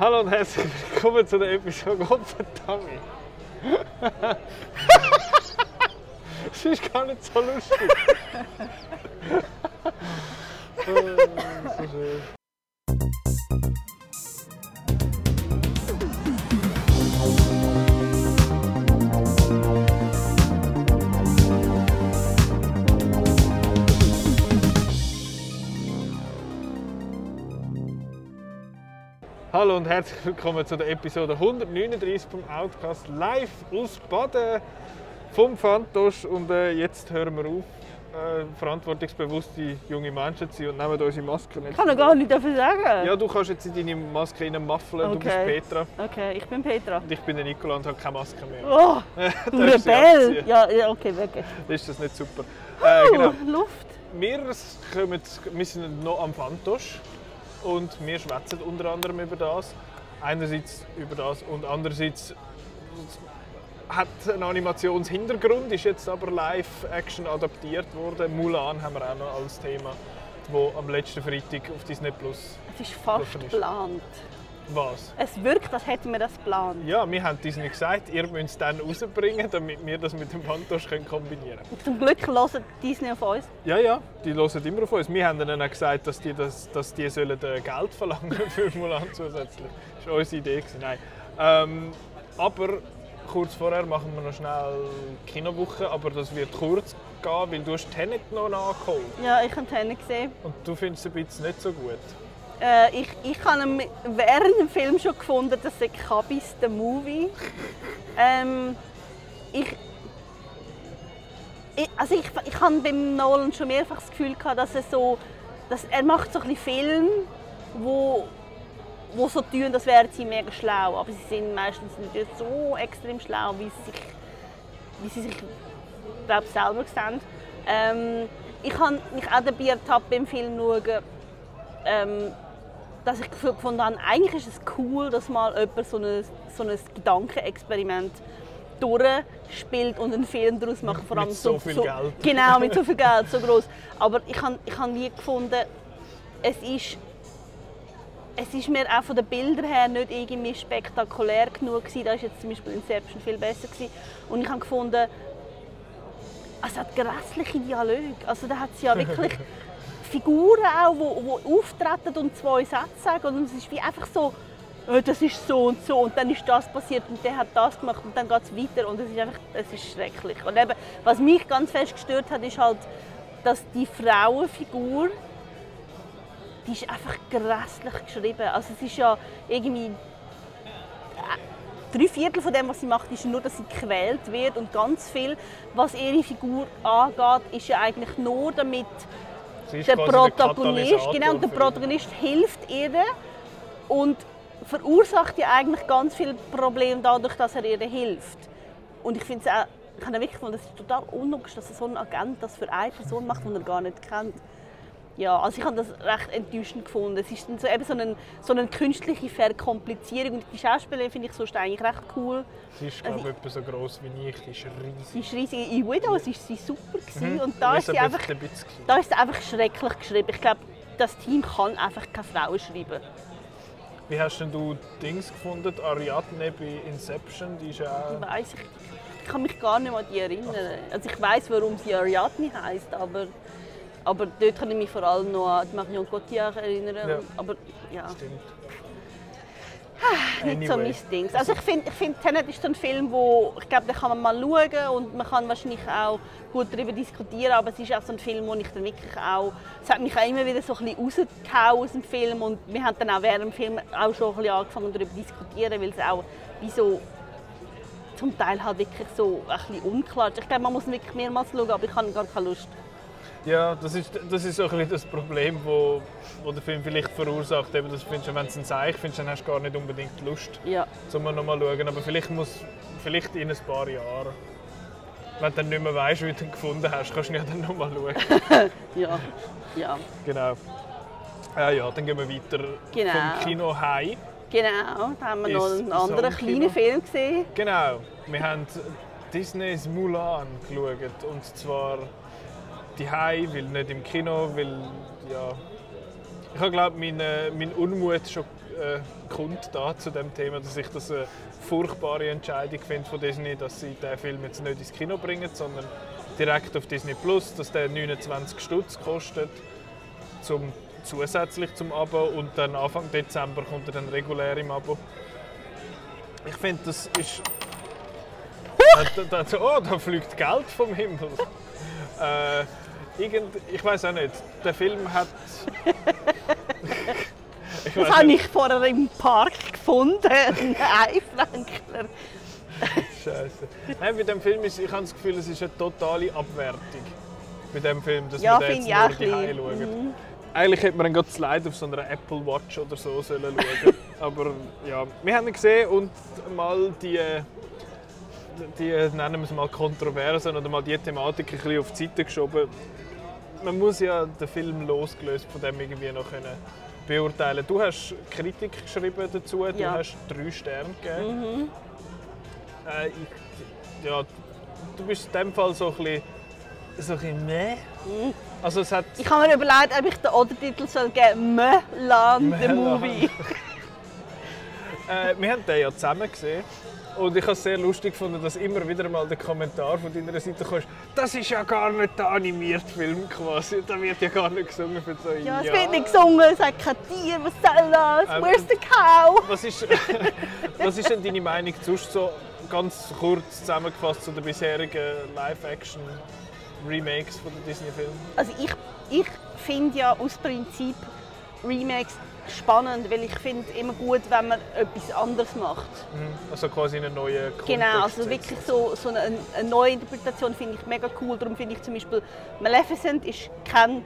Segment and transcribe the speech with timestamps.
[0.00, 0.64] Hallo und herzlich
[0.94, 2.88] willkommen zu der Episode Gottverdammt.
[6.50, 7.92] Es ist gar nicht so lustig.
[10.78, 10.94] Oh,
[11.76, 12.39] so schön.
[29.60, 34.62] Hallo und herzlich willkommen zu der Episode 139 vom Outcast live aus Baden
[35.32, 40.78] vom Fantosch und äh, jetzt hören wir auf, äh, verantwortungsbewusste junge Menschen zu sein und
[40.78, 41.62] nehmen unsere Masken.
[41.68, 43.06] Ich kann noch gar nicht dafür sagen.
[43.06, 45.60] Ja, du kannst jetzt in deine Maske rein muffeln, du bist Okay.
[45.60, 46.96] Petra Okay, ich bin Petra.
[46.96, 48.64] und ich bin der Nicola und habe keine Maske mehr.
[48.66, 49.02] Oh,
[49.50, 50.42] du Rebell!
[50.46, 51.44] Ja, ja, okay, weg.
[51.68, 52.44] Ist das nicht super?
[52.82, 53.28] Äh, genau.
[53.28, 53.86] Oh, Luft.
[54.14, 54.40] Wir,
[54.94, 55.20] kommen,
[55.52, 56.98] wir sind noch am Fantosch
[57.62, 59.74] und wir schwätzen unter anderem über das.
[60.20, 62.34] Einerseits über das und andererseits
[63.88, 68.36] hat einen Animationshintergrund, ist jetzt aber Live-Action adaptiert worden.
[68.36, 69.92] Mulan haben wir auch noch als Thema,
[70.48, 74.02] wo am letzten Freitag auf Disney Plus Es ist fast geplant.
[74.74, 75.12] Was.
[75.18, 76.86] Es wirkt, als hätten wir das geplant.
[76.86, 80.42] Ja, wir haben Disney gesagt, ihr müsst es dann rausbringen, damit wir das mit dem
[80.42, 81.84] Fantosch kombinieren können.
[81.84, 83.44] Zum Glück hören Disney auf uns.
[83.64, 85.08] Ja, ja, die hören immer auf uns.
[85.08, 88.70] Wir haben ihnen auch gesagt, dass die, das, dass die sollen äh, Geld verlangen für
[88.78, 89.68] Mulan zusätzlich.
[89.98, 90.62] Das war unsere Idee.
[90.80, 90.98] Nein.
[91.38, 91.92] Ähm,
[92.36, 92.78] aber
[93.30, 94.90] kurz vorher machen wir noch schnell
[95.26, 99.02] Kinowoche, aber das wird kurz gehen, weil du hast Tenet noch nachgeholt.
[99.24, 100.32] Ja, ich habe Tenet gesehen.
[100.42, 101.98] Und du findest es ein bisschen nicht so gut.
[102.60, 107.30] Äh, ich, ich habe während dem Film schon gefunden, das ist Kabis, der Movie.
[108.18, 108.76] Ähm,
[109.52, 109.74] ich,
[111.76, 115.18] ich, also ich, ich habe beim Nolan schon mehrfach das Gefühl gehabt, dass er so,
[115.70, 117.08] dass er macht so ein Film,
[117.78, 118.26] wo
[119.14, 123.18] wo so tun, als wären sie mega schlau, aber sie sind meistens nicht so extrem
[123.20, 124.02] schlau, wie sie sich,
[125.02, 125.36] wie sie sich
[126.26, 127.20] glaub, selber sehen.
[127.66, 128.28] Ähm,
[128.62, 131.02] ich habe mich auch dabei ertappt beim Film schauen,
[131.84, 132.32] ähm,
[133.04, 136.24] dass ich gefunden habe, eigentlich ist es cool, dass mal jemand so ein,
[136.56, 138.12] so ein Gedankenexperiment
[138.80, 141.04] durchspielt und einen Film daraus macht.
[141.04, 142.22] Vor Mit allem so viel Geld.
[142.22, 143.64] Genau, mit so viel Geld, so groß.
[143.98, 145.54] Aber ich habe ich hab nie gefunden,
[146.42, 146.96] es ist,
[148.36, 152.04] es ist mir auch von den Bildern her nicht irgendwie spektakulär genug gewesen.
[152.04, 153.90] Da ist jetzt zum Beispiel Inception viel besser gewesen.
[154.28, 155.06] Und ich habe gefunden,
[156.66, 158.14] es hat grässliche Dialoge.
[158.26, 159.32] Also da hat es ja wirklich
[160.10, 164.34] Figuren auch, die, die auftreten und zwei Sätze sagen und es ist wie einfach so,
[164.88, 167.78] «Äh, das ist so und so und dann ist das passiert und der hat das
[167.78, 170.44] gemacht und dann geht es weiter und es ist einfach, es ist schrecklich.
[170.44, 170.72] Und eben,
[171.04, 172.78] was mich ganz fest gestört hat, ist halt,
[173.44, 175.10] dass die Frauenfigur,
[176.66, 178.42] die ist einfach grässlich geschrieben.
[178.42, 179.16] Also es ist ja
[179.48, 179.92] irgendwie
[181.92, 185.10] drei Viertel von dem, was sie macht, ist nur, dass sie gequält wird und ganz
[185.10, 185.36] viel,
[185.74, 188.86] was ihre Figur angeht, ist ja eigentlich nur damit
[189.72, 192.90] der Protagonist, Katalysator genau, und der Protagonist hilft ihr
[193.88, 194.16] und
[194.66, 198.38] verursacht ja eigentlich ganz viele Probleme dadurch, dass er ihr hilft.
[199.02, 199.66] Und ich finde es auch,
[199.98, 202.92] ich habe wirklich gefunden, das ist total unlogisch, dass so ein Agent das für eine
[202.92, 204.34] Person macht, die er gar nicht kennt.
[205.16, 207.18] Ja, also ich habe das recht enttäuschend gefunden.
[207.18, 211.28] Es ist dann so, eben so, eine, so eine künstliche Verkomplizierung und die Schauspielerin finde
[211.28, 212.44] ich sonst eigentlich recht cool.
[212.78, 214.36] Sie ist, glaube ich, etwa so gross wie ich.
[214.36, 215.06] Die ist riesig.
[215.12, 215.72] Sie ist riesig.
[215.72, 218.20] In Widows war sie super gewesen, und da ist sie einfach.
[218.86, 220.28] Da ist es einfach schrecklich geschrieben.
[220.30, 220.60] Ich glaube,
[220.96, 223.00] das Team kann einfach keine Frauen schreiben.
[224.08, 225.72] Wie hast denn du Dings gefunden?
[225.84, 228.20] Ariadne bei Inception, die ist ja auch...
[228.20, 228.60] Weiss ich,
[229.22, 230.78] ich kann mich gar nicht an die erinnern.
[230.90, 233.28] Also ich weiß, warum sie Ariadne heißt, aber,
[234.04, 236.96] aber dort kann ich mich vor allem noch an Marion Cotillard erinnern.
[237.08, 237.18] Ja.
[237.36, 237.54] Aber
[237.92, 238.32] ja, Stimmt.
[240.44, 240.94] nicht so Anyway.
[241.02, 241.34] mein Ding.
[241.34, 244.08] Also ich finde, ich find, Tenet ist so ein Film, wo ich glaube, den kann
[244.10, 246.18] man mal schauen und man kann wahrscheinlich auch
[246.52, 249.52] gut darüber diskutieren, aber es ist auch so ein Film, wo ich dann wirklich auch,
[249.82, 252.82] es hat mich auch immer wieder so ein bisschen rausgehauen aus dem Film und wir
[252.82, 255.90] haben dann auch während dem Film auch schon ein bisschen angefangen darüber zu diskutieren, weil
[255.90, 256.24] es auch
[256.60, 257.00] wie so
[258.16, 260.38] zum Teil halt wirklich so ein bisschen unklar ist.
[260.38, 262.68] Ich glaube, man muss wirklich mehrmals schauen, aber ich habe gar keine Lust.
[263.46, 266.02] Ja, das ist, das ist so ein bisschen das Problem, wo,
[266.44, 267.74] wo der Film vielleicht verursacht.
[267.74, 270.60] Eben, dass findest, wenn du einen Seich findest, dann hast du gar nicht unbedingt Lust,
[270.64, 270.86] Ja.
[271.12, 271.88] um noch mal schauen.
[271.88, 272.60] Aber vielleicht muss,
[273.02, 274.34] vielleicht in ein paar Jahren,
[275.40, 277.44] wenn du dann nicht mehr weißt, wie du ihn gefunden hast, kannst du ihn ja
[277.48, 278.70] dann noch mal schauen.
[278.94, 279.18] Ja,
[279.76, 279.98] ja.
[280.26, 280.52] genau.
[281.56, 283.12] Ja, ja, dann gehen wir weiter Genau.
[283.12, 284.16] vom Kino heim.
[284.50, 287.44] Genau, da haben wir noch einen anderen kleinen Film gesehen.
[287.54, 288.66] Genau, wir haben
[289.32, 291.24] Disneys Mulan geschaut.
[291.28, 291.98] Und zwar
[293.00, 294.78] die weil nicht im Kino, weil
[295.32, 295.52] ja,
[296.54, 298.44] ich habe glaube meinen mein Unmut schon
[298.78, 301.26] äh, kundtan zu dem Thema, dass ich das eine
[301.68, 305.84] furchtbare Entscheidung finde von Disney, dass sie den Film jetzt nicht ins Kino bringen, sondern
[306.38, 309.50] direkt auf Disney Plus, dass der 29 Stutz kostet
[310.42, 314.98] zum zusätzlich zum Abo und dann Anfang Dezember kommt er dann regulär im Abo.
[316.46, 317.42] Ich finde, das ist.
[318.94, 321.30] Da, da, da, oh, da fliegt Geld vom Himmel.
[322.20, 322.66] Äh,
[323.20, 324.32] irgend, ich weiß auch nicht.
[324.64, 325.28] Der Film hat.
[327.84, 330.18] ich das habe ich vorher im Park gefunden.
[330.28, 332.08] Nein, Frankler.
[333.22, 333.68] Scheiße.
[334.00, 336.80] Nein, bei dem Film ist, ich habe das Gefühl, es ist eine totale Abwertung.
[337.72, 339.78] Bei dem Film, dass ja, man den jetzt nur die schaut.
[339.78, 340.14] Mhm.
[340.52, 343.94] Eigentlich hätte man gerade das Slide auf so einer Apple Watch oder so sollen schauen
[344.20, 344.52] Aber
[344.88, 346.10] ja, wir haben ihn gesehen und
[346.54, 347.18] mal die,
[348.78, 352.24] die nennen wir es mal Kontroversen oder mal die Thematik ein bisschen auf die Seite
[352.24, 352.68] geschoben.
[353.62, 356.56] Man muss ja den Film losgelöst von dem irgendwie noch können
[357.06, 357.64] beurteilen.
[357.66, 359.92] Du hast Kritik geschrieben dazu, du ja.
[359.92, 361.40] hast drei Sterne gegeben.
[361.40, 361.68] Mhm.
[362.86, 364.22] Äh, ich, ja,
[364.96, 366.22] du bist in dem Fall so ein bisschen,
[366.98, 367.74] so ein bisschen meh.
[367.74, 368.34] Mhm.
[368.62, 372.68] Also es hat ich habe mir überlegt, ob ich den Untertitel soll geben Möland, the
[372.68, 373.30] Movie.
[375.10, 376.64] äh, wir haben den ja zusammen gesehen.
[377.16, 380.38] Und ich habe es sehr lustig gefunden, dass immer wieder mal der Kommentar von deiner
[380.38, 383.82] Seite kommt, das ist ja gar nicht der animierte Film quasi.
[383.86, 385.72] Da wird ja gar nicht gesungen für so Ja, es ja.
[385.72, 388.36] wird nicht gesungen, es hat kein Tier, was soll das?
[388.36, 389.42] Ähm, Where's the cow?
[389.48, 389.86] Was ist,
[390.78, 392.30] was ist denn deine Meinung sonst so
[392.70, 396.00] ganz kurz zusammengefasst zu den bisherigen Live-Action
[396.88, 398.18] Remakes von den Disney-Filmen?
[398.36, 398.70] Also ich,
[399.10, 399.26] ich
[399.66, 400.94] finde ja aus Prinzip
[401.64, 402.14] Remakes
[402.56, 405.90] spannend, weil ich finde immer gut, wenn man etwas anderes macht.
[406.14, 406.28] Mhm.
[406.50, 410.74] Also quasi eine neue Kontext Genau, also wirklich so, so eine, eine neue Interpretation finde
[410.74, 411.36] ich mega cool.
[411.38, 412.22] Darum finde ich zum Beispiel
[412.60, 414.04] Maleficent ist kein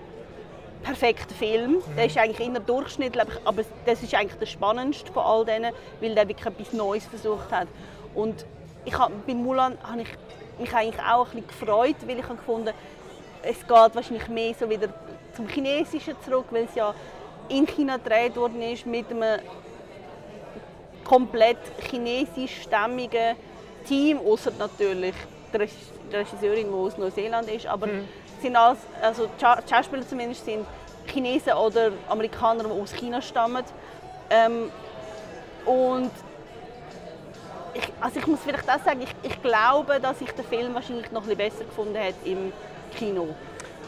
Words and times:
perfekter 0.82 1.35
Film. 1.35 1.73
Mhm. 1.73 1.96
Der 1.96 2.06
ist 2.06 2.19
eigentlich 2.19 2.46
eher 2.46 2.61
durchschnittlich, 2.61 3.26
aber 3.44 3.62
das 3.87 4.02
ist 4.02 4.14
eigentlich 4.14 4.38
der 4.38 4.46
spannendste 4.46 5.12
von 5.12 5.25
all 5.25 5.44
denen, 5.44 5.73
weil 6.00 6.14
der 6.14 6.29
wirklich 6.29 6.46
etwas 6.46 6.73
Neues 6.73 7.05
versucht 7.06 7.50
hat. 7.50 7.69
Und 8.14 8.44
ich 8.85 8.96
hab, 8.96 9.11
bei 9.26 9.35
Mulan 9.35 9.79
habe 9.82 10.02
ich 10.02 10.08
mich 10.58 10.75
eigentlich 10.75 11.02
auch 11.02 11.26
ein 11.32 11.43
bisschen 11.43 11.46
gefreut, 11.49 11.96
weil 12.06 12.19
ich 12.19 12.25
habe 12.25 12.37
gefunden, 12.37 12.73
es 13.43 13.58
geht 13.61 13.94
wahrscheinlich 13.94 14.29
mehr 14.29 14.55
so 14.58 14.69
wieder 14.69 14.88
zum 15.35 15.49
Chinesischen 15.49 16.14
zurück, 16.25 16.46
weil 16.50 16.64
es 16.64 16.75
ja 16.75 16.94
in 17.49 17.67
China 17.67 17.96
gedreht 17.96 18.37
worden 18.37 18.62
ist 18.62 18.87
mit 18.87 19.11
einem 19.11 19.41
komplett 21.05 21.58
chinesischstämmigen 21.91 23.37
Team, 23.87 24.19
außer 24.19 24.52
natürlich 24.58 25.14
die 25.52 26.17
Regisseurin, 26.17 26.69
die 26.69 26.75
aus 26.75 26.96
Neuseeland 26.99 27.49
ist, 27.50 27.67
aber 27.67 27.87
mhm. 27.87 28.08
sind 28.41 28.56
alles, 28.56 28.79
also 29.00 29.26
die 29.26 29.70
Schauspieler 29.70 30.06
zumindest 30.06 30.44
sind 30.44 30.67
Chinesen 31.06 31.52
oder 31.52 31.93
Amerikaner, 32.08 32.64
die 32.64 32.70
aus 32.70 32.93
China 32.93 33.20
stammen. 33.20 33.64
Ähm, 34.31 34.70
und 35.67 36.11
ich, 37.75 37.93
also 38.00 38.19
ich 38.19 38.26
muss 38.26 38.41
vielleicht 38.41 38.69
auch 38.69 38.82
sagen, 38.82 39.02
ich, 39.02 39.31
ich, 39.31 39.43
glaube, 39.43 40.00
dass 40.00 40.20
ich 40.20 40.31
den 40.32 40.44
Film 40.44 40.75
wahrscheinlich 40.75 41.11
noch 41.11 41.29
ein 41.29 41.37
besser 41.37 41.64
gefunden 41.64 41.96
hätte 41.96 42.29
im 42.29 42.52
Kino. 42.96 43.29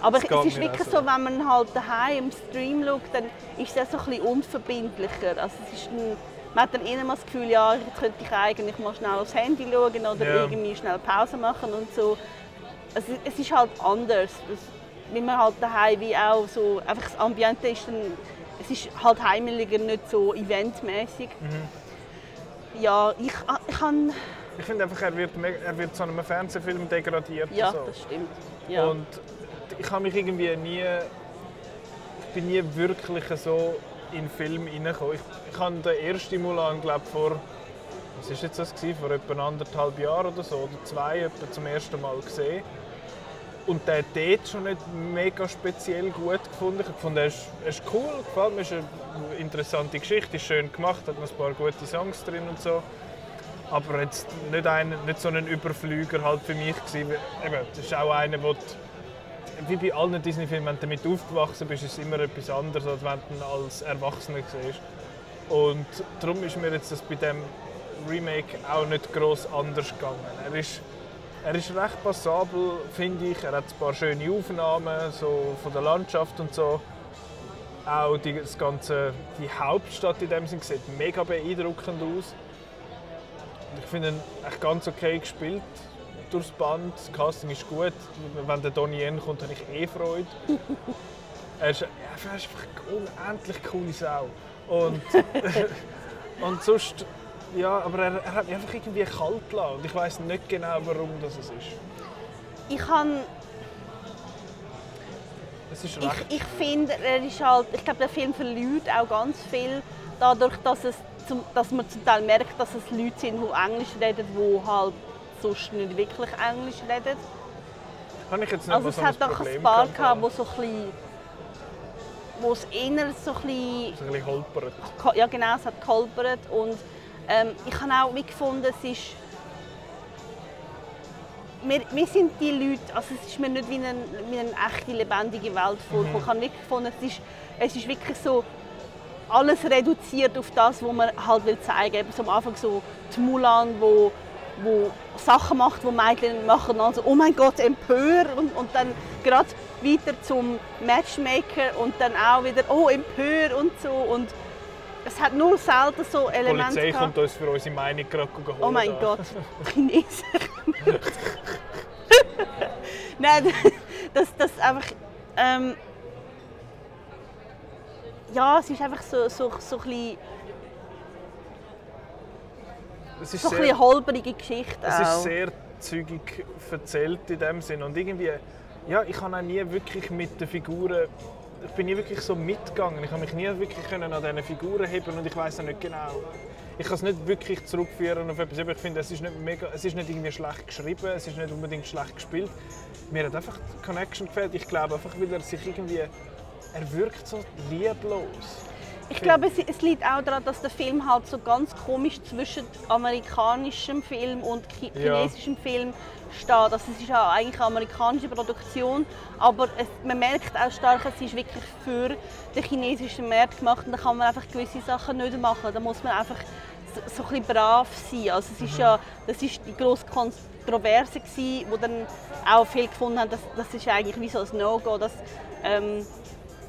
Aber 0.06 0.18
es 0.18 0.24
ist 0.24 0.60
wirklich 0.60 0.84
so. 0.84 0.98
so, 0.98 1.06
wenn 1.06 1.22
man 1.22 1.48
halt 1.48 1.68
daheim 1.74 2.24
im 2.24 2.32
Stream 2.32 2.84
schaut, 2.84 3.00
dann 3.12 3.24
ist 3.58 3.76
es 3.76 3.90
so 3.90 3.98
ein 3.98 4.04
bisschen 4.04 4.22
unverbindlicher. 4.22 5.36
Also 5.36 5.56
es 5.66 5.80
ist 5.80 5.90
ein, 5.90 6.16
man 6.54 6.64
hat 6.64 6.74
dann 6.74 6.86
eher 6.86 7.04
mal 7.04 7.16
das 7.16 7.24
Gefühl, 7.24 7.50
ja, 7.50 7.74
jetzt 7.74 7.98
könnte 7.98 8.16
ich 8.22 8.30
eigentlich 8.32 8.78
mal 8.78 8.94
schnell 8.94 9.10
aufs 9.10 9.34
Handy 9.34 9.66
schauen 9.70 10.06
oder 10.06 10.24
ja. 10.24 10.42
irgendwie 10.42 10.76
schnell 10.76 10.98
Pause 10.98 11.36
machen 11.36 11.72
und 11.72 11.92
so. 11.94 12.16
Also 12.94 13.12
es 13.24 13.38
ist 13.38 13.54
halt 13.54 13.70
anders. 13.82 14.30
Wenn 15.12 15.24
man 15.24 15.38
halt 15.38 15.54
daheim 15.60 16.00
wie 16.00 16.16
auch 16.16 16.48
so, 16.48 16.80
einfach 16.86 17.04
das 17.04 17.18
Ambiente 17.18 17.68
ist 17.68 17.86
dann, 17.86 17.96
es 18.60 18.70
ist 18.70 18.88
halt 19.02 19.22
heimeliger, 19.22 19.78
nicht 19.78 20.10
so 20.10 20.34
eventmäßig. 20.34 21.28
Mhm 21.40 21.68
ja, 22.80 23.14
ich, 23.18 23.32
ah, 23.46 23.58
ich 23.66 23.78
kann... 23.78 24.12
Ich 24.58 24.64
finde 24.64 24.84
einfach, 24.84 25.02
er 25.02 25.16
wird, 25.16 25.30
er 25.64 25.78
wird 25.78 25.94
zu 25.94 26.02
einem 26.02 26.22
Fernsehfilm 26.22 26.88
degradiert. 26.88 27.50
Ja, 27.52 27.72
so. 27.72 27.84
das 27.86 28.00
stimmt. 28.00 28.30
Ja. 28.68 28.86
Und 28.86 29.06
ich 29.78 29.90
habe 29.90 30.02
mich 30.02 30.14
irgendwie 30.14 30.56
nie... 30.56 30.82
Ich 32.28 32.34
bin 32.34 32.48
nie 32.48 32.62
wirklich 32.74 33.24
so 33.40 33.76
in 34.12 34.28
Film 34.28 34.66
hineingekommen. 34.66 35.14
Ich, 35.14 35.20
ich 35.52 35.58
habe 35.58 35.76
den 35.76 36.14
ersten 36.14 36.42
Mulan, 36.42 36.80
glaube 36.80 37.04
vor... 37.06 37.40
Was 38.18 38.30
war 38.30 38.36
jetzt 38.36 38.58
das? 38.58 38.74
Gewesen? 38.74 38.96
Vor 38.98 39.10
etwa 39.10 39.46
anderthalb 39.46 39.98
Jahren 39.98 40.32
oder 40.32 40.42
so, 40.42 40.56
oder 40.56 40.84
zwei, 40.84 41.20
etwa 41.20 41.50
zum 41.50 41.66
ersten 41.66 42.00
Mal 42.00 42.16
gesehen. 42.20 42.62
Und 43.66 43.86
der 43.88 44.04
dort 44.14 44.48
schon 44.48 44.64
nicht 44.64 44.80
mega 44.94 45.48
speziell 45.48 46.10
gut 46.10 46.42
gefunden. 46.44 46.80
Ich 46.80 47.02
fand, 47.02 47.18
er 47.18 47.26
ist, 47.26 47.46
er 47.62 47.70
ist 47.70 47.82
cool, 47.92 48.22
gefällt 48.24 48.54
mir, 48.54 48.62
ist 48.62 48.72
eine 48.72 48.84
interessante 49.38 49.98
Geschichte, 49.98 50.36
ist 50.36 50.46
schön 50.46 50.72
gemacht, 50.72 51.00
hat 51.06 51.18
noch 51.20 51.28
ein 51.28 51.36
paar 51.36 51.52
gute 51.52 51.84
Songs 51.84 52.22
drin 52.24 52.48
und 52.48 52.60
so. 52.60 52.82
Aber 53.70 54.00
jetzt 54.00 54.28
nicht, 54.52 54.66
ein, 54.66 54.94
nicht 55.04 55.20
so 55.20 55.28
ein 55.28 55.46
Überflüger 55.46 56.22
halt 56.22 56.42
für 56.42 56.54
mich 56.54 56.76
gewesen. 56.76 57.10
Eben, 57.44 57.66
das 57.74 57.84
ist 57.84 57.94
auch 57.94 58.12
einer, 58.12 58.40
wo 58.42 58.54
wie 59.68 59.76
bei 59.76 59.94
allen 59.94 60.20
Disney-Filmen, 60.22 60.66
wenn 60.66 60.76
du 60.76 60.82
damit 60.82 61.06
aufgewachsen 61.06 61.66
bist, 61.66 61.84
ist 61.84 61.98
es 61.98 62.04
immer 62.04 62.18
etwas 62.20 62.50
anderes, 62.50 62.86
als 62.86 63.02
wenn 63.02 63.38
du 63.38 63.44
als 63.44 63.82
Erwachsener 63.82 64.38
siehst. 64.38 64.80
Und 65.48 65.86
darum 66.20 66.42
ist 66.44 66.56
mir 66.56 66.70
jetzt 66.70 66.92
das 66.92 67.00
bei 67.02 67.14
dem 67.14 67.36
Remake 68.08 68.58
auch 68.70 68.86
nicht 68.86 69.12
groß 69.12 69.52
anders 69.52 69.88
gegangen. 69.88 70.18
Er 70.44 70.58
ist 70.58 70.80
er 71.44 71.54
ist 71.54 71.70
recht 71.76 72.02
passabel, 72.02 72.72
finde 72.92 73.26
ich. 73.26 73.44
Er 73.44 73.52
hat 73.52 73.62
ein 73.62 73.78
paar 73.78 73.94
schöne 73.94 74.28
Aufnahmen 74.32 75.12
so 75.12 75.54
von 75.62 75.72
der 75.72 75.80
Landschaft 75.80 76.40
und 76.40 76.52
so. 76.52 76.80
Auch 77.86 78.16
die, 78.16 78.32
das 78.32 78.58
ganze, 78.58 79.14
die 79.38 79.48
Hauptstadt 79.48 80.20
in 80.22 80.28
dem 80.28 80.48
Sinne 80.48 80.64
sieht 80.64 80.80
mega 80.98 81.22
beeindruckend 81.22 82.02
aus. 82.02 82.34
Ich 83.78 83.86
finde 83.88 84.08
ihn 84.08 84.20
echt 84.44 84.60
ganz 84.60 84.88
okay 84.88 85.20
gespielt 85.20 85.62
durchs 86.30 86.50
Band. 86.50 86.92
Das 86.94 87.12
Casting 87.12 87.50
ist 87.50 87.68
gut. 87.68 87.92
Wenn 88.46 88.62
der 88.62 88.70
Donnie 88.70 89.02
Yen 89.02 89.20
kommt, 89.20 89.42
habe 89.42 89.52
ich 89.52 89.62
eh 89.74 89.86
Freude. 89.86 90.26
er, 91.60 91.70
ist, 91.70 91.82
er 91.82 91.88
ist 92.16 92.26
einfach 92.32 92.60
eine 92.88 92.96
unendlich 92.96 93.62
coole 93.62 93.92
Sau. 93.92 94.28
Und, 94.68 95.02
und 96.40 96.62
sonst 96.62 97.06
ja, 97.54 97.78
aber 97.80 97.98
er, 97.98 98.24
er 98.24 98.34
hat 98.34 98.46
mich 98.46 98.54
einfach 98.54 98.74
irgendwie 98.74 99.04
kalt 99.04 99.48
gelassen. 99.50 99.76
Und 99.76 99.84
ich 99.84 99.94
weiß 99.94 100.20
nicht 100.20 100.48
genau, 100.48 100.78
warum 100.84 101.10
das 101.22 101.36
ist. 101.36 101.52
Ich 102.68 102.78
kann. 102.78 103.20
Es 105.72 105.84
ist 105.84 106.02
recht. 106.02 106.26
Ich, 106.28 106.36
ich 106.36 106.44
finde, 106.58 106.92
er 107.02 107.24
ist 107.24 107.42
halt. 107.42 107.66
Ich 107.72 107.84
glaube, 107.84 108.00
der 108.00 108.08
Film 108.08 108.34
verliert 108.34 108.88
auch 108.90 109.08
ganz 109.08 109.38
viel 109.50 109.82
dadurch, 110.18 110.56
dass, 110.64 110.84
es 110.84 110.96
zum, 111.28 111.44
dass 111.54 111.70
man 111.70 111.88
zum 111.88 112.04
Teil 112.04 112.22
merkt, 112.22 112.58
dass 112.58 112.70
es 112.74 112.90
Leute 112.90 113.18
sind, 113.18 113.40
die 113.40 113.72
Englisch 113.72 113.88
reden, 114.00 114.26
die 114.36 114.66
halt 114.66 114.94
sonst 115.42 115.72
nicht 115.72 115.96
wirklich 115.96 116.30
Englisch 116.32 116.76
reden. 116.88 117.16
Kann 118.30 118.42
ich 118.42 118.50
jetzt 118.50 118.66
nicht 118.66 118.74
also 118.74 118.88
es 118.88 119.00
hat 119.00 119.20
doch 119.20 119.40
ein 119.40 119.62
paar 119.62 119.86
gehabt, 119.86 120.22
wo 120.22 120.28
so 120.28 120.42
ein 120.42 120.48
bisschen 120.48 120.92
wo 122.40 122.52
es 122.52 122.64
eher 122.64 123.12
so 123.24 123.32
ein 123.32 123.42
bisschen... 123.42 123.96
So 123.96 124.04
ein 124.04 124.12
bisschen 124.12 124.26
holpert. 124.26 124.72
Ja 125.14 125.26
genau, 125.26 125.56
es 125.56 125.64
hat 125.64 125.80
geholpert 125.80 126.40
und 126.50 126.76
ähm, 127.28 127.52
ich 127.64 127.80
habe 127.80 127.92
auch 127.92 128.14
gefunden, 128.14 128.66
es 128.68 128.90
ist 128.90 129.16
wir, 131.62 131.80
wir, 131.90 132.06
sind 132.06 132.30
die 132.40 132.50
Leute, 132.50 132.94
also 132.94 133.08
es 133.20 133.28
ist 133.28 133.40
mir 133.40 133.48
nicht 133.48 133.68
wie 133.68 133.76
eine, 133.76 133.94
wie 134.30 134.38
eine 134.38 134.50
echte, 134.50 134.92
lebendige 134.92 135.52
Welt 135.54 135.78
vorgekommen. 135.90 136.12
Mhm. 136.12 136.18
Ich 136.18 136.26
habe 136.26 136.40
wirklich 136.40 136.60
gefunden, 136.60 136.92
es 137.00 137.06
ist, 137.06 137.20
es 137.58 137.76
ist 137.76 137.88
wirklich 137.88 138.16
so, 138.22 138.44
alles 139.28 139.64
reduziert 139.64 140.36
auf 140.38 140.50
das, 140.54 140.82
was 140.82 140.92
man 140.92 141.10
halt 141.26 141.44
will 141.44 141.58
zeigen. 141.60 142.06
So 142.16 142.22
am 142.22 142.28
Anfang 142.28 142.54
so 142.54 142.82
die 143.14 143.20
Mulan, 143.20 143.74
wo 143.80 144.12
wo 144.62 144.90
Sachen 145.16 145.58
macht, 145.58 145.84
wo 145.84 145.90
Mädchen 145.90 146.46
machen, 146.46 146.80
also 146.80 147.02
oh 147.04 147.14
mein 147.14 147.34
Gott, 147.34 147.60
empör 147.60 148.26
und, 148.36 148.56
und 148.56 148.74
dann 148.74 148.92
gerade 149.22 149.48
weiter 149.82 150.20
zum 150.22 150.58
Matchmaker 150.84 151.78
und 151.78 151.94
dann 151.98 152.12
auch 152.16 152.44
wieder 152.44 152.64
oh 152.68 152.88
empör 152.88 153.56
und 153.58 153.72
so 153.82 153.90
und 153.90 154.28
es 155.06 155.20
hat 155.20 155.34
nur 155.34 155.56
selten 155.56 156.04
so 156.10 156.28
Die 156.28 156.34
Elemente 156.34 156.64
Polizei 156.64 156.86
gehabt. 156.90 157.04
kommt 157.04 157.18
uns 157.18 157.32
für 157.34 157.48
unsere 157.48 157.74
Meinung 157.74 158.10
gerade 158.10 158.28
holen. 158.34 158.56
Oh 158.60 158.70
mein. 158.72 158.90
Gott, 159.00 159.20
Chinesen. 159.72 160.24
Nein, 163.18 163.52
das, 164.12 164.28
das 164.36 164.50
einfach. 164.58 164.86
Ähm, 165.36 165.76
ja, 168.34 168.58
es 168.58 168.68
ist 168.68 168.82
einfach 168.82 169.02
so, 169.02 169.28
so, 169.28 169.52
so 169.58 169.76
ein 169.76 169.82
bisschen, 169.82 170.18
Es 173.22 173.34
ist 173.34 173.42
so 173.42 173.48
ein 173.48 173.54
sehr, 173.54 173.60
bisschen 173.62 173.78
holprige 173.78 174.32
Geschichte. 174.32 174.78
es 174.82 174.94
auch. 174.94 175.00
ist 175.00 175.22
sehr 175.22 175.52
zügig 175.80 176.44
erzählt 176.70 177.30
in 177.30 177.38
dem 177.38 177.62
Sinn 177.62 177.82
und 177.82 177.96
irgendwie, 177.96 178.30
ja, 178.88 179.02
ich 179.02 179.20
habe 179.20 179.36
auch 179.36 179.42
nie 179.42 179.62
wirklich 179.70 180.10
mit 180.10 180.40
den 180.40 180.48
Figuren, 180.48 181.08
ich 181.64 181.70
bin 181.72 181.86
nie 181.86 181.96
wirklich 181.96 182.20
so 182.20 182.34
mitgegangen. 182.34 183.02
Ich 183.02 183.10
habe 183.10 183.20
mich 183.20 183.32
nie 183.32 183.46
wirklich 183.46 183.86
können 183.88 184.12
an 184.12 184.22
diesen 184.22 184.42
Figuren 184.42 184.86
heben 184.86 185.18
und 185.18 185.26
ich 185.26 185.34
weiß 185.34 185.60
auch 185.60 185.64
nicht 185.64 185.80
genau. 185.80 186.10
Ich 186.78 186.86
kann 186.86 186.96
es 186.96 187.02
nicht 187.02 187.26
wirklich 187.26 187.64
zurückführen 187.66 188.30
auf 188.30 188.38
etwas. 188.38 188.58
aber 188.58 188.72
Ich 188.72 188.78
finde, 188.78 189.00
es 189.00 189.10
ist 189.10 189.22
nicht 189.22 189.38
mega, 189.40 189.68
es 189.74 189.84
ist 189.84 189.96
nicht 189.96 190.10
irgendwie 190.10 190.30
schlecht 190.30 190.66
geschrieben, 190.66 191.06
es 191.14 191.26
ist 191.26 191.36
nicht 191.38 191.50
unbedingt 191.50 191.86
schlecht 191.86 192.14
gespielt. 192.14 192.50
Mir 193.10 193.26
hat 193.26 193.34
einfach 193.34 193.58
die 193.58 193.86
Connection 193.86 194.26
gefällt. 194.26 194.54
Ich 194.54 194.68
glaube 194.68 194.94
einfach, 194.94 195.14
weil 195.18 195.32
er 195.32 195.40
sich 195.40 195.66
irgendwie, 195.66 196.00
er 196.00 196.92
wirkt 196.92 197.26
so 197.26 197.40
lieblos. 197.70 198.66
Ich 199.08 199.20
glaube, 199.22 199.46
es, 199.46 199.52
es 199.58 199.82
liegt 199.82 200.04
auch 200.04 200.20
daran, 200.22 200.44
dass 200.44 200.60
der 200.60 200.70
Film 200.70 201.08
halt 201.08 201.26
so 201.28 201.38
ganz 201.38 201.74
komisch 201.86 202.20
zwischen 202.22 202.66
amerikanischem 202.88 204.02
Film 204.02 204.42
und 204.42 204.68
chi 204.68 204.90
Ja. 204.94 205.18
chinesischem 205.18 205.56
Film 205.56 205.94
steht. 206.36 206.50
Also 206.50 206.76
es 206.76 207.00
ist 207.00 207.08
ja 207.08 207.30
eigentlich 207.30 207.54
eine 207.56 207.66
amerikanische 207.66 208.28
Produktion, 208.28 209.06
aber 209.38 209.68
es, 209.78 209.86
man 210.04 210.18
merkt 210.18 210.56
auch 210.56 210.72
stark, 210.72 211.02
es 211.04 211.20
ist 211.24 211.36
wirklich 211.36 211.62
für 211.84 212.16
den 212.54 212.62
chinesischen 212.64 213.28
Markt 213.28 213.58
gemacht 213.58 213.86
und 213.86 213.92
da 213.92 213.98
kann 213.98 214.16
man 214.16 214.26
einfach 214.28 214.46
gewisse 214.50 214.80
Sachen 214.80 215.18
nicht 215.18 215.38
machen. 215.40 215.70
Da 215.72 215.78
muss 215.80 216.02
man 216.02 216.12
einfach 216.12 216.36
so, 216.94 217.00
so 217.16 217.22
ein 217.22 217.28
bisschen 217.42 217.44
brav 217.54 217.88
sein. 218.10 218.30
Also 218.30 218.48
es 218.56 218.62
ist 218.70 218.78
ja, 218.78 218.98
das 219.26 219.40
ist 219.40 219.60
die 219.66 219.76
grosse 219.76 220.04
Kontroverse 220.06 221.20
gewesen, 221.20 221.66
wo 221.70 221.76
dann 221.76 222.06
auch 222.50 222.66
viele 222.66 222.88
gefunden 222.88 223.20
haben, 223.20 223.30
dass 223.30 223.40
das 223.56 223.72
ist 223.72 223.86
eigentlich 223.86 224.20
wie 224.20 224.28
so 224.28 224.40
ein 224.40 224.58
No-Go, 224.58 224.98
dass 224.98 225.12
ähm, 225.62 226.04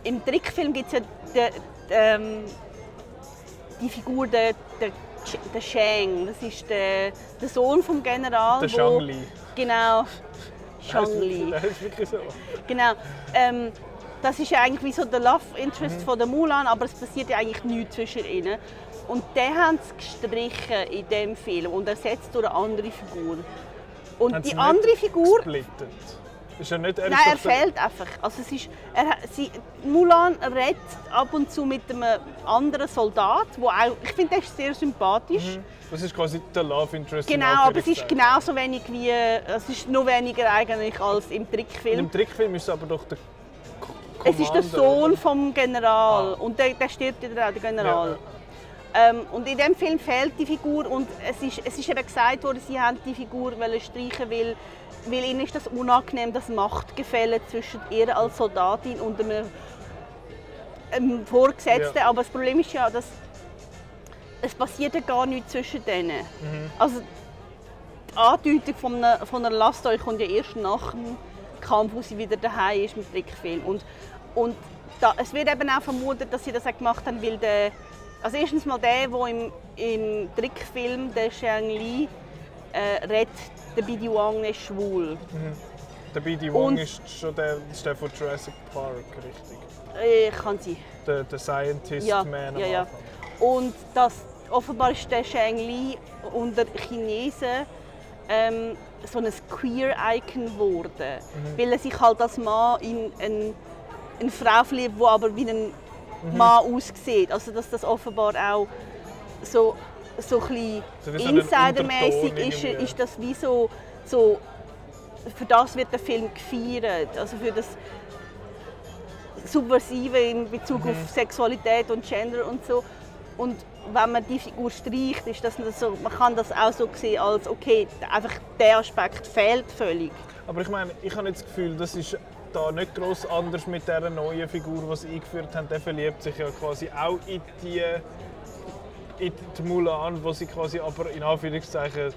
im 0.03 0.23
Trickfilm 0.23 0.71
gibt 0.71 0.87
es 0.87 0.93
ja 0.93 0.99
den, 1.33 1.53
ähm, 1.89 2.43
die 3.81 3.89
Figur 3.89 4.27
der, 4.27 4.53
der, 4.79 4.91
der 5.53 5.61
Shang. 5.61 6.27
Das 6.27 6.41
ist 6.41 6.69
der, 6.69 7.11
der 7.41 7.49
Sohn 7.49 7.83
vom 7.83 8.01
General. 8.03 8.59
Der 8.61 8.69
wo- 8.71 8.75
Shang 8.75 8.99
Li. 9.01 9.17
Genau. 9.55 10.03
Shang 10.81 11.19
Li. 11.19 11.51
Das 11.51 11.63
ist 11.71 11.81
wirklich 11.81 12.09
so. 12.09 12.17
Genau. 12.67 12.91
Ähm, 13.33 13.71
das 14.21 14.39
ist 14.39 14.49
ja 14.51 14.61
eigentlich 14.61 14.83
wie 14.83 14.91
so 14.91 15.05
der 15.05 15.19
Love 15.19 15.41
Interest 15.57 15.99
Mhm. 15.99 16.03
von 16.05 16.17
der 16.17 16.27
Mulan, 16.27 16.65
aber 16.67 16.85
es 16.85 16.93
passiert 16.93 17.29
ja 17.29 17.37
eigentlich 17.37 17.63
nichts 17.63 17.95
zwischen 17.95 18.25
ihnen. 18.25 18.57
Und 19.07 19.23
den 19.35 19.55
haben 19.57 19.77
sie 19.81 19.95
gestrichen 19.95 20.91
in 20.91 21.07
dem 21.07 21.35
Film 21.35 21.71
und 21.71 21.87
ersetzt 21.87 22.29
durch 22.33 22.45
eine 22.45 22.53
andere 22.55 22.91
Figur. 22.91 23.37
Und 24.19 24.33
Haben 24.33 24.41
die 24.43 24.55
andere 24.57 24.95
Figur 24.97 25.35
Gesplittet. 25.37 25.67
Ist 26.59 26.71
ja 26.71 26.77
nicht, 26.77 26.97
er 26.97 27.09
Nein, 27.09 27.19
er 27.31 27.37
fehlt 27.37 27.77
einfach. 27.77 28.07
Also 28.21 28.41
es 28.41 28.51
ist, 28.51 28.69
er, 28.93 29.17
sie, 29.31 29.51
Mulan 29.83 30.35
redet 30.41 30.77
ab 31.11 31.27
und 31.31 31.51
zu 31.51 31.65
mit 31.65 31.81
einem 31.89 32.03
anderen 32.45 32.87
Soldat, 32.87 33.47
wo 33.57 33.67
auch, 33.67 33.95
ich 34.03 34.11
finde, 34.13 34.29
der 34.35 34.39
ist 34.39 34.57
sehr 34.57 34.73
sympathisch. 34.73 35.59
Das 35.91 36.01
ist 36.01 36.15
quasi 36.15 36.41
der 36.53 36.63
Love 36.63 36.97
Interest. 36.97 37.29
in 37.29 37.39
Genau, 37.39 37.63
aber 37.65 37.79
es 37.79 37.87
ist 37.87 38.07
genauso 38.07 38.55
wenig 38.55 38.81
wie, 38.89 39.09
es 39.09 39.69
ist 39.69 39.87
noch 39.87 40.05
weniger 40.05 40.51
eigentlich 40.51 40.99
als 40.99 41.27
im 41.29 41.43
Und 41.43 41.51
Trickfilm. 41.51 41.99
Im 41.99 42.11
Trickfilm 42.11 42.55
ist 42.55 42.63
es 42.63 42.69
aber 42.69 42.85
doch 42.87 43.03
der 43.05 43.17
K 43.17 43.23
Es 44.23 44.39
ist 44.39 44.51
der 44.53 44.61
Commander, 44.63 44.77
Sohn 44.77 45.11
oder? 45.11 45.17
vom 45.17 45.53
General 45.53 46.33
Ah. 46.33 46.41
und 46.41 46.57
der, 46.57 46.73
der 46.73 46.89
stirbt 46.89 47.23
ja 47.23 47.29
auch, 47.29 47.53
der 47.53 47.61
General. 47.61 48.17
Ähm, 48.93 49.21
und 49.31 49.47
in 49.47 49.57
dem 49.57 49.75
Film 49.75 49.99
fehlt 49.99 50.33
die 50.39 50.45
Figur 50.45 50.89
und 50.89 51.07
es 51.29 51.41
ist, 51.41 51.61
es 51.65 51.77
ist 51.77 51.87
eben 51.87 52.03
gesagt 52.03 52.43
worden, 52.43 52.59
sie 52.67 52.79
haben 52.79 52.97
die 53.05 53.13
Figur 53.13 53.51
streichen, 53.53 54.29
weil, 54.29 54.55
weil 55.05 55.23
ihnen 55.23 55.41
ist 55.41 55.55
das 55.55 55.67
unangenehm, 55.67 56.33
das 56.33 56.49
Machtgefälle 56.49 57.39
zwischen 57.47 57.79
ihr 57.89 58.15
als 58.15 58.37
Soldatin 58.37 58.99
und 58.99 59.19
einem, 59.19 59.45
einem 60.91 61.25
Vorgesetzten. 61.25 61.97
Ja. 61.97 62.09
Aber 62.09 62.23
das 62.23 62.29
Problem 62.29 62.59
ist 62.59 62.73
ja, 62.73 62.89
dass 62.89 63.05
es 64.41 64.53
passiert 64.53 64.95
ja 64.95 65.01
gar 65.01 65.25
nichts 65.25 65.51
zwischen 65.51 65.83
denen. 65.85 66.19
Mhm. 66.19 66.71
Also 66.77 67.01
die 68.11 68.17
Andeutung 68.17 68.75
von 68.75 68.95
einer, 68.95 69.25
von 69.25 69.45
einer 69.45 69.73
Story 69.73 69.97
kommt 69.97 70.19
ja 70.19 70.27
erst 70.27 70.55
nach 70.55 70.91
dem 70.91 71.17
Kampf, 71.61 71.93
wo 71.93 72.01
sie 72.01 72.17
wieder 72.17 72.37
daheim 72.37 72.83
ist 72.83 72.97
mit 72.97 73.11
Trickfilm. 73.11 73.61
Und, 73.65 73.83
und 74.35 74.55
da, 74.99 75.13
es 75.17 75.33
wird 75.33 75.51
eben 75.51 75.69
auch 75.69 75.81
vermutet, 75.81 76.31
dass 76.31 76.43
sie 76.43 76.51
das 76.51 76.65
auch 76.65 76.77
gemacht 76.77 77.05
haben, 77.05 77.21
weil 77.21 77.37
der, 77.37 77.71
also 78.21 78.37
erstens 78.37 78.65
mal 78.65 78.79
der, 78.79 79.07
der 79.07 79.27
im, 79.27 79.51
im 79.75 80.29
Trickfilm, 80.35 81.13
der 81.13 81.31
Shang 81.31 81.67
Li, 81.67 82.07
äh, 82.73 83.05
redet, 83.05 83.29
der 83.77 83.83
Bidi 83.83 84.09
Wang 84.11 84.43
ist 84.43 84.59
schwul. 84.59 85.17
Der 86.15 86.21
B.D. 86.21 86.51
Wong 86.51 86.65
Und- 86.67 86.77
ist 86.79 87.01
schon 87.07 87.35
der, 87.35 87.57
ist 87.71 87.85
der 87.85 87.95
von 87.95 88.09
Jurassic 88.19 88.53
Park, 88.73 89.03
richtig. 89.17 89.57
Äh, 90.01 90.31
kann 90.31 90.57
sie. 90.59 90.77
Der, 91.05 91.23
der 91.23 91.37
Scientist 91.37 92.07
Ja, 92.07 92.23
Man 92.23 92.57
ja, 92.57 92.65
ja. 92.65 92.79
Anfang. 92.81 92.99
Und 93.39 93.73
das, 93.93 94.13
offenbar 94.49 94.91
ist 94.91 95.11
der 95.11 95.23
Shang 95.23 95.57
Li 95.57 95.97
unter 96.33 96.65
Chinesen 96.75 97.65
ähm, 98.29 98.75
so 99.11 99.19
ein 99.19 99.31
Queer-Icon 99.49 100.45
geworden. 100.45 100.91
Mhm. 100.97 101.57
Weil 101.59 101.71
er 101.73 101.79
sich 101.79 101.99
halt 101.99 102.19
als 102.19 102.37
Mann 102.37 102.81
in 102.81 103.11
eine, 103.19 103.53
eine 104.19 104.31
Frau 104.31 104.63
verliebt, 104.63 104.95
die 104.99 105.03
aber 105.05 105.35
wie 105.35 105.49
ein 105.49 105.71
Mann 106.35 106.73
aussieht. 106.73 107.31
Also 107.31 107.51
dass 107.51 107.69
das 107.69 107.83
offenbar 107.83 108.33
auch 108.35 108.67
so, 109.43 109.75
so 110.17 110.41
ein 110.41 110.47
bisschen 110.47 110.83
So 111.01 111.11
insidermäßig 111.11 112.37
ist, 112.47 112.63
ist 112.63 112.99
das 112.99 113.19
wie 113.19 113.33
so, 113.33 113.69
so 114.05 114.39
für 115.35 115.45
das 115.45 115.75
wird 115.75 115.91
der 115.91 115.99
Film 115.99 116.29
gefeiert. 116.33 117.17
Also 117.17 117.37
für 117.37 117.51
das 117.51 117.67
Subversive 119.45 120.17
in 120.17 120.49
Bezug 120.49 120.83
Mhm. 120.83 120.91
auf 120.91 121.09
Sexualität 121.09 121.89
und 121.91 122.07
Gender 122.07 122.45
und 122.47 122.65
so. 122.65 122.83
Und 123.37 123.55
wenn 123.93 124.11
man 124.11 124.25
die 124.27 124.39
Figur 124.39 124.69
streicht, 124.71 125.25
ist 125.27 125.43
das 125.43 125.55
so, 125.79 125.97
man 126.01 126.11
kann 126.11 126.35
das 126.35 126.51
auch 126.51 126.73
so 126.73 126.89
sehen 126.93 127.19
als 127.21 127.47
okay, 127.47 127.87
einfach 128.11 128.33
der 128.59 128.79
Aspekt 128.79 129.25
fehlt 129.27 129.71
völlig. 129.71 130.11
Aber 130.47 130.61
ich 130.61 130.69
meine, 130.69 130.91
ich 131.01 131.15
habe 131.15 131.27
jetzt 131.29 131.41
das 131.43 131.47
Gefühl, 131.47 131.77
das 131.77 131.95
ist 131.95 132.17
da 132.53 132.71
nicht 132.71 132.95
groß 132.95 133.27
anders 133.29 133.67
mit 133.67 133.87
der 133.87 134.09
neuen 134.09 134.47
Figur, 134.49 134.83
die 134.89 134.95
sie 134.95 135.07
eingeführt 135.09 135.55
haben. 135.55 135.67
Der 135.69 135.79
verliebt 135.79 136.23
sich 136.23 136.37
ja 136.37 136.47
quasi 136.49 136.89
auch 136.89 137.19
in 137.27 137.41
die, 137.61 137.81
in 139.19 139.33
die 139.57 139.61
Mulan, 139.63 140.23
wo 140.23 140.31
sie 140.31 140.45
quasi 140.45 140.79
aber 140.79 141.09
in 141.11 141.23
Anführungszeichen 141.23 142.13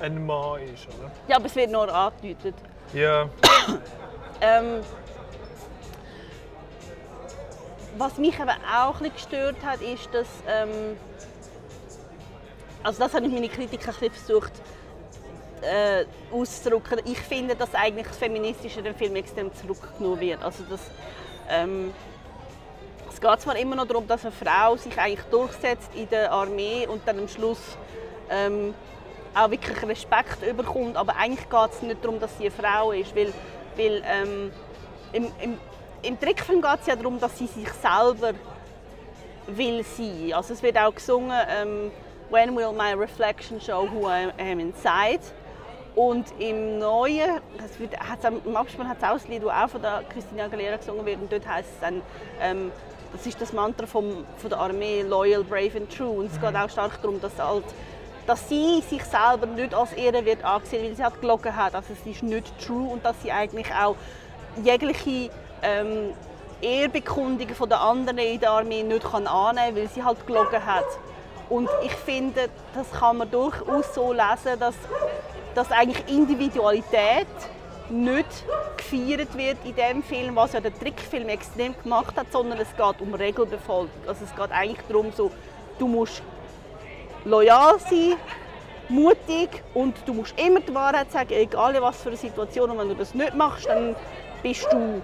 ein 0.00 0.26
Mann 0.26 0.62
ist, 0.62 0.86
oder? 0.98 1.10
Ja, 1.28 1.36
aber 1.36 1.46
es 1.46 1.56
wird 1.56 1.70
nur 1.70 1.92
angedeutet. 1.92 2.54
Ja, 2.92 3.28
Ähm, 4.40 4.80
was 7.98 8.16
mich 8.16 8.38
aber 8.40 8.54
auch 8.74 8.94
ein 9.00 9.10
bisschen 9.10 9.12
gestört 9.14 9.56
hat, 9.64 9.82
ist, 9.82 10.08
dass 10.14 10.26
ähm, 10.48 10.96
also 12.82 13.02
das 13.02 13.12
habe 13.12 13.26
ich 13.26 13.32
meine 13.32 13.48
Kritik 13.48 13.80
ein 13.86 13.94
bisschen 13.94 14.10
versucht 14.12 14.52
äh, 15.60 16.06
auszudrücken. 16.32 17.00
Ich 17.04 17.18
finde, 17.20 17.54
dass 17.54 17.74
eigentlich 17.74 18.06
das 18.06 18.16
Feministische 18.16 18.78
in 18.78 18.86
dem 18.86 18.94
Film 18.94 19.14
extrem 19.16 19.54
zurückgenommen 19.54 20.18
wird. 20.20 20.42
Also 20.42 20.64
dass, 20.64 20.80
ähm, 21.50 21.92
es 23.10 23.20
geht 23.20 23.40
zwar 23.40 23.56
immer 23.56 23.76
noch 23.76 23.86
darum, 23.86 24.06
dass 24.06 24.24
eine 24.24 24.32
Frau 24.32 24.76
sich 24.76 24.96
eigentlich 24.98 25.24
durchsetzt 25.30 25.90
in 25.94 26.08
der 26.08 26.32
Armee 26.32 26.86
und 26.86 27.06
dann 27.06 27.18
am 27.18 27.28
Schluss 27.28 27.58
ähm, 28.30 28.74
auch 29.34 29.50
wirklich 29.50 29.82
Respekt 29.82 30.42
überkommt, 30.48 30.96
aber 30.96 31.16
eigentlich 31.16 31.48
geht 31.48 31.72
es 31.72 31.82
nicht 31.82 32.04
darum, 32.04 32.20
dass 32.20 32.36
sie 32.38 32.44
eine 32.44 32.50
Frau 32.52 32.92
ist, 32.92 33.14
weil, 33.14 33.32
weil 33.76 34.02
ähm, 34.06 34.52
im, 35.12 35.24
im, 35.40 35.58
im 36.02 36.20
Trickfilm 36.20 36.62
geht 36.62 36.80
es 36.80 36.86
ja 36.86 36.96
darum, 36.96 37.18
dass 37.20 37.36
sie 37.36 37.46
sich 37.46 37.68
selber 37.72 38.32
will 39.46 39.84
sein. 39.84 40.32
Also 40.32 40.54
es 40.54 40.62
wird 40.62 40.78
auch 40.78 40.94
gesungen, 40.94 41.36
ähm, 41.48 41.90
When 42.30 42.54
will 42.54 42.72
my 42.72 42.92
reflection 42.92 43.60
show 43.60 43.88
who 43.90 44.06
I 44.06 44.30
am 44.38 44.60
inside? 44.60 45.20
Und 45.96 46.26
im 46.38 46.78
Neuen, 46.78 47.40
das 47.58 47.80
wird, 47.80 47.98
hat's, 47.98 48.24
im 48.24 48.56
Abspann 48.56 48.88
hat 48.88 48.98
es 48.98 49.02
auch 49.02 49.24
ein 49.24 49.30
Lied, 49.30 49.42
das 49.42 49.50
auch 49.50 49.68
von 49.68 49.82
der 49.82 50.04
Christina 50.08 50.44
Aguilera 50.44 50.76
gesungen 50.76 51.04
wird. 51.04 51.20
Und 51.20 51.32
dort 51.32 51.48
heißt 51.48 51.68
es 51.68 51.80
dann, 51.80 52.02
ähm, 52.40 52.70
das 53.12 53.26
ist 53.26 53.40
das 53.40 53.52
Mantra 53.52 53.86
vom, 53.86 54.24
von 54.36 54.50
der 54.50 54.58
Armee, 54.58 55.02
Loyal, 55.02 55.44
Brave 55.44 55.78
and 55.78 55.94
True. 55.94 56.10
Und 56.10 56.26
es 56.26 56.40
geht 56.40 56.54
auch 56.54 56.70
stark 56.70 57.00
darum, 57.02 57.20
dass, 57.20 57.38
halt, 57.38 57.64
dass 58.26 58.48
sie 58.48 58.82
sich 58.88 59.02
selber 59.04 59.46
nicht 59.46 59.74
als 59.74 59.92
Ehre 59.92 60.24
wird 60.24 60.44
angesehen, 60.44 60.84
weil 60.84 60.96
sie 60.96 61.02
halt 61.02 61.20
gelogen 61.20 61.54
hat. 61.54 61.74
Also 61.74 61.92
es 61.92 62.10
ist 62.10 62.22
nicht 62.22 62.46
true 62.64 62.88
und 62.88 63.04
dass 63.04 63.20
sie 63.22 63.32
eigentlich 63.32 63.72
auch 63.74 63.96
jegliche 64.62 65.30
ähm, 65.62 66.12
Ehrbekundungen 66.60 67.54
von 67.54 67.68
der 67.68 67.80
anderen 67.80 68.18
in 68.18 68.40
der 68.40 68.50
Armee 68.50 68.82
nicht 68.82 69.02
kann 69.02 69.26
annehmen 69.26 69.66
kann, 69.66 69.76
weil 69.76 69.88
sie 69.88 70.04
halt 70.04 70.26
gelogen 70.26 70.64
hat. 70.64 70.86
Und 71.48 71.68
ich 71.84 71.92
finde, 71.92 72.48
das 72.74 72.90
kann 72.92 73.18
man 73.18 73.30
durchaus 73.30 73.92
so 73.94 74.12
lesen, 74.12 74.58
dass, 74.60 74.76
dass 75.54 75.72
eigentlich 75.72 76.08
Individualität 76.08 77.26
nicht 77.90 78.44
gefeiert 78.76 79.36
wird 79.36 79.58
in 79.64 79.74
dem 79.74 80.02
Film, 80.02 80.36
was 80.36 80.52
ja 80.52 80.60
der 80.60 80.76
Trickfilm 80.78 81.28
extrem 81.28 81.74
gemacht 81.82 82.16
hat, 82.16 82.30
sondern 82.32 82.58
es 82.58 82.68
geht 82.76 83.00
um 83.00 83.14
Regelbefolgung. 83.14 83.90
Also 84.06 84.24
es 84.24 84.34
geht 84.34 84.52
eigentlich 84.52 84.86
darum, 84.88 85.12
so, 85.12 85.30
du 85.78 85.86
musst 85.86 86.22
loyal 87.24 87.78
sein, 87.78 88.14
mutig 88.88 89.62
und 89.74 89.96
du 90.06 90.14
musst 90.14 90.38
immer 90.40 90.60
die 90.60 90.74
Wahrheit 90.74 91.10
sagen, 91.12 91.32
egal 91.32 91.74
in 91.74 91.82
was 91.82 92.02
für 92.02 92.08
eine 92.08 92.18
Situation. 92.18 92.70
Und 92.70 92.78
wenn 92.78 92.88
du 92.88 92.94
das 92.94 93.14
nicht 93.14 93.34
machst, 93.34 93.66
dann 93.66 93.94
bist 94.42 94.66
du 94.72 95.00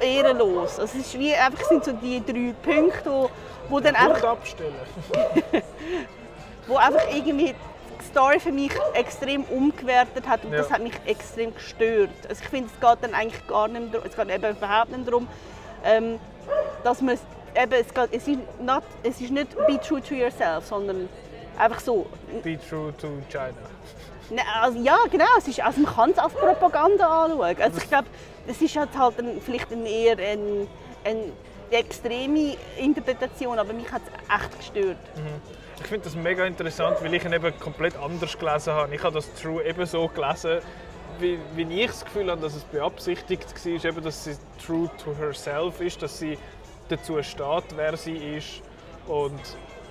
ehrenlos. 0.00 0.78
Also 0.78 0.98
es 0.98 1.06
ist 1.06 1.18
wie, 1.18 1.34
einfach 1.34 1.64
sind 1.64 1.84
so 1.84 1.92
die 1.92 2.24
drei 2.24 2.54
Punkte, 2.62 3.10
wo, 3.10 3.30
wo 3.68 3.80
dann 3.80 3.94
einfach... 3.94 4.30
abstellen. 4.30 4.74
wo 6.66 6.76
einfach 6.76 7.02
irgendwie 7.14 7.54
Story 8.08 8.40
für 8.40 8.52
mich 8.52 8.72
extrem 8.94 9.44
umgewertet 9.44 10.26
hat 10.28 10.44
und 10.44 10.52
Ja. 10.52 10.58
das 10.58 10.70
hat 10.70 10.82
mich 10.82 10.94
extrem 11.06 11.54
gestört. 11.54 12.10
Also 12.28 12.42
ich 12.42 12.48
finde, 12.48 12.70
es 12.74 12.80
geht 12.80 12.98
dann 13.02 13.14
eigentlich 13.14 13.46
gar 13.46 13.68
nicht 13.68 13.94
darum, 13.94 14.06
es 14.08 14.16
geht 14.16 14.30
eben 14.30 14.56
überhaupt 14.56 14.90
nicht 14.96 15.06
darum, 15.06 15.28
ähm, 15.84 16.18
dass 16.84 17.00
man, 17.00 17.18
eben, 17.54 17.72
es, 17.72 17.94
geht, 17.94 18.08
es, 18.12 18.28
ist 18.28 18.40
not, 18.60 18.82
es 19.02 19.20
ist 19.20 19.30
nicht 19.30 19.56
be 19.66 19.80
true 19.80 20.02
to 20.02 20.14
yourself, 20.14 20.66
sondern 20.66 21.08
einfach 21.58 21.80
so. 21.80 22.06
Be 22.42 22.58
true 22.68 22.92
to 23.00 23.08
China. 23.30 23.52
Ne, 24.30 24.42
Also, 24.60 24.78
ja, 24.78 24.96
genau. 25.10 25.24
Es 25.38 25.48
ist, 25.48 25.60
also 25.60 25.80
man 25.80 25.94
kann 25.94 26.10
es 26.10 26.18
als 26.18 26.32
Propaganda 26.34 27.24
anschauen. 27.24 27.56
Also 27.60 27.78
ich 27.78 27.88
glaube, 27.88 28.08
es 28.46 28.60
ist 28.60 28.76
halt, 28.76 28.90
halt 28.98 29.18
ein, 29.18 29.40
vielleicht 29.40 29.70
ein 29.72 29.86
eher 29.86 30.18
eine 30.18 30.66
ein 31.04 31.32
extreme 31.70 32.56
Interpretation, 32.78 33.58
aber 33.58 33.72
mich 33.72 33.90
hat 33.90 34.02
es 34.06 34.34
echt 34.34 34.58
gestört. 34.58 34.96
Ich 35.80 35.86
finde 35.86 36.04
das 36.04 36.16
mega 36.16 36.44
interessant, 36.44 36.98
weil 37.02 37.14
ich 37.14 37.24
ihn 37.24 37.32
eben 37.32 37.58
komplett 37.60 37.96
anders 37.96 38.36
gelesen 38.38 38.72
habe. 38.72 38.94
Ich 38.94 39.02
habe 39.02 39.14
das 39.14 39.32
True 39.34 39.64
eben 39.64 39.86
so 39.86 40.08
gelesen, 40.08 40.60
wie, 41.20 41.38
wie 41.54 41.82
ich 41.82 41.86
das 41.86 42.04
Gefühl 42.04 42.30
habe, 42.30 42.40
dass 42.40 42.54
es 42.54 42.64
beabsichtigt 42.64 43.46
war, 43.54 43.84
eben, 43.84 44.04
dass 44.04 44.24
sie 44.24 44.36
true 44.64 44.90
to 45.02 45.14
herself 45.16 45.80
ist, 45.80 46.02
dass 46.02 46.18
sie 46.18 46.38
dazu 46.88 47.22
steht, 47.22 47.64
wer 47.76 47.96
sie 47.96 48.16
ist 48.16 48.62
und 49.06 49.40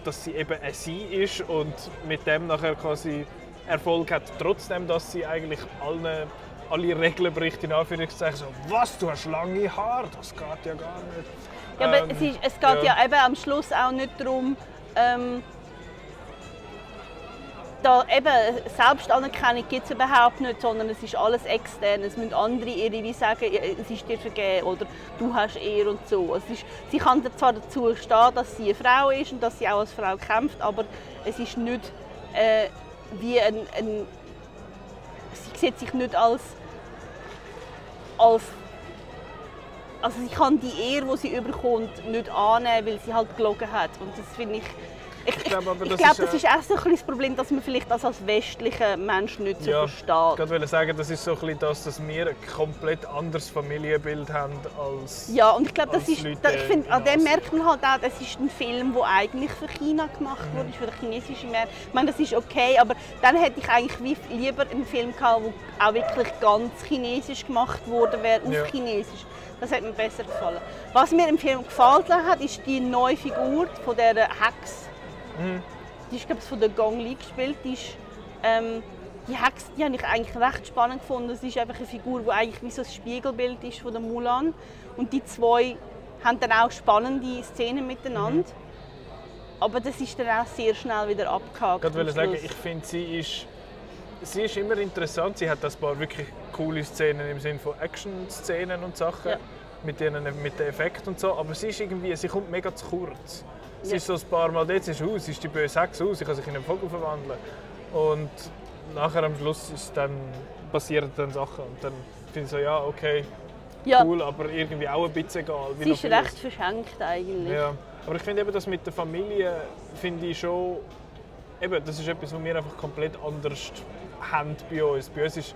dass 0.04 0.24
sie 0.24 0.32
eben 0.32 0.62
ein 0.62 0.74
Sie 0.74 1.00
ist 1.00 1.42
und 1.42 1.74
mit 2.08 2.26
dem 2.26 2.48
nachher 2.48 2.76
quasi 2.76 3.26
Erfolg 3.68 4.12
hat, 4.12 4.24
trotzdem, 4.40 4.88
dass 4.88 5.12
sie 5.12 5.26
eigentlich 5.26 5.60
allen, 5.82 6.28
alle 6.70 6.98
Regeln 6.98 7.34
bricht, 7.34 7.64
in 7.64 7.74
Anführungszeichen, 7.74 8.38
so 8.38 8.46
«Was, 8.70 8.98
du 8.98 9.10
hast 9.12 9.26
lange 9.26 9.76
Haare? 9.76 10.08
Das 10.16 10.32
geht 10.32 10.42
ja 10.64 10.74
gar 10.76 11.02
nicht!» 11.16 11.28
Ja, 11.80 11.88
aber 11.88 11.98
Ähm, 12.04 12.10
es, 12.12 12.22
ist, 12.22 12.40
es 12.42 12.54
geht 12.54 12.84
ja. 12.84 13.04
eben 13.04 13.14
am 13.14 13.36
Schluss 13.36 13.72
auch 13.74 13.92
nicht 13.92 14.12
darum, 14.18 14.56
ähm, 14.96 15.44
da 17.84 18.06
eben 18.16 18.58
Selbstanerkennung 18.76 19.68
gibt 19.70 19.86
es 19.86 19.92
überhaupt 19.92 20.42
nicht, 20.42 20.62
sondern 20.62 20.90
es 20.90 21.02
ist 21.04 21.16
alles 21.16 21.46
extern. 21.46 22.02
Es 22.02 22.18
müssen 22.18 22.34
andere 22.34 22.70
irgendwie 22.70 23.14
sagen, 23.14 23.52
ja, 23.52 23.62
es 23.62 23.90
ist 23.90 24.08
dir 24.08 24.18
vergeben 24.18 24.66
oder 24.66 24.86
du 25.20 25.34
hast 25.34 25.58
eher 25.58 25.88
und 25.88 26.08
so. 26.08 26.36
Es 26.36 26.50
ist, 26.50 26.66
sie 26.92 26.98
kann 26.98 27.24
zwar 27.38 27.54
dazu 27.54 27.96
stehen, 27.96 28.36
dass 28.36 28.58
sie 28.58 28.66
eine 28.66 28.76
Frau 28.76 29.10
ist 29.10 29.32
und 29.32 29.44
dass 29.44 29.60
sie 29.60 29.68
auch 29.68 29.80
als 29.80 29.94
Frau 29.94 30.18
kämpft, 30.18 30.60
aber 30.62 30.86
es 31.26 31.38
ist 31.40 31.58
nicht 31.58 31.92
äh, 32.34 32.68
wie 33.20 33.40
ein, 33.40 33.56
ein 33.78 34.08
sie 35.34 35.58
sieht 35.58 35.80
sich 35.80 35.94
nicht 35.94 36.16
als 36.16 36.42
als 38.18 38.44
also 40.02 40.20
sie 40.22 40.34
kann 40.34 40.60
die 40.60 40.94
Ehre, 40.94 41.08
die 41.14 41.18
sie 41.18 41.36
überkommt, 41.36 42.06
nicht 42.08 42.30
annehmen, 42.30 42.88
weil 42.88 43.00
sie 43.00 43.14
halt 43.14 43.36
gelogen 43.36 43.72
hat. 43.72 43.90
Und 44.00 44.12
das 44.18 44.26
finde 44.36 44.58
ich... 44.58 44.64
Ich, 45.30 45.36
ich, 45.36 45.44
glaube 45.44 45.70
aber, 45.72 45.84
ich 45.86 45.92
das 45.92 46.00
ist, 46.12 46.20
das 46.20 46.34
äh, 46.34 46.38
ist 46.38 46.46
auch 46.48 46.62
so 46.62 46.76
ein 46.86 46.92
das 46.92 47.04
Problem, 47.04 47.36
dass 47.36 47.52
man 47.52 47.62
vielleicht 47.62 47.92
das 47.92 48.06
als 48.06 48.26
westlicher 48.26 48.96
Mensch 48.96 49.40
nicht 49.40 49.62
so 49.62 49.70
Ja, 49.70 49.84
ich 49.84 49.92
versteht. 49.92 50.50
wollte 50.50 50.68
sagen, 50.68 50.96
das 50.96 51.10
ist 51.10 51.22
so 51.22 51.32
ein 51.34 51.40
bisschen 51.40 51.60
das, 51.60 51.84
dass 51.84 52.08
wir 52.08 52.28
ein 52.30 52.36
komplett 52.56 53.06
anderes 53.06 53.50
Familienbild 53.50 54.32
haben 54.32 54.54
als... 54.80 55.30
Ja, 55.34 55.52
und 55.52 55.68
ich 55.68 55.74
glaube, 55.74 55.92
das 55.92 56.08
ist, 56.08 56.24
Leute 56.24 56.40
ich 56.56 56.62
finde, 56.62 56.90
an 56.90 57.04
dem 57.04 57.24
merkt 57.24 57.52
man 57.52 57.66
halt 57.68 57.84
auch, 57.84 58.00
das 58.02 58.22
ist 58.22 58.40
ein 58.40 58.50
Film, 58.50 58.94
der 58.94 59.04
eigentlich 59.04 59.52
für 59.52 59.68
China 59.68 60.08
gemacht 60.18 60.38
Mhm. 60.54 60.58
wurde, 60.60 60.70
für 60.74 60.86
den 60.86 60.94
chinesischen 61.02 61.52
Markt. 61.52 61.70
Ich 61.88 61.94
meine, 61.94 62.10
das 62.12 62.20
ist 62.22 62.34
okay, 62.34 62.78
aber 62.80 62.96
dann 63.22 63.36
hätte 63.36 63.60
ich 63.60 63.70
eigentlich 63.70 64.18
lieber 64.30 64.62
einen 64.70 64.86
Film 64.86 65.14
gehabt, 65.14 65.42
der 65.80 65.88
auch 65.88 65.94
wirklich 65.94 66.28
ganz 66.40 66.72
chinesisch 66.88 67.46
gemacht 67.46 67.86
worden 67.88 68.24
wäre, 68.24 68.42
auf 68.46 68.54
Ja. 68.54 68.64
Chinesisch. 68.66 69.26
Das 69.60 69.72
hat 69.72 69.82
mir 69.82 69.92
besser 69.92 70.24
gefallen. 70.24 70.60
Was 70.94 71.12
mir 71.12 71.28
im 71.28 71.38
Film 71.38 71.64
gefallen 71.64 72.06
hat, 72.30 72.40
ist 72.40 72.62
die 72.66 72.80
neue 72.80 73.18
Figur 73.18 73.68
von 73.84 73.96
der 73.98 74.16
Hex. 74.16 74.87
Mhm. 75.40 75.62
Die 76.12 76.16
ist, 76.16 76.26
glaube 76.26 76.42
ich, 76.42 76.48
von 76.48 76.60
der 76.60 76.70
Gong 76.70 77.00
Li 77.00 77.16
gespielt. 77.16 77.58
Die, 77.64 77.74
ist, 77.74 77.98
ähm, 78.44 78.82
die 79.28 79.36
Hex 79.36 79.66
die 79.78 79.84
habe 79.84 79.96
ich 79.96 80.04
eigentlich 80.06 80.36
recht 80.36 80.68
spannend 80.68 81.02
gefunden. 81.02 81.30
Es 81.32 81.44
ist 81.44 81.58
einfach 81.58 81.76
eine 81.76 81.86
Figur, 81.86 82.22
die 82.22 82.32
eigentlich 82.32 82.64
wie 82.64 82.72
so 82.72 82.82
ein 82.82 82.88
Spiegelbild 82.88 83.64
ist 83.64 83.80
von 83.80 83.92
der 83.92 84.02
Mulan. 84.02 84.54
Und 84.96 85.12
die 85.12 85.24
zwei 85.26 85.76
haben 86.24 86.40
dann 86.40 86.52
auch 86.52 86.72
spannende 86.72 87.44
Szenen 87.44 87.86
miteinander. 87.86 88.50
Aber 89.60 89.80
das 89.80 90.00
ist 90.00 90.18
dann 90.20 90.28
auch 90.28 90.46
sehr 90.46 90.76
schnell 90.76 91.10
wieder 91.10 91.32
abgehakt. 91.32 91.84
Ich 91.84 91.94
wollte 91.94 92.12
sagen, 92.12 92.34
ich 92.34 92.52
finde, 92.52 92.86
sie 92.86 93.20
ist, 93.20 93.46
sie 94.22 94.44
ist 94.44 94.56
immer 94.56 94.78
interessant. 94.78 95.38
Sie 95.40 95.50
hat 95.50 95.64
ein 95.66 95.72
paar 95.82 95.98
wirklich 96.00 96.28
coole 96.52 96.84
Szenen 96.84 97.30
im 97.30 97.40
Sinne 97.40 97.60
von 97.60 97.74
Action-Szenen 97.80 98.84
und 98.84 98.96
Sachen. 98.96 99.32
Ja. 99.32 99.38
Mit, 99.84 100.02
ihren, 100.02 100.24
mit 100.42 100.60
den 100.60 100.68
Effekten 100.68 101.10
und 101.10 101.20
so. 101.20 101.36
Aber 101.36 101.54
sie 101.54 101.68
ist 101.68 101.80
irgendwie, 101.80 102.16
sie 102.16 102.28
kommt 102.28 102.50
mega 102.50 102.74
zu 102.76 102.86
kurz. 102.88 103.44
Sie 103.84 103.92
Ja. 103.92 103.98
ist 103.98 104.08
so 104.08 104.14
ein 104.14 104.22
paar 104.30 104.52
Mal 104.52 104.66
sie 104.82 104.92
ist 104.92 105.02
aus, 105.02 105.28
ist 105.28 105.44
die 105.44 105.48
böse 105.48 105.80
Hex 105.82 106.02
aus, 106.02 106.20
sie 106.20 106.26
kann 106.26 106.36
sich 106.36 106.48
in 106.48 106.56
einen 106.56 106.64
Vogel 106.66 106.90
verwandeln. 106.90 107.38
Und 107.94 108.30
nachher 108.96 109.24
am 109.24 109.36
Schluss 109.38 109.70
ist 109.74 109.96
dann, 109.96 110.12
passieren 110.72 111.12
dann 111.16 111.32
Sachen. 111.32 111.64
Und 111.64 111.84
dann 111.84 111.94
finde 112.34 112.46
ich 112.46 112.52
so, 112.52 112.58
ja, 112.58 112.84
okay, 112.84 113.24
ja, 113.86 114.04
cool, 114.04 114.22
aber 114.22 114.50
irgendwie 114.50 114.88
auch 114.90 115.06
ein 115.06 115.12
bisschen 115.14 115.42
egal. 115.42 115.68
sie 115.80 115.90
ist 115.92 116.02
vieles. 116.02 116.20
recht 116.20 116.40
verschenkt 116.40 117.02
eigentlich. 117.02 117.54
Ja, 117.54 117.74
aber 118.06 118.16
ich 118.16 118.22
finde 118.22 118.42
eben, 118.42 118.52
das 118.52 118.68
mit 118.68 118.86
der 118.86 118.94
Familie 118.94 119.54
finde 120.02 120.26
ich 120.28 120.40
schon, 120.40 120.78
eben, 121.62 121.84
das 121.86 122.00
ist 122.00 122.08
etwas, 122.08 122.34
was 122.34 122.44
wir 122.44 122.56
einfach 122.58 122.76
komplett 122.78 123.14
anders 123.26 123.72
haben 124.32 124.56
bei 124.70 124.84
uns. 124.84 125.10
Bei 125.10 125.24
uns 125.24 125.38
ist, 125.38 125.56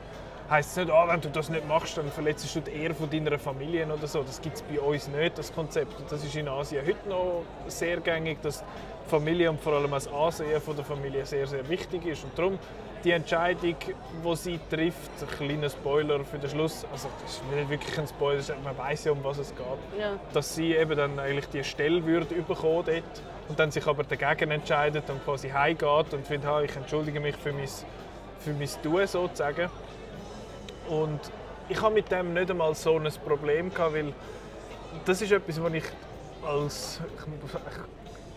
heisst 0.52 0.72
es 0.72 0.78
nicht, 0.86 0.92
ah, 0.92 1.08
wenn 1.08 1.22
du 1.22 1.30
das 1.30 1.50
nicht 1.50 1.68
machst, 1.68 1.98
dann 1.98 2.12
verletzt 2.12 2.54
du 2.56 2.60
die 2.60 2.72
Ehre 2.72 2.94
von 2.94 3.10
deiner 3.10 3.40
Familie 3.40 3.88
oder 3.88 4.06
so. 4.06 4.22
Das 4.22 4.42
gibt 4.42 4.58
es 4.58 4.62
bei 4.62 4.80
uns 4.80 5.08
nicht, 5.08 5.38
das 5.38 5.52
Konzept. 5.54 5.98
Und 6.00 6.12
das 6.12 6.24
ist 6.24 6.36
in 6.36 6.48
Asien 6.48 6.86
heute 6.86 7.10
noch 7.10 7.44
sehr 7.68 8.02
gängig, 8.02 8.42
dass 8.42 8.60
die 8.60 9.10
Familie 9.10 9.50
und 9.50 9.60
vor 9.62 9.74
allem 9.74 9.92
das 9.92 10.08
Ansehen 10.12 10.62
von 10.62 10.76
der 10.76 10.86
Familie 10.86 11.26
sehr, 11.26 11.48
sehr 11.48 11.68
wichtig 11.70 12.06
ist. 12.06 12.24
Und 12.26 12.38
darum 12.38 12.60
die 13.04 13.12
Entscheidung, 13.12 13.76
die 13.82 14.36
sie 14.36 14.60
trifft, 14.70 15.10
ein 15.22 15.28
kleiner 15.48 15.70
Spoiler 15.70 16.24
für 16.24 16.38
den 16.38 16.50
Schluss, 16.50 16.86
also 16.92 17.10
das 17.24 17.34
ist 17.34 17.44
nicht 17.52 17.70
wirklich 17.70 17.98
ein 17.98 18.08
Spoiler, 18.08 18.44
man 18.64 18.78
weiß 18.78 19.06
ja, 19.06 19.12
um 19.14 19.24
was 19.24 19.40
es 19.40 19.56
geht 19.56 19.66
Ja. 20.00 20.12
dass 20.34 20.54
sie 20.54 20.76
eben 20.76 20.96
dann 20.96 21.18
eigentlich 21.18 21.48
die 21.48 21.64
Stelle 21.64 22.06
würde 22.06 22.36
bekommen 22.36 22.84
dort 22.86 23.22
und 23.50 23.60
dann 23.60 23.72
sich 23.72 23.88
aber 23.88 24.04
dagegen 24.04 24.52
entscheidet 24.52 25.10
und 25.10 25.24
quasi 25.26 25.50
heimgeht 25.50 26.14
und 26.14 26.28
findet, 26.28 26.70
ich 26.70 26.76
entschuldige 26.76 27.20
mich 27.20 27.36
für 27.38 27.52
mein, 27.52 27.68
für 27.68 28.54
mein 28.54 28.70
Tun 28.84 29.08
sozusagen. 29.08 29.70
Und 30.90 31.20
ich 31.70 31.82
habe 31.82 31.94
mit 31.94 32.12
dem 32.12 32.34
nicht 32.34 32.52
einmal 32.52 32.76
so 32.76 32.98
ein 32.98 33.10
Problem 33.26 33.74
gehabt, 33.74 33.94
weil 33.94 34.14
das 35.06 35.22
ist 35.22 35.32
etwas, 35.32 35.62
was 35.62 35.74
ich 35.74 35.84
als, 36.46 37.00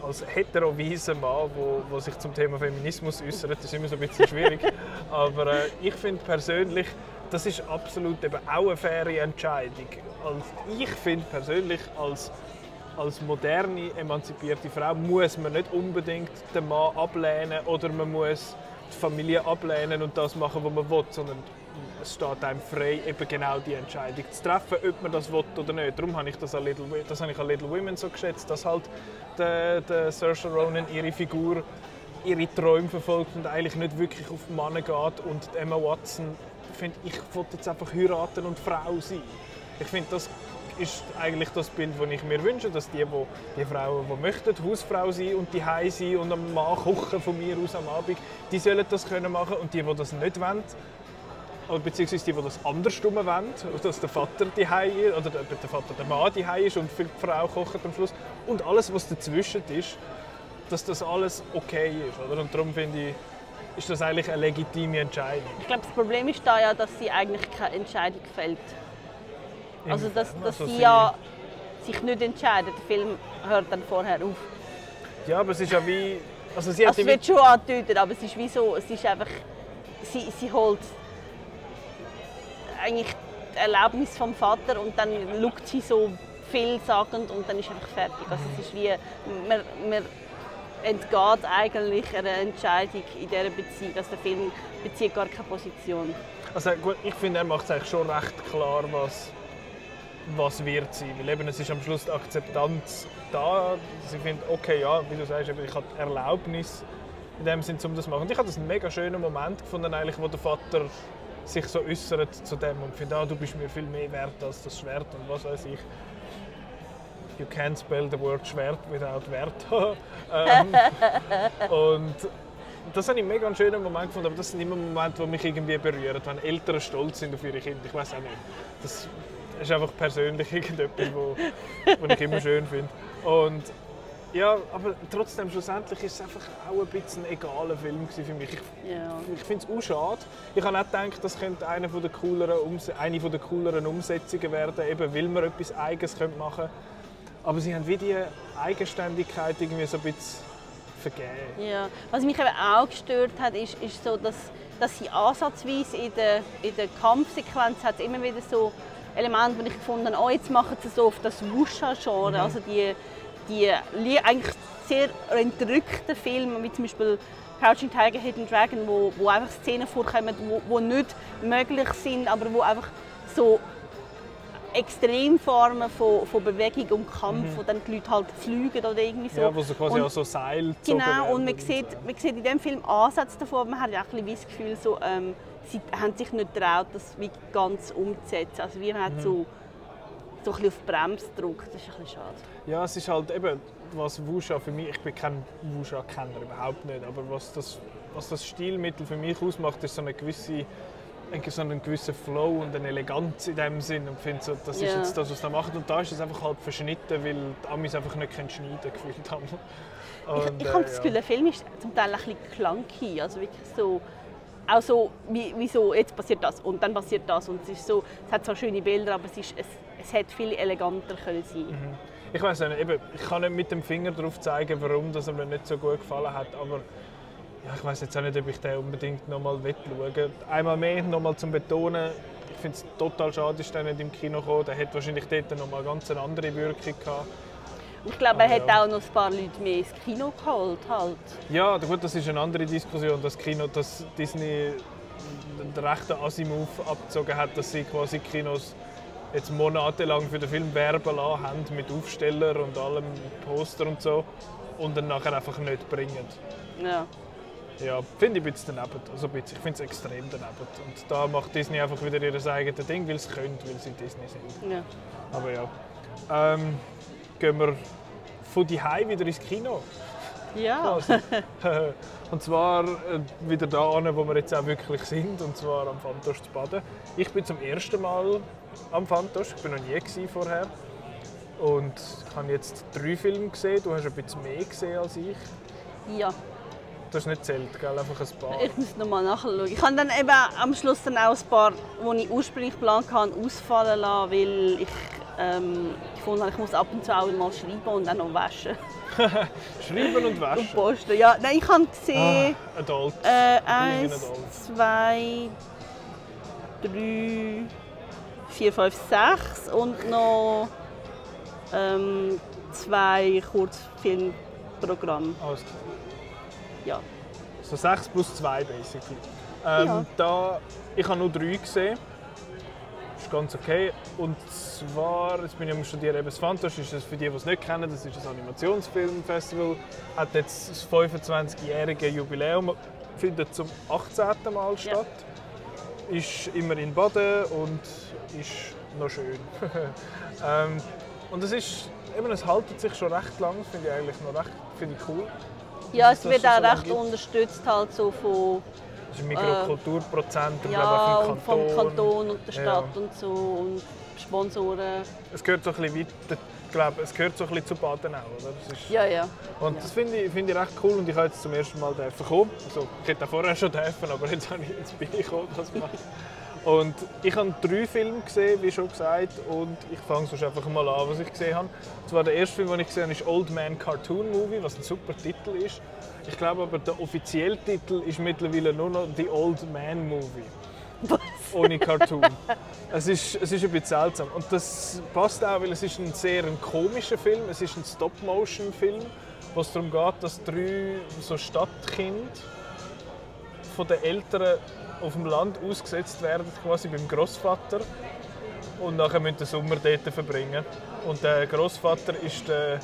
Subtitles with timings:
[0.02, 4.28] als hetero-weiser Mann, wo, wo sich zum Thema Feminismus äußert, ist immer so ein bisschen
[4.28, 4.60] schwierig,
[5.10, 6.86] aber äh, ich finde persönlich,
[7.30, 9.88] das ist absolut eben auch eine faire Entscheidung.
[10.24, 10.44] Als,
[10.78, 12.30] ich finde persönlich, als,
[12.96, 18.54] als moderne, emanzipierte Frau muss man nicht unbedingt den Mann ablehnen oder man muss
[18.92, 21.38] die Familie ablehnen und das machen, was man will, sondern
[22.04, 25.72] es steht einem frei, eben genau die Entscheidung zu treffen, ob man das will oder
[25.72, 25.98] nicht.
[25.98, 28.64] Darum habe ich das an Little, das habe ich an Little Women so geschätzt, dass
[28.64, 28.82] halt
[29.38, 31.62] der, der Saoirse Ronan ihre Figur
[32.24, 36.36] ihre Träume verfolgt und eigentlich nicht wirklich auf Männer geht und Emma Watson
[36.72, 39.22] finde ich wollte jetzt einfach heiraten und Frau sein.
[39.78, 40.28] Ich finde das
[40.78, 44.54] ist eigentlich das Bild, das ich mir wünsche, dass die, wo, die Frauen, die möchten,
[44.64, 48.18] Hausfrau sein und die sein und am Mann kochen von mir aus am Abend,
[48.50, 50.64] die sollen das können machen und die, die das nicht wollen,
[51.68, 55.68] oder beziehungsweise die, die das andersrum wollen, dass der Vater die ist, oder der, der
[55.68, 58.12] Vater der Mann die ist und für die Frau kocht am Schluss.
[58.46, 59.96] Und alles, was dazwischen ist,
[60.70, 62.18] dass das alles okay ist.
[62.30, 62.42] Oder?
[62.42, 63.14] Und darum finde ich,
[63.76, 65.42] ist das eigentlich eine legitime Entscheidung.
[65.60, 68.58] Ich glaube, das Problem ist da ja, dass sie eigentlich keine Entscheidung fällt.
[69.88, 71.14] Also, dass, dass Also sie sie- ja
[71.84, 72.72] sich nicht entscheidet.
[72.78, 74.36] Der Film hört dann vorher auf.
[75.26, 76.18] Ja, aber es ist ja wie...
[76.56, 79.04] Also sie hat Also, es wird schon angedeutet, aber es ist wie so, es ist
[79.04, 79.26] einfach,
[80.02, 80.78] sie, sie holt
[82.84, 83.14] eigentlich
[83.54, 85.08] die Erlaubnis vom Vater und dann
[85.40, 86.10] schaut sie so
[86.50, 88.26] vielsagend und dann ist einfach fertig.
[88.30, 88.90] Also es ist wie,
[89.48, 90.04] man, man
[90.82, 93.92] entgeht eigentlich einer Entscheidung in dieser Beziehung.
[93.96, 96.14] Also der Film bezieht gar keine Position.
[96.54, 99.30] Also gut, ich finde, er macht es eigentlich schon recht klar, was,
[100.36, 101.12] was wird sein.
[101.18, 103.76] Weil eben, es ist am Schluss die Akzeptanz da.
[104.08, 106.84] Sie findet, okay, ja, wie du sagst, ich habe die Erlaubnis
[107.40, 108.22] in dem Sinn, um das zu machen.
[108.22, 110.86] Und ich habe das einen mega schönen Moment gefunden, eigentlich, wo der Vater
[111.44, 114.62] sich so äußert zu dem und findet, ah, du bist mir viel mehr wert als
[114.62, 115.78] das Schwert und was weiß ich.
[117.38, 119.66] You can't spell the word Schwert without Wert.
[120.32, 120.74] ähm,
[121.70, 122.14] und
[122.92, 125.44] das habe ich mega einen schönen Moment gefunden, aber das sind immer Momente, die mich
[125.44, 127.80] irgendwie berühren, wenn Eltern stolz sind auf ihre Kinder.
[127.84, 128.36] Ich weiß auch nicht.
[128.82, 129.08] Das
[129.60, 131.36] ist einfach persönlich irgendetwas, wo
[132.08, 132.88] ich immer schön finde.
[133.24, 133.64] Und
[134.34, 138.52] ja, aber trotzdem, schlussendlich ist es einfach auch ein bisschen ein egaler Film für mich.
[138.52, 139.14] Ich, Ja.
[139.34, 140.20] ich finde es auch schade.
[140.54, 143.86] Ich habe auch gedacht, das könnte eine, von der cooleren Umse eine von der cooleren
[143.86, 146.70] Umsetzungen werden, eben weil man etwas Eigenes machen könnte.
[147.44, 148.16] Aber sie haben wie die
[148.60, 150.44] Eigenständigkeit irgendwie so ein bisschen
[151.00, 151.28] vergeben.
[151.58, 151.88] Ja.
[152.10, 154.34] Was mich eben auch gestört hat, ist, ist so, dass,
[154.80, 158.72] dass sie ansatzweise in der, in der Kampfsequenz hat immer wieder so
[159.14, 162.96] Elemente, wo ich gefunden habe, oh, jetzt machen sie so auf das Wusha-Genre, also die,
[163.48, 164.54] die li- eigentlich
[164.86, 167.18] sehr entrückten Filme, wie zum Beispiel
[167.60, 172.52] Crouching Tiger, Hidden Dragon, wo, wo einfach Szenen vorkommen, wo, wo nicht möglich sind, aber
[172.52, 172.88] wo einfach
[173.34, 173.58] so
[174.72, 179.40] Extremformen von, von Bewegung und Kampf, wo dann die Leute halt fliegen oder irgendwie so.
[179.40, 181.64] Ja, wo sie quasi Und- auch so Seil gezogen Genau, und man so.
[181.66, 184.34] sieht, man sieht in diesem Film Ansätze davon, aber man hat ja auch ein bisschen
[184.34, 185.34] das Gefühl, so, ähm,
[185.68, 188.60] sie haben sich nicht getraut, das wie ganz umzusetzen.
[188.62, 189.20] Also wir haben Mhm.
[189.20, 189.46] so,
[190.44, 192.34] so ein bisschen auf die Bremse gedrückt, das ist ein bisschen schade.
[192.66, 193.60] Ja, es ist halt eben,
[193.92, 197.78] was Wusha für mich, ich bin kein Wusha-Kenner, überhaupt nicht, aber was das,
[198.14, 200.64] was das Stilmittel für mich ausmacht, ist so eine gewisse
[201.48, 204.82] so einen gewissen Flow und eine Eleganz in dem Sinn und finde so, das ist
[204.82, 204.98] Ja.
[204.98, 207.94] jetzt das, was da macht und da ist es einfach halt verschnitten, weil die Amis
[207.94, 209.42] einfach nicht können schneiden gefühlt haben.
[210.26, 210.96] Und, ich äh, habe das ja.
[210.98, 214.00] Gefühl, der Film ist zum Teil ein bisschen clunky, also wirklich so,
[214.68, 217.86] auch so, wie, wie so, jetzt passiert das und dann passiert das und es ist
[217.86, 219.66] so, es hat zwar schöne Bilder, aber es, ist, es,
[220.00, 221.66] es hätte viel eleganter können sein.
[221.66, 222.13] Mhm.
[222.34, 225.46] Ich weiß nicht, eben, ich kann nicht mit dem Finger darauf zeigen, warum das mir
[225.46, 226.80] nicht so gut gefallen hat, aber
[227.64, 231.36] ja, ich weiß jetzt auch nicht, ob ich den unbedingt nochmal schauen Einmal mehr, nochmal
[231.36, 232.10] zum Betonen,
[232.50, 234.64] ich finde es total schade, dass der nicht im Kino gekommen.
[234.64, 237.28] Der hätte wahrscheinlich dort nochmal eine ganz andere Wirkung gehabt.
[238.04, 238.82] Ich glaube, er hätte ja.
[238.82, 240.78] auch noch ein paar Leute mehr ins Kino geholt.
[240.88, 241.16] Halt.
[241.50, 244.72] Ja, gut, das ist eine andere Diskussion, das Kino, dass Disney
[245.62, 248.74] den rechten Asimov abgezogen hat, dass sie quasi Kinos
[249.34, 253.04] jetzt monatelang für den Film werben lassen haben mit Aufsteller und allem
[253.44, 254.24] Poster und so
[254.78, 256.26] und dann nachher einfach nicht bringen.
[256.82, 257.06] Ja.
[257.80, 259.00] Ja, finde ich ein bisschen daneben.
[259.12, 260.48] Also ein bisschen, ich finde es extrem daneben.
[260.86, 264.28] Und da macht Disney einfach wieder ihr eigenes Ding, weil sie können, weil sie Disney
[264.28, 264.70] sind.
[264.70, 264.82] Ja.
[265.32, 265.68] Aber ja.
[266.30, 266.78] Ähm,
[267.40, 267.74] gehen wir
[268.52, 269.82] von die wieder ins Kino.
[270.54, 270.98] ja.
[272.30, 276.42] und zwar äh, wieder da wo wir jetzt auch wirklich sind, und zwar am Fantosch
[276.42, 276.80] zu baden.
[277.16, 278.40] Ich bin zum ersten Mal
[278.92, 280.66] am Fantosch, ich bin noch nie vorher.
[281.60, 281.92] Und
[282.28, 285.36] ich habe jetzt drei Filme gesehen, du hast ein bisschen mehr gesehen als ich.
[286.18, 286.32] ja.
[287.10, 287.96] Du hast nicht zählt, gell?
[287.96, 288.60] einfach ein paar.
[288.60, 289.66] Ich muss noch mal nachschauen.
[289.66, 290.28] Ich habe dann eben
[290.60, 294.88] am Schluss dann auch ein paar, die ich ursprünglich geplant hatte, ausfallen lassen, weil ich
[295.38, 298.76] ähm, gefunden habe, ich muss ab und zu auch mal schreiben und dann noch waschen
[299.86, 300.68] Schreiben und und waschen.
[300.74, 301.16] posten.
[301.16, 303.14] Ja, nein, ich habe gesehen, Ah, Adult.
[303.22, 304.30] äh, eins,
[304.66, 305.48] zwei,
[306.82, 307.62] drei,
[308.54, 310.68] vier, fünf, sechs und noch
[311.72, 312.40] ähm,
[312.72, 315.34] zwei Kurzfilmprogramme.
[315.42, 315.74] Alles klar.
[316.84, 317.00] Ja.
[317.62, 319.16] So 6 plus 2 basically.
[319.66, 320.04] Ähm, Ja.
[320.16, 320.60] da,
[320.94, 321.98] ich habe nur drei gesehen.
[323.18, 323.90] ist ganz okay.
[324.18, 327.34] Und zwar, jetzt bin ich am Studieren, eben das Fantosch ist das für die, die
[327.34, 329.76] es nicht kennen, das ist ein Animationsfilmfestival,
[330.14, 332.76] hat jetzt das 25-jährige Jubiläum,
[333.16, 334.52] findet zum 18.
[334.52, 335.06] Mal statt.
[336.10, 337.80] Ist immer in Baden und
[338.34, 338.50] ist
[338.98, 339.38] noch schön.
[340.44, 340.76] ähm,
[341.30, 344.50] und es ist, eben, es haltet sich schon recht lang, finde ich eigentlich noch recht
[344.78, 345.26] finde ich cool.
[345.92, 346.96] Ja, es wird auch so recht gibt.
[346.96, 348.62] unterstützt halt so von,
[349.10, 350.80] Das ist Mikrokulturprozent, Äh, ja,
[351.16, 351.86] glaube, und vom vom Kanton.
[351.96, 352.62] Kanton und der Ja.
[352.62, 353.82] Stadt und so und
[354.20, 355.02] Sponsoren.
[355.32, 358.18] Es gehört so ein bisschen weiter, ich glaube, es gehört so ein bisschen zu Badenau,
[358.38, 358.52] oder?
[358.68, 359.28] Das ist, Ja, ja.
[359.60, 361.94] Und das finde ich, finde ich recht cool und ich habe jetzt zum ersten Mal
[361.94, 362.50] dürfen kommen.
[362.68, 365.48] Also, ich hätte auch vorher schon dürfen, aber jetzt, habe ich, jetzt bin ich gekommen,
[365.56, 365.98] das machen.
[366.64, 370.88] Und ich habe drei Filme gesehen, wie schon gesagt, und ich fange sonst einfach mal
[370.88, 371.68] an, was ich gesehen habe.
[372.02, 374.76] Und zwar der erste Film, den ich gesehen habe, ist Old Man Cartoon Movie, was
[374.76, 375.80] ein super Titel ist.
[376.26, 380.44] Ich glaube aber, der offizielle Titel ist mittlerweile nur noch The Old Man Movie.
[381.02, 381.20] Was?
[381.52, 382.22] Ohne Cartoon.
[382.92, 384.28] es, ist, es ist ein bisschen seltsam.
[384.34, 387.42] Und das passt auch, weil es ist ein sehr ein komischer Film.
[387.50, 389.02] Es ist ein Stop-Motion-Film,
[389.54, 392.30] wo es darum geht, dass drei so Stadtkinder
[393.76, 394.58] von den Eltern
[395.00, 397.80] auf dem Land ausgesetzt werden, quasi beim Großvater
[398.80, 400.64] und nachher müssen den Sommer dort verbringen.
[401.06, 402.80] Und der Großvater ist der,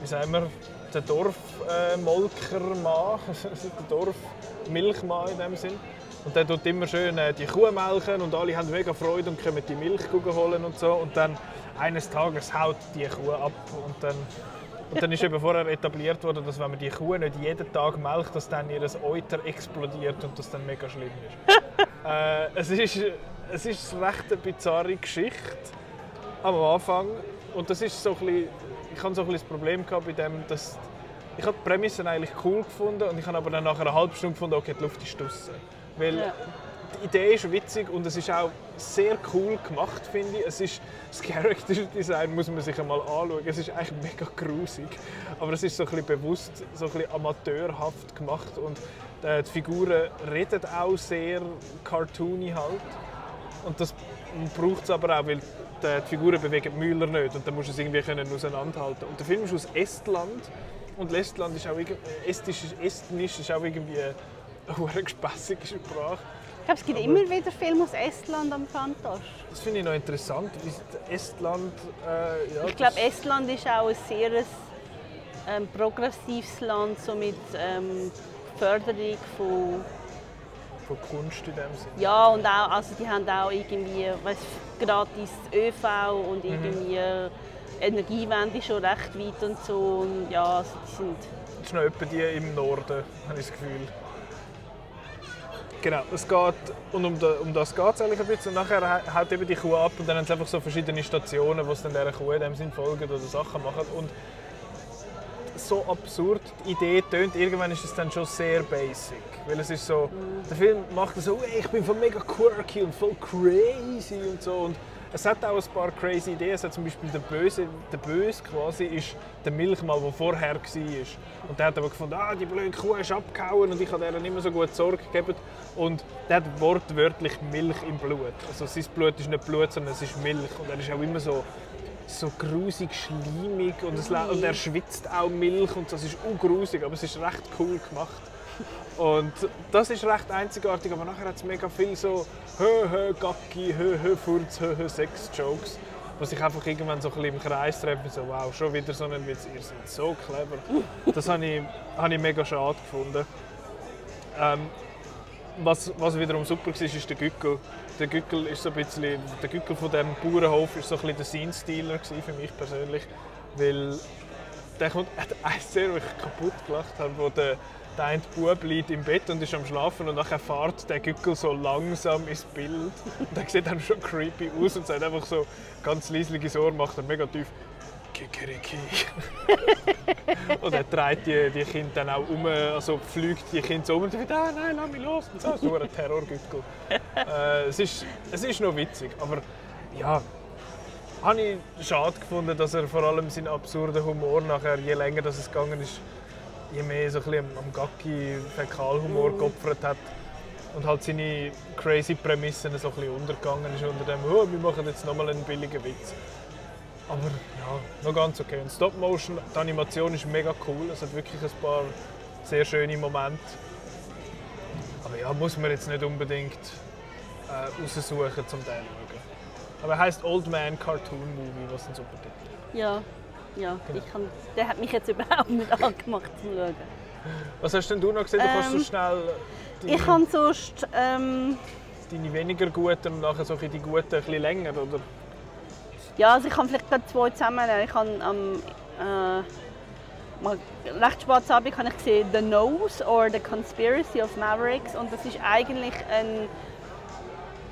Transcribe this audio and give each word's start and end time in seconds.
wie 0.00 0.06
sagen 0.06 0.32
wir, 0.32 0.50
der 0.92 1.02
Dorfmolkermann, 1.02 3.20
der 3.42 3.86
Dorfmilchmann 3.88 5.28
in 5.28 5.38
dem 5.38 5.54
Sinn. 5.56 5.78
Und 6.24 6.36
der 6.36 6.46
tut 6.46 6.66
immer 6.66 6.86
schön 6.86 7.16
äh, 7.16 7.32
die 7.32 7.46
Kuh 7.46 7.70
melken 7.70 8.20
und 8.20 8.34
alle 8.34 8.54
haben 8.56 8.70
mega 8.70 8.92
Freude 8.92 9.30
und 9.30 9.42
können 9.42 9.62
die 9.66 9.74
Milch 9.74 10.02
holen 10.12 10.64
und 10.64 10.78
so. 10.78 10.92
Und 10.92 11.16
dann 11.16 11.38
eines 11.78 12.10
Tages 12.10 12.52
haut 12.52 12.76
die 12.94 13.06
Kuh 13.06 13.32
ab 13.32 13.52
und 13.86 13.94
dann 14.00 14.14
und 14.90 15.02
dann 15.02 15.12
ist 15.12 15.22
eben 15.22 15.38
vorher 15.38 15.66
etabliert 15.66 16.22
worden, 16.24 16.44
dass 16.44 16.58
wenn 16.58 16.70
man 16.70 16.78
die 16.78 16.88
Kuh 16.88 17.16
nicht 17.16 17.36
jeden 17.40 17.72
Tag 17.72 17.96
melkt, 17.98 18.34
dass 18.34 18.48
dann 18.48 18.68
ihr 18.70 18.82
Euter 19.02 19.44
explodiert 19.44 20.22
und 20.24 20.38
das 20.38 20.50
dann 20.50 20.64
mega 20.66 20.88
schlimm 20.88 21.10
ist. 21.26 21.86
äh, 22.04 22.48
es 22.54 22.70
ist. 22.70 23.04
Es 23.52 23.66
ist 23.66 23.92
eine 23.94 24.06
recht 24.06 24.26
eine 24.30 24.36
bizarre 24.36 24.94
Geschichte 24.94 25.58
am 26.44 26.54
Anfang. 26.54 27.08
Und 27.52 27.68
das 27.68 27.82
ist 27.82 28.00
so 28.00 28.10
ein 28.10 28.16
bisschen, 28.16 28.48
ich 28.94 29.02
hatte 29.02 29.14
so 29.16 29.22
ein 29.22 29.26
bisschen 29.26 29.32
das 29.32 29.42
Problem 29.42 29.84
gehabt 29.84 30.06
bei 30.06 30.12
dem, 30.12 30.44
dass 30.46 30.78
ich 31.36 31.44
habe 31.44 31.56
die 31.58 31.68
Prämisse 31.68 32.08
eigentlich 32.08 32.30
cool 32.44 32.62
gefunden 32.62 33.02
und 33.02 33.18
ich 33.18 33.26
habe 33.26 33.38
aber 33.38 33.50
dann 33.50 33.64
nach 33.64 33.80
einer 33.80 33.92
halben 33.92 34.14
Stunde 34.14 34.34
gefunden, 34.34 34.54
okay, 34.54 34.74
die 34.78 34.82
Luft 34.84 35.02
ist 35.02 35.20
draussen. 35.20 35.54
Weil 35.96 36.16
Ja. 36.18 36.32
die 37.00 37.06
Idee 37.06 37.34
ist 37.34 37.50
witzig 37.50 37.88
und 37.90 38.06
es 38.06 38.16
ist 38.16 38.30
auch 38.30 38.50
sehr 38.80 39.18
cool 39.32 39.58
gemacht, 39.68 40.06
finde 40.10 40.38
ich. 40.38 40.46
Es 40.46 40.60
ist, 40.60 40.80
das 41.08 41.22
Character 41.22 41.74
Design 41.74 42.34
muss 42.34 42.48
man 42.48 42.60
sich 42.60 42.78
einmal 42.80 43.00
anschauen. 43.00 43.40
Es 43.44 43.58
ist 43.58 43.70
eigentlich 43.70 43.92
mega 44.02 44.26
grusig, 44.34 44.88
aber 45.38 45.52
es 45.52 45.62
ist 45.62 45.76
so 45.76 45.84
ein 45.84 46.04
bewusst, 46.04 46.52
so 46.74 46.86
ein 46.86 46.90
bisschen 46.90 47.12
amateurhaft 47.12 48.16
gemacht 48.16 48.58
und 48.58 48.78
äh, 49.22 49.42
die 49.42 49.50
Figuren 49.50 50.10
reden 50.30 50.60
auch 50.64 50.96
sehr 50.96 51.42
cartoony 51.84 52.50
halt. 52.50 52.80
Und 53.64 53.78
das 53.78 53.94
braucht 54.56 54.84
es 54.84 54.90
aber 54.90 55.18
auch, 55.18 55.26
weil 55.26 55.36
die, 55.36 55.42
die 55.82 56.08
Figuren 56.08 56.40
bewegen 56.40 56.72
die 56.72 56.78
Müller 56.78 57.06
nicht 57.06 57.34
und 57.34 57.46
dann 57.46 57.54
musst 57.54 57.68
du 57.68 57.72
es 57.72 57.78
irgendwie 57.78 58.02
können 58.02 58.26
auseinanderhalten. 58.32 59.06
Und 59.08 59.18
der 59.18 59.26
Film 59.26 59.44
ist 59.44 59.52
aus 59.54 59.68
Estland 59.74 60.42
und 60.96 61.12
Estland 61.12 61.56
ist 61.56 61.66
auch 61.66 61.76
irgendwie, 61.76 61.96
Estisch, 62.26 62.62
Estnisch 62.82 63.40
ist 63.40 63.52
auch 63.52 63.62
irgendwie 63.62 63.98
eine 63.98 65.02
gespässige 65.04 65.66
Sprache. 65.66 66.18
Ich 66.60 66.64
glaube, 66.66 66.80
es 66.80 66.86
gibt 66.86 66.98
immer 67.00 67.28
wieder 67.30 67.50
Filme 67.50 67.84
aus 67.84 67.92
Estland 67.94 68.52
am 68.52 68.66
Fantosch. 68.66 69.20
Das 69.50 69.60
finde 69.60 69.80
ich 69.80 69.84
noch 69.84 69.92
interessant, 69.94 70.50
wie 70.62 71.12
Estland... 71.12 71.72
Äh, 72.06 72.54
ja, 72.54 72.64
Ich 72.66 72.76
glaube, 72.76 73.00
Estland 73.00 73.50
ist 73.50 73.66
auch 73.66 73.88
ein 73.88 73.96
sehr 74.08 74.30
ähm, 75.48 75.68
progressives 75.76 76.60
Land, 76.60 77.00
so 77.00 77.14
mit 77.14 77.34
ähm, 77.56 78.10
Förderung 78.58 79.16
von 79.36 79.84
von 80.86 80.98
Kunst 81.08 81.46
in 81.46 81.54
dem 81.54 81.72
Sinne. 81.76 81.92
ja 81.98 82.26
und 82.28 82.44
auch, 82.44 82.68
also 82.72 82.94
die 82.98 83.08
haben 83.08 83.28
auch 83.28 83.50
irgendwie 83.52 84.06
weiss, 84.24 84.38
gratis 84.80 85.30
ÖV 85.54 85.84
und 86.28 86.42
Mhm. 86.44 86.50
irgendwie 86.50 86.96
äh, 86.96 87.30
Energiewende 87.80 88.60
schon 88.60 88.84
recht 88.84 89.16
weit 89.16 89.42
und 89.42 89.64
so 89.64 89.78
und 90.02 90.28
ja, 90.32 90.42
also 90.44 90.70
die 90.90 90.96
sind 90.96 91.16
Das 91.58 91.66
ist 91.66 91.74
noch 91.74 91.82
etwa 91.82 92.04
die 92.06 92.20
im 92.36 92.54
Norden, 92.56 93.04
habe 93.28 93.38
ich 93.40 93.46
das 93.46 93.52
Gefühl. 93.52 93.86
Genau, 95.82 96.02
es 96.12 96.28
geht, 96.28 96.54
und 96.92 97.04
um, 97.06 97.14
um 97.42 97.54
das 97.54 97.74
geht 97.74 97.94
es 97.94 98.02
eigentlich 98.02 98.20
ein 98.20 98.26
bisschen. 98.26 98.50
Und 98.50 98.54
nachher 98.62 98.82
hau- 98.82 99.14
haut 99.20 99.32
eben 99.32 99.46
die 99.46 99.54
Kuh 99.54 99.74
ab 99.76 99.92
und 99.98 100.06
dann 100.06 100.18
haben 100.18 100.26
sie 100.26 100.32
einfach 100.32 100.46
so 100.46 100.60
verschiedene 100.60 101.02
Stationen, 101.02 101.66
wo 101.66 101.74
sie 101.74 101.84
dann 101.84 101.92
dieser 101.92 102.12
Kuh 102.12 102.32
in 102.32 102.40
dem 102.40 102.54
Sinn 102.54 102.70
folgen 102.70 103.04
oder 103.04 103.18
Sachen 103.18 103.62
machen. 103.62 103.86
Und 103.96 104.10
so 105.56 105.84
absurd 105.88 106.42
die 106.66 106.72
Idee 106.72 107.02
tönt, 107.10 107.34
irgendwann 107.36 107.70
ist 107.70 107.84
es 107.84 107.94
dann 107.94 108.10
schon 108.12 108.26
sehr 108.26 108.62
basic. 108.62 109.16
Weil 109.46 109.60
es 109.60 109.70
ist 109.70 109.86
so, 109.86 110.10
der 110.50 110.56
Film 110.56 110.78
macht 110.94 111.16
so, 111.16 111.38
«Ey, 111.42 111.60
ich 111.60 111.68
bin 111.68 111.82
voll 111.84 111.96
mega 111.96 112.20
quirky 112.20 112.82
und 112.82 112.94
voll 112.94 113.14
crazy 113.20 114.20
und 114.30 114.42
so. 114.42 114.52
Und 114.52 114.76
es 115.12 115.26
hat 115.26 115.44
auch 115.44 115.56
ein 115.56 115.74
paar 115.74 115.90
crazy 115.90 116.32
Ideen. 116.32 116.52
Es 116.52 116.62
hat 116.62 116.72
zum 116.72 116.84
Beispiel 116.84 117.10
der 117.10 117.18
Böse, 117.18 117.66
der 117.90 117.98
Böse 117.98 118.42
quasi 118.42 118.84
ist 118.84 119.16
der 119.44 119.52
Milchmann, 119.52 120.00
der 120.02 120.12
vorher 120.12 120.54
war. 120.54 120.60
Und 121.48 121.58
der 121.58 121.66
hat 121.66 121.78
aber 121.78 121.88
gefunden, 121.88 122.14
ah, 122.14 122.34
die 122.34 122.46
blöde 122.46 122.76
Kuh 122.76 122.94
ist 122.94 123.10
abgehauen 123.10 123.72
und 123.72 123.80
ich 123.80 123.90
habe 123.90 124.04
ihr 124.04 124.12
nicht 124.12 124.32
mehr 124.32 124.42
so 124.42 124.50
gut 124.50 124.74
Sorge 124.74 124.98
gegeben. 124.98 125.34
Und 125.74 126.04
der 126.28 126.36
hat 126.36 126.60
wortwörtlich 126.60 127.40
Milch 127.50 127.82
im 127.88 127.98
Blut. 127.98 128.34
Also 128.48 128.66
sein 128.66 128.84
Blut 128.94 129.18
ist 129.18 129.28
nicht 129.28 129.44
Blut, 129.44 129.72
sondern 129.72 129.94
es 129.94 130.02
ist 130.02 130.22
Milch. 130.22 130.58
Und 130.58 130.70
er 130.70 130.78
ist 130.78 130.90
auch 130.90 131.02
immer 131.02 131.18
so, 131.18 131.44
so 132.06 132.30
grusig, 132.38 132.90
schleimig 132.92 133.74
und, 133.82 133.98
es, 133.98 134.10
und 134.10 134.42
er 134.42 134.54
schwitzt 134.54 135.10
auch 135.10 135.28
Milch 135.28 135.74
und 135.76 135.90
das 135.92 136.02
ist 136.02 136.16
ungrusig, 136.24 136.82
aber 136.84 136.94
es 136.94 137.02
ist 137.02 137.20
recht 137.20 137.42
cool 137.58 137.80
gemacht. 137.88 138.22
Und 138.96 139.32
das 139.72 139.90
ist 139.90 140.04
recht 140.04 140.30
einzigartig, 140.30 140.92
aber 140.92 141.04
nachher 141.04 141.28
hat 141.28 141.36
es 141.36 141.44
mega 141.44 141.68
viel 141.68 141.96
so 141.96 142.26
hö 142.58 142.88
hö 142.90 143.14
Gacki, 143.14 143.74
hö 143.76 143.96
hö 144.02 144.16
Furz, 144.16 144.60
hö 144.60 144.76
hö 144.76 144.88
Sex 144.88 145.30
Jokes, 145.34 145.78
wo 146.18 146.24
sich 146.24 146.42
einfach 146.42 146.66
irgendwann 146.66 147.00
so 147.00 147.08
ein 147.08 147.14
bisschen 147.14 147.34
im 147.34 147.40
Kreis 147.40 147.80
treffen, 147.80 148.10
so 148.10 148.26
wow, 148.28 148.54
schon 148.54 148.72
wieder 148.72 148.92
so 148.92 149.04
ein 149.04 149.26
Witz, 149.26 149.46
ihr 149.54 149.62
seid 149.62 149.88
so 149.88 150.14
clever. 150.26 150.58
Das 151.14 151.28
habe 151.28 151.46
ich, 151.46 151.62
habe 151.96 152.14
ich 152.14 152.20
mega 152.20 152.44
schade 152.44 152.76
gefunden. 152.78 153.26
Ähm, 154.38 154.68
was, 155.62 155.92
was 155.98 156.18
wiederum 156.18 156.44
super 156.44 156.66
war, 156.66 156.82
ist 156.82 157.08
der 157.08 157.16
Gückel. 157.16 157.58
Der 157.98 158.06
Gückel 158.06 158.46
ist 158.46 158.62
so 158.62 158.70
ein 158.70 158.74
bisschen, 158.74 159.20
der 159.42 159.48
Gückel 159.48 159.76
von 159.76 159.90
dem 159.90 160.08
Bauernhof 160.22 160.76
ist 160.76 160.88
so 160.88 160.94
ein 160.96 161.00
bisschen 161.00 161.16
der 161.16 161.24
Scene-Stealer 161.24 161.98
für 161.98 162.32
mich 162.34 162.56
persönlich, 162.56 163.02
weil 163.56 163.98
der 164.78 164.90
kommt, 164.90 165.08
hat 165.16 165.28
eine 165.42 165.60
Szene, 165.60 165.92
wo 165.92 165.96
ich 165.96 166.18
kaputt 166.18 166.52
gelacht 166.66 166.98
habe, 166.98 167.10
wo 167.16 167.28
der, 167.28 167.56
der 168.00 168.06
eine 168.06 168.22
Bub 168.34 168.64
liegt 168.64 168.90
im 168.90 169.04
Bett 169.04 169.28
und 169.28 169.42
ist 169.42 169.52
am 169.52 169.66
Schlafen 169.66 170.08
und 170.08 170.14
nachher 170.14 170.38
fährt 170.38 170.88
der 170.88 171.00
Gückel 171.00 171.36
so 171.36 171.52
langsam 171.52 172.26
ins 172.28 172.44
Bild 172.44 172.70
und 173.18 173.36
der 173.36 173.46
sieht 173.46 173.66
dann 173.66 173.78
schon 173.78 174.00
creepy 174.00 174.50
aus 174.58 174.74
und 174.78 174.86
sagt 174.86 175.02
einfach 175.02 175.26
so 175.26 175.46
ganz 175.82 176.08
leislich 176.08 176.42
ins 176.42 176.56
Ohr, 176.56 176.72
macht 176.72 176.96
er 176.96 177.02
mega 177.02 177.26
tief 177.26 177.46
Kikeriki. 178.14 178.78
und 180.62 180.72
er 180.72 180.88
treibt 180.88 181.26
die, 181.26 181.50
die 181.50 181.62
Kinder 181.64 181.90
dann 181.94 182.08
auch 182.08 182.26
um, 182.26 182.46
also 182.46 182.96
pflügt 182.96 183.44
die 183.52 183.60
Kinder 183.60 183.84
so 183.84 183.96
um 183.96 184.04
und 184.04 184.12
sagt, 184.12 184.32
ah, 184.32 184.50
nein, 184.50 184.76
lass 184.76 184.90
mich 184.90 185.02
los. 185.02 185.30
Und 185.34 185.42
so, 185.42 185.56
so 185.58 185.74
ein 185.76 185.92
Terrorgückel. 185.92 186.62
äh, 187.16 187.68
es, 187.68 187.78
ist, 187.80 188.06
es 188.32 188.44
ist 188.44 188.60
noch 188.60 188.74
witzig, 188.74 189.10
aber 189.20 189.42
ja, 189.98 190.22
habe 191.22 191.40
ich 191.40 191.86
schade 191.86 192.18
gefunden, 192.18 192.56
dass 192.56 192.72
er 192.72 192.88
vor 192.88 193.02
allem 193.02 193.28
seinen 193.28 193.48
absurden 193.48 194.02
Humor 194.02 194.40
nachher, 194.40 194.78
je 194.78 194.94
länger 194.94 195.20
das 195.20 195.38
es 195.38 195.52
gegangen 195.52 195.82
ist, 195.82 196.00
je 196.72 196.82
mehr 196.82 197.10
so 197.10 197.18
ein 197.18 197.24
bisschen 197.24 197.44
am, 197.58 197.72
Gacki 197.72 198.38
Fäkalhumor 198.56 199.36
geopfert 199.36 199.82
hat 199.82 199.96
und 200.74 200.86
halt 200.86 201.02
seine 201.02 201.50
crazy 201.76 202.14
Prämissen 202.14 202.76
so 202.78 202.88
ein 202.88 202.94
bisschen 202.94 203.14
untergegangen 203.14 203.74
ist 203.74 203.82
unter 203.82 204.04
dem, 204.04 204.20
oh, 204.24 204.46
wir 204.50 204.58
machen 204.58 204.86
jetzt 204.86 205.04
nochmal 205.04 205.30
einen 205.30 205.42
billigen 205.44 205.82
Witz. 205.84 206.14
Aber 207.08 207.22
ja, 207.22 208.08
noch 208.08 208.14
ganz 208.14 208.40
okay. 208.40 208.60
Und 208.60 208.70
Stop 208.70 208.96
Motion, 208.96 209.38
die 209.52 209.58
Animation 209.58 210.14
ist 210.14 210.26
mega 210.26 210.54
cool. 210.68 210.90
Es 210.92 211.02
hat 211.02 211.12
wirklich 211.12 211.42
ein 211.42 211.50
paar 211.60 211.82
sehr 212.44 212.64
schöne 212.64 212.96
Momente. 212.96 213.40
Aber 215.04 215.18
ja, 215.18 215.32
muss 215.32 215.56
man 215.56 215.72
jetzt 215.72 215.88
nicht 215.88 216.04
unbedingt 216.04 216.52
äh, 217.48 217.82
raussuchen, 217.82 218.20
um 218.20 218.24
den 218.30 218.46
zu 218.46 218.56
schauen. 218.56 219.20
Aber 219.82 219.94
er 219.94 219.98
heisst 219.98 220.22
Old 220.22 220.46
Man 220.46 220.78
Cartoon 220.78 221.34
Movie, 221.34 221.72
was 221.72 221.88
ein 221.88 221.94
super 221.96 222.16
Titel 222.22 222.54
ist. 222.54 222.78
Ja, 223.56 223.72
ja 223.72 223.80
ich 223.94 224.12
kann, 224.12 224.28
der 224.56 224.68
hat 224.68 224.78
mich 224.78 224.92
jetzt 224.92 225.08
überhaupt 225.08 225.50
nicht 225.50 225.72
angemacht 225.72 226.30
zu 226.40 226.48
schauen. 226.54 226.74
Was 227.60 227.74
hast 227.74 227.88
denn 227.90 228.00
du 228.00 228.12
noch 228.12 228.22
gesehen? 228.22 228.40
Du 228.40 228.46
kannst 228.46 228.70
so 228.70 228.76
Ähm, 228.76 228.84
schnell 228.84 229.22
deine, 229.82 229.94
Ich 229.94 230.06
habe 230.06 230.26
sonst 230.30 230.88
ähm, 230.94 231.58
deine 232.10 232.32
weniger 232.32 232.66
guten 232.66 233.14
und 233.14 233.20
nachher 233.20 233.44
so 233.44 233.56
die 233.56 233.78
guten 233.78 234.08
bisschen 234.08 234.42
länger, 234.42 234.70
oder? 234.70 235.00
Ja, 236.16 236.34
also 236.34 236.48
ich 236.48 236.54
kann 236.54 236.68
vielleicht 236.68 236.88
gerade 236.88 237.04
zwei 237.06 237.30
zusammennehmen. 237.30 237.84
Ich 237.84 237.94
habe 237.94 238.10
am 238.22 238.54
äh, 239.00 239.42
mal 240.42 240.58
recht 241.00 241.22
spät 241.22 241.50
Abend 241.50 241.76
habe 241.76 241.88
ich 241.88 241.96
gesehen 241.96 242.28
The 242.32 242.40
Nose 242.40 243.04
or 243.06 243.30
The 243.30 243.40
Conspiracy 243.40 244.22
of 244.22 244.36
Mavericks 244.36 244.94
und 244.94 245.12
das 245.12 245.24
ist 245.24 245.38
eigentlich 245.42 245.94
ein, 246.10 246.48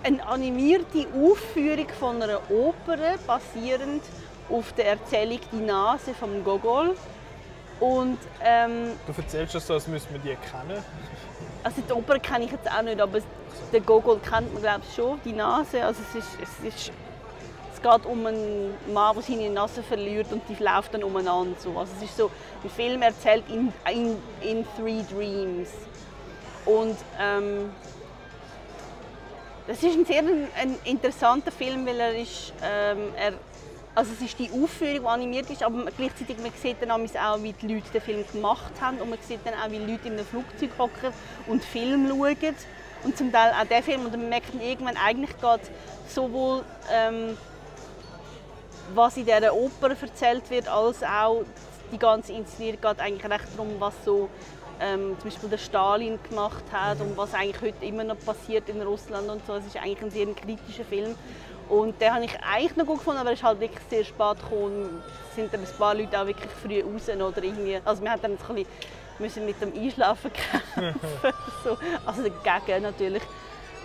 eine 0.05 0.27
animierte 0.27 1.07
Aufführung 1.14 1.88
von 1.99 2.23
einer 2.23 2.41
Oper 2.51 2.97
basierend 3.27 4.03
auf 4.51 4.73
der 4.73 4.87
Erzählung 4.91 5.41
Die 5.53 5.57
Nase 5.57 6.15
von 6.15 6.43
Gogol. 6.45 6.97
Und, 7.81 8.19
ähm, 8.45 8.93
du 9.07 9.13
erzählst 9.23 9.55
das 9.55 9.67
so, 9.67 9.75
als 9.75 9.87
müssten 9.87 10.13
wir 10.13 10.21
die 10.21 10.37
kennen. 10.51 10.83
Also 11.63 11.83
die 11.89 11.93
Oper 11.93 12.19
kenne 12.19 12.45
ich 12.45 12.51
jetzt 12.51 12.69
auch 12.71 12.83
nicht, 12.83 13.01
aber 13.01 13.21
den 13.73 13.87
Gogol 13.87 14.19
kennt 14.19 14.53
man 14.53 14.63
glaube 14.63 14.81
ich 14.89 14.95
schon, 14.95 15.21
die 15.25 15.33
Nase. 15.33 15.85
Also 15.85 16.01
es, 16.09 16.25
ist, 16.25 16.29
es, 16.43 16.75
ist, 16.75 16.93
es 17.73 17.83
geht 17.83 18.07
um 18.07 18.27
einen 18.27 18.75
Mann, 18.93 19.15
der 19.15 19.23
seine 19.23 19.51
Nase 19.51 19.83
verliert 19.83 20.33
und 20.33 20.43
die 20.49 20.63
läuft 20.63 20.95
dann 20.95 21.05
umeinander. 21.05 21.57
So. 21.59 21.79
Also 21.79 21.93
es 21.99 22.05
ist 22.05 22.17
so 22.17 22.31
ein 22.65 22.71
Film 22.71 23.03
erzählt 23.03 23.45
in, 23.49 23.73
in, 23.93 24.17
in 24.41 24.67
Three 24.77 25.03
Dreams. 25.13 25.69
Und 26.65 26.97
ähm, 27.21 27.71
das 29.69 29.83
ist 29.83 29.97
ein 29.97 30.05
sehr 30.05 30.23
ein, 30.23 30.79
interessanter 30.85 31.53
Film, 31.53 31.87
weil 31.87 32.01
er 32.01 32.19
ist, 32.19 32.53
ähm, 32.63 33.13
er 33.17 33.35
also 33.99 34.13
es 34.13 34.23
ist 34.23 34.39
die 34.39 34.49
Aufführung, 34.53 35.01
die 35.01 35.07
animiert 35.07 35.51
ist, 35.51 35.61
aber 35.61 35.91
gleichzeitig 35.91 36.39
man 36.39 36.53
sieht 36.63 36.81
dann 36.81 36.93
auch, 36.93 37.43
wie 37.43 37.53
die 37.53 37.75
Leute 37.75 37.91
den 37.93 38.01
Film 38.01 38.25
gemacht 38.33 38.71
haben 38.81 38.99
und 38.99 39.11
man 39.11 39.19
sieht 39.23 39.41
dann 39.45 39.55
auch, 39.55 39.69
wie 39.73 39.79
Leute 39.79 40.07
in 40.07 40.13
einem 40.13 40.25
Flugzeug 40.25 40.71
hocken 40.79 41.13
und 41.49 41.65
Film 41.65 42.09
schauen. 42.09 42.55
Und 43.03 43.17
zum 43.17 43.33
Teil 43.33 43.53
auch 43.53 43.67
den 43.67 43.83
Film. 43.83 44.07
Und 44.07 44.13
man 44.13 44.29
merkt 44.29 44.55
dann 44.55 44.61
irgendwann 44.61 44.97
eigentlich 44.97 45.31
geht 45.41 45.71
sowohl 46.09 46.65
ähm, 46.93 47.37
was 48.95 49.17
in 49.17 49.25
dieser 49.25 49.53
Oper 49.53 49.91
erzählt 50.01 50.49
wird, 50.49 50.69
als 50.69 51.03
auch 51.03 51.43
die 51.91 51.99
ganze 51.99 52.35
Inszenierung 52.35 52.81
geht 52.81 53.01
eigentlich 53.01 53.29
recht 53.29 53.49
darum, 53.57 53.75
was 53.81 53.95
so 54.05 54.29
ähm, 54.81 55.17
zum 55.19 55.31
Beispiel 55.31 55.49
der 55.49 55.59
Stalin 55.59 56.19
gemacht 56.29 56.65
hat 56.71 57.01
und 57.01 57.17
was 57.17 57.35
eigentlich 57.35 57.61
heute 57.61 57.85
immer 57.85 58.05
noch 58.05 58.19
passiert 58.19 58.69
in 58.69 58.81
Russland 58.81 59.29
und 59.29 59.45
so. 59.45 59.55
Es 59.55 59.67
ist 59.67 59.77
eigentlich 59.77 60.03
ein 60.03 60.11
sehr 60.11 60.27
kritischer 60.35 60.85
Film 60.85 61.17
und 61.68 62.00
den 62.00 62.14
habe 62.14 62.24
ich 62.24 62.33
eigentlich 62.40 62.76
noch 62.76 62.87
gut 62.87 62.98
gefunden, 62.98 63.20
aber 63.20 63.33
es 63.33 63.38
ist 63.38 63.44
halt 63.44 63.61
wirklich 63.61 63.83
sehr 63.90 64.04
spät 64.04 64.42
gekommen. 64.42 65.02
Es 65.28 65.37
sind 65.37 65.52
dann 65.52 65.61
ein 65.61 65.66
paar 65.78 65.94
Leute 65.94 66.20
auch 66.20 66.26
wirklich 66.26 66.50
früh 66.62 66.83
raus 66.83 67.09
oder 67.09 67.42
irgendwie, 67.42 67.78
also 67.85 68.02
wir 68.02 68.11
haben 68.11 68.22
dann 68.22 68.33
ein 68.33 68.66
bisschen 69.18 69.46
mit 69.46 69.61
dem 69.61 69.72
Einschlafen 69.74 70.31
kämpfen, 70.72 71.00
so. 71.64 71.76
also 72.07 72.22
dagegen 72.22 72.83
natürlich. 72.83 73.22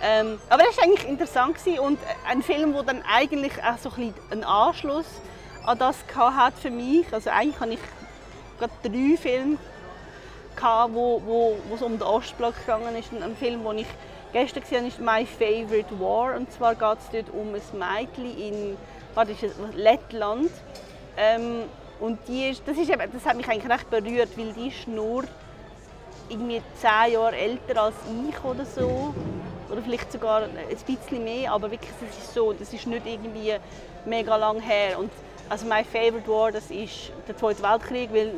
Ähm, 0.02 0.38
aber 0.48 0.64
das 0.64 0.76
war 0.76 0.84
eigentlich 0.84 1.08
interessant 1.08 1.56
gewesen 1.56 1.78
und 1.78 1.98
ein 2.28 2.42
Film, 2.42 2.72
der 2.72 2.82
dann 2.82 3.02
eigentlich 3.02 3.52
auch 3.62 3.78
so 3.78 3.90
ein 3.96 4.12
einen 4.30 4.44
Anschluss 4.44 5.06
an 5.64 5.78
das 5.78 5.96
hat 6.16 6.54
für 6.54 6.70
mich. 6.70 7.06
Also 7.12 7.30
eigentlich 7.30 7.60
habe 7.60 7.72
ich 7.72 7.78
gerade 8.58 8.72
drei 8.82 9.16
Filme 9.16 9.56
gehabt, 10.56 10.94
wo, 10.94 11.22
wo, 11.24 11.74
es 11.74 11.82
um 11.82 11.92
den 11.92 12.02
Ostblock 12.02 12.54
gegangen 12.60 12.94
ist. 12.96 13.12
Ein 13.12 13.36
Film, 13.36 13.64
den 13.64 13.78
ich 13.78 13.86
gestern 14.34 14.62
gesehen 14.62 14.86
ist 14.86 15.00
My 15.00 15.24
Favorite 15.24 15.98
War. 15.98 16.36
Und 16.36 16.52
zwar 16.52 16.74
geht 16.74 16.98
es 16.98 17.10
dort 17.10 17.30
um 17.32 17.54
ein 17.54 17.78
Mädchen 17.78 18.38
in 18.38 18.76
was 19.14 19.28
ist 19.28 19.44
es, 19.44 19.52
Lettland. 19.74 20.50
Ähm, 21.16 21.62
und 22.00 22.18
die 22.26 22.48
ist, 22.50 22.62
das, 22.66 22.76
ist 22.76 22.90
eben, 22.90 23.10
das 23.12 23.24
hat 23.24 23.36
mich 23.36 23.48
eigentlich 23.48 23.72
recht 23.72 23.88
berührt, 23.88 24.36
weil 24.36 24.52
die 24.52 24.68
ist 24.68 24.88
nur 24.88 25.22
irgendwie 26.28 26.60
zehn 26.74 27.12
Jahre 27.12 27.36
älter 27.36 27.80
als 27.80 27.94
ich 28.28 28.44
oder 28.44 28.64
so. 28.64 29.14
Oder 29.70 29.82
vielleicht 29.82 30.12
sogar 30.12 30.42
ein 30.42 30.50
bisschen 30.84 31.24
mehr, 31.24 31.52
aber 31.52 31.70
wirklich, 31.70 31.90
das 32.00 32.18
ist 32.18 32.34
so, 32.34 32.52
das 32.52 32.72
ist 32.72 32.86
nicht 32.86 33.06
irgendwie 33.06 33.54
mega 34.04 34.36
lang 34.36 34.60
her. 34.60 34.98
Und 34.98 35.10
also 35.48 35.64
My 35.66 35.84
Favorite 35.84 36.28
War, 36.28 36.52
das 36.52 36.70
ist 36.70 37.12
der 37.28 37.36
Zweite 37.36 37.62
Weltkrieg, 37.62 38.12
weil 38.12 38.32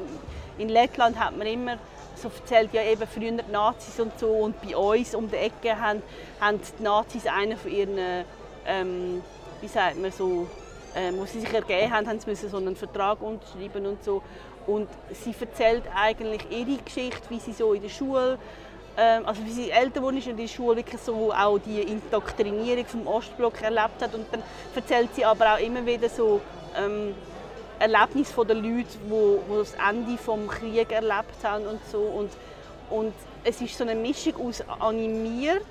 in 0.58 0.68
Lettland 0.68 1.18
hat 1.18 1.36
man 1.36 1.46
immer 1.46 1.78
so 2.16 2.28
erzählt, 2.28 2.72
ja 2.72 2.82
eben 2.82 3.06
früher 3.06 3.32
die 3.32 3.52
Nazis 3.52 3.98
und 4.00 4.18
so 4.18 4.28
und 4.28 4.60
bei 4.62 4.76
uns 4.76 5.14
um 5.14 5.30
die 5.30 5.36
Ecke 5.36 5.78
haben, 5.78 6.02
haben 6.40 6.60
die 6.78 6.82
Nazis 6.82 7.26
einen 7.26 7.56
von 7.56 7.70
ihren, 7.70 8.24
ähm, 8.66 9.22
wie 9.60 9.68
sagt 9.68 10.00
man 10.00 10.10
so, 10.10 10.46
ähm, 10.94 11.18
wo 11.18 11.26
sie 11.26 11.40
sich 11.40 11.52
ergeben 11.52 11.92
haben, 11.92 12.08
haben 12.08 12.18
sie 12.18 12.30
müssen 12.30 12.48
so 12.48 12.56
einen 12.56 12.74
Vertrag 12.74 13.20
unterschreiben 13.20 13.86
und 13.86 14.02
so. 14.02 14.22
Und 14.66 14.88
sie 15.12 15.34
erzählt 15.38 15.84
eigentlich 15.94 16.42
ihre 16.50 16.82
Geschichte, 16.82 17.22
wie 17.28 17.38
sie 17.38 17.52
so 17.52 17.72
in 17.72 17.82
der 17.82 17.88
Schule, 17.88 18.38
ähm, 18.96 19.26
also 19.26 19.44
wie 19.44 19.52
sie 19.52 19.70
älter 19.70 20.02
wurde 20.02 20.18
in 20.18 20.36
der 20.36 20.48
Schule, 20.48 20.78
wirklich 20.78 21.00
so 21.00 21.32
auch 21.32 21.58
die 21.58 21.82
Indoktrinierung 21.82 22.86
vom 22.86 23.06
Ostblock 23.06 23.62
erlebt 23.62 24.00
hat. 24.00 24.14
Und 24.14 24.26
dann 24.32 24.42
erzählt 24.74 25.14
sie 25.14 25.24
aber 25.24 25.54
auch 25.54 25.60
immer 25.60 25.84
wieder 25.84 26.08
so 26.08 26.40
ähm, 26.76 27.14
Erlebnis 27.78 28.30
von 28.32 28.46
den 28.48 28.58
Leuten, 28.58 28.86
die, 29.04 29.52
die 29.52 29.58
das 29.58 29.74
Ende 29.74 30.16
des 30.16 30.48
Krieges 30.48 30.92
erlebt 30.92 31.44
haben 31.44 31.66
und 31.66 31.80
so. 31.90 31.98
Und, 31.98 32.30
und 32.90 33.14
es 33.44 33.60
ist 33.60 33.76
so 33.76 33.84
eine 33.84 33.94
Mischung 33.94 34.34
aus 34.46 34.62
animiert, 34.80 35.62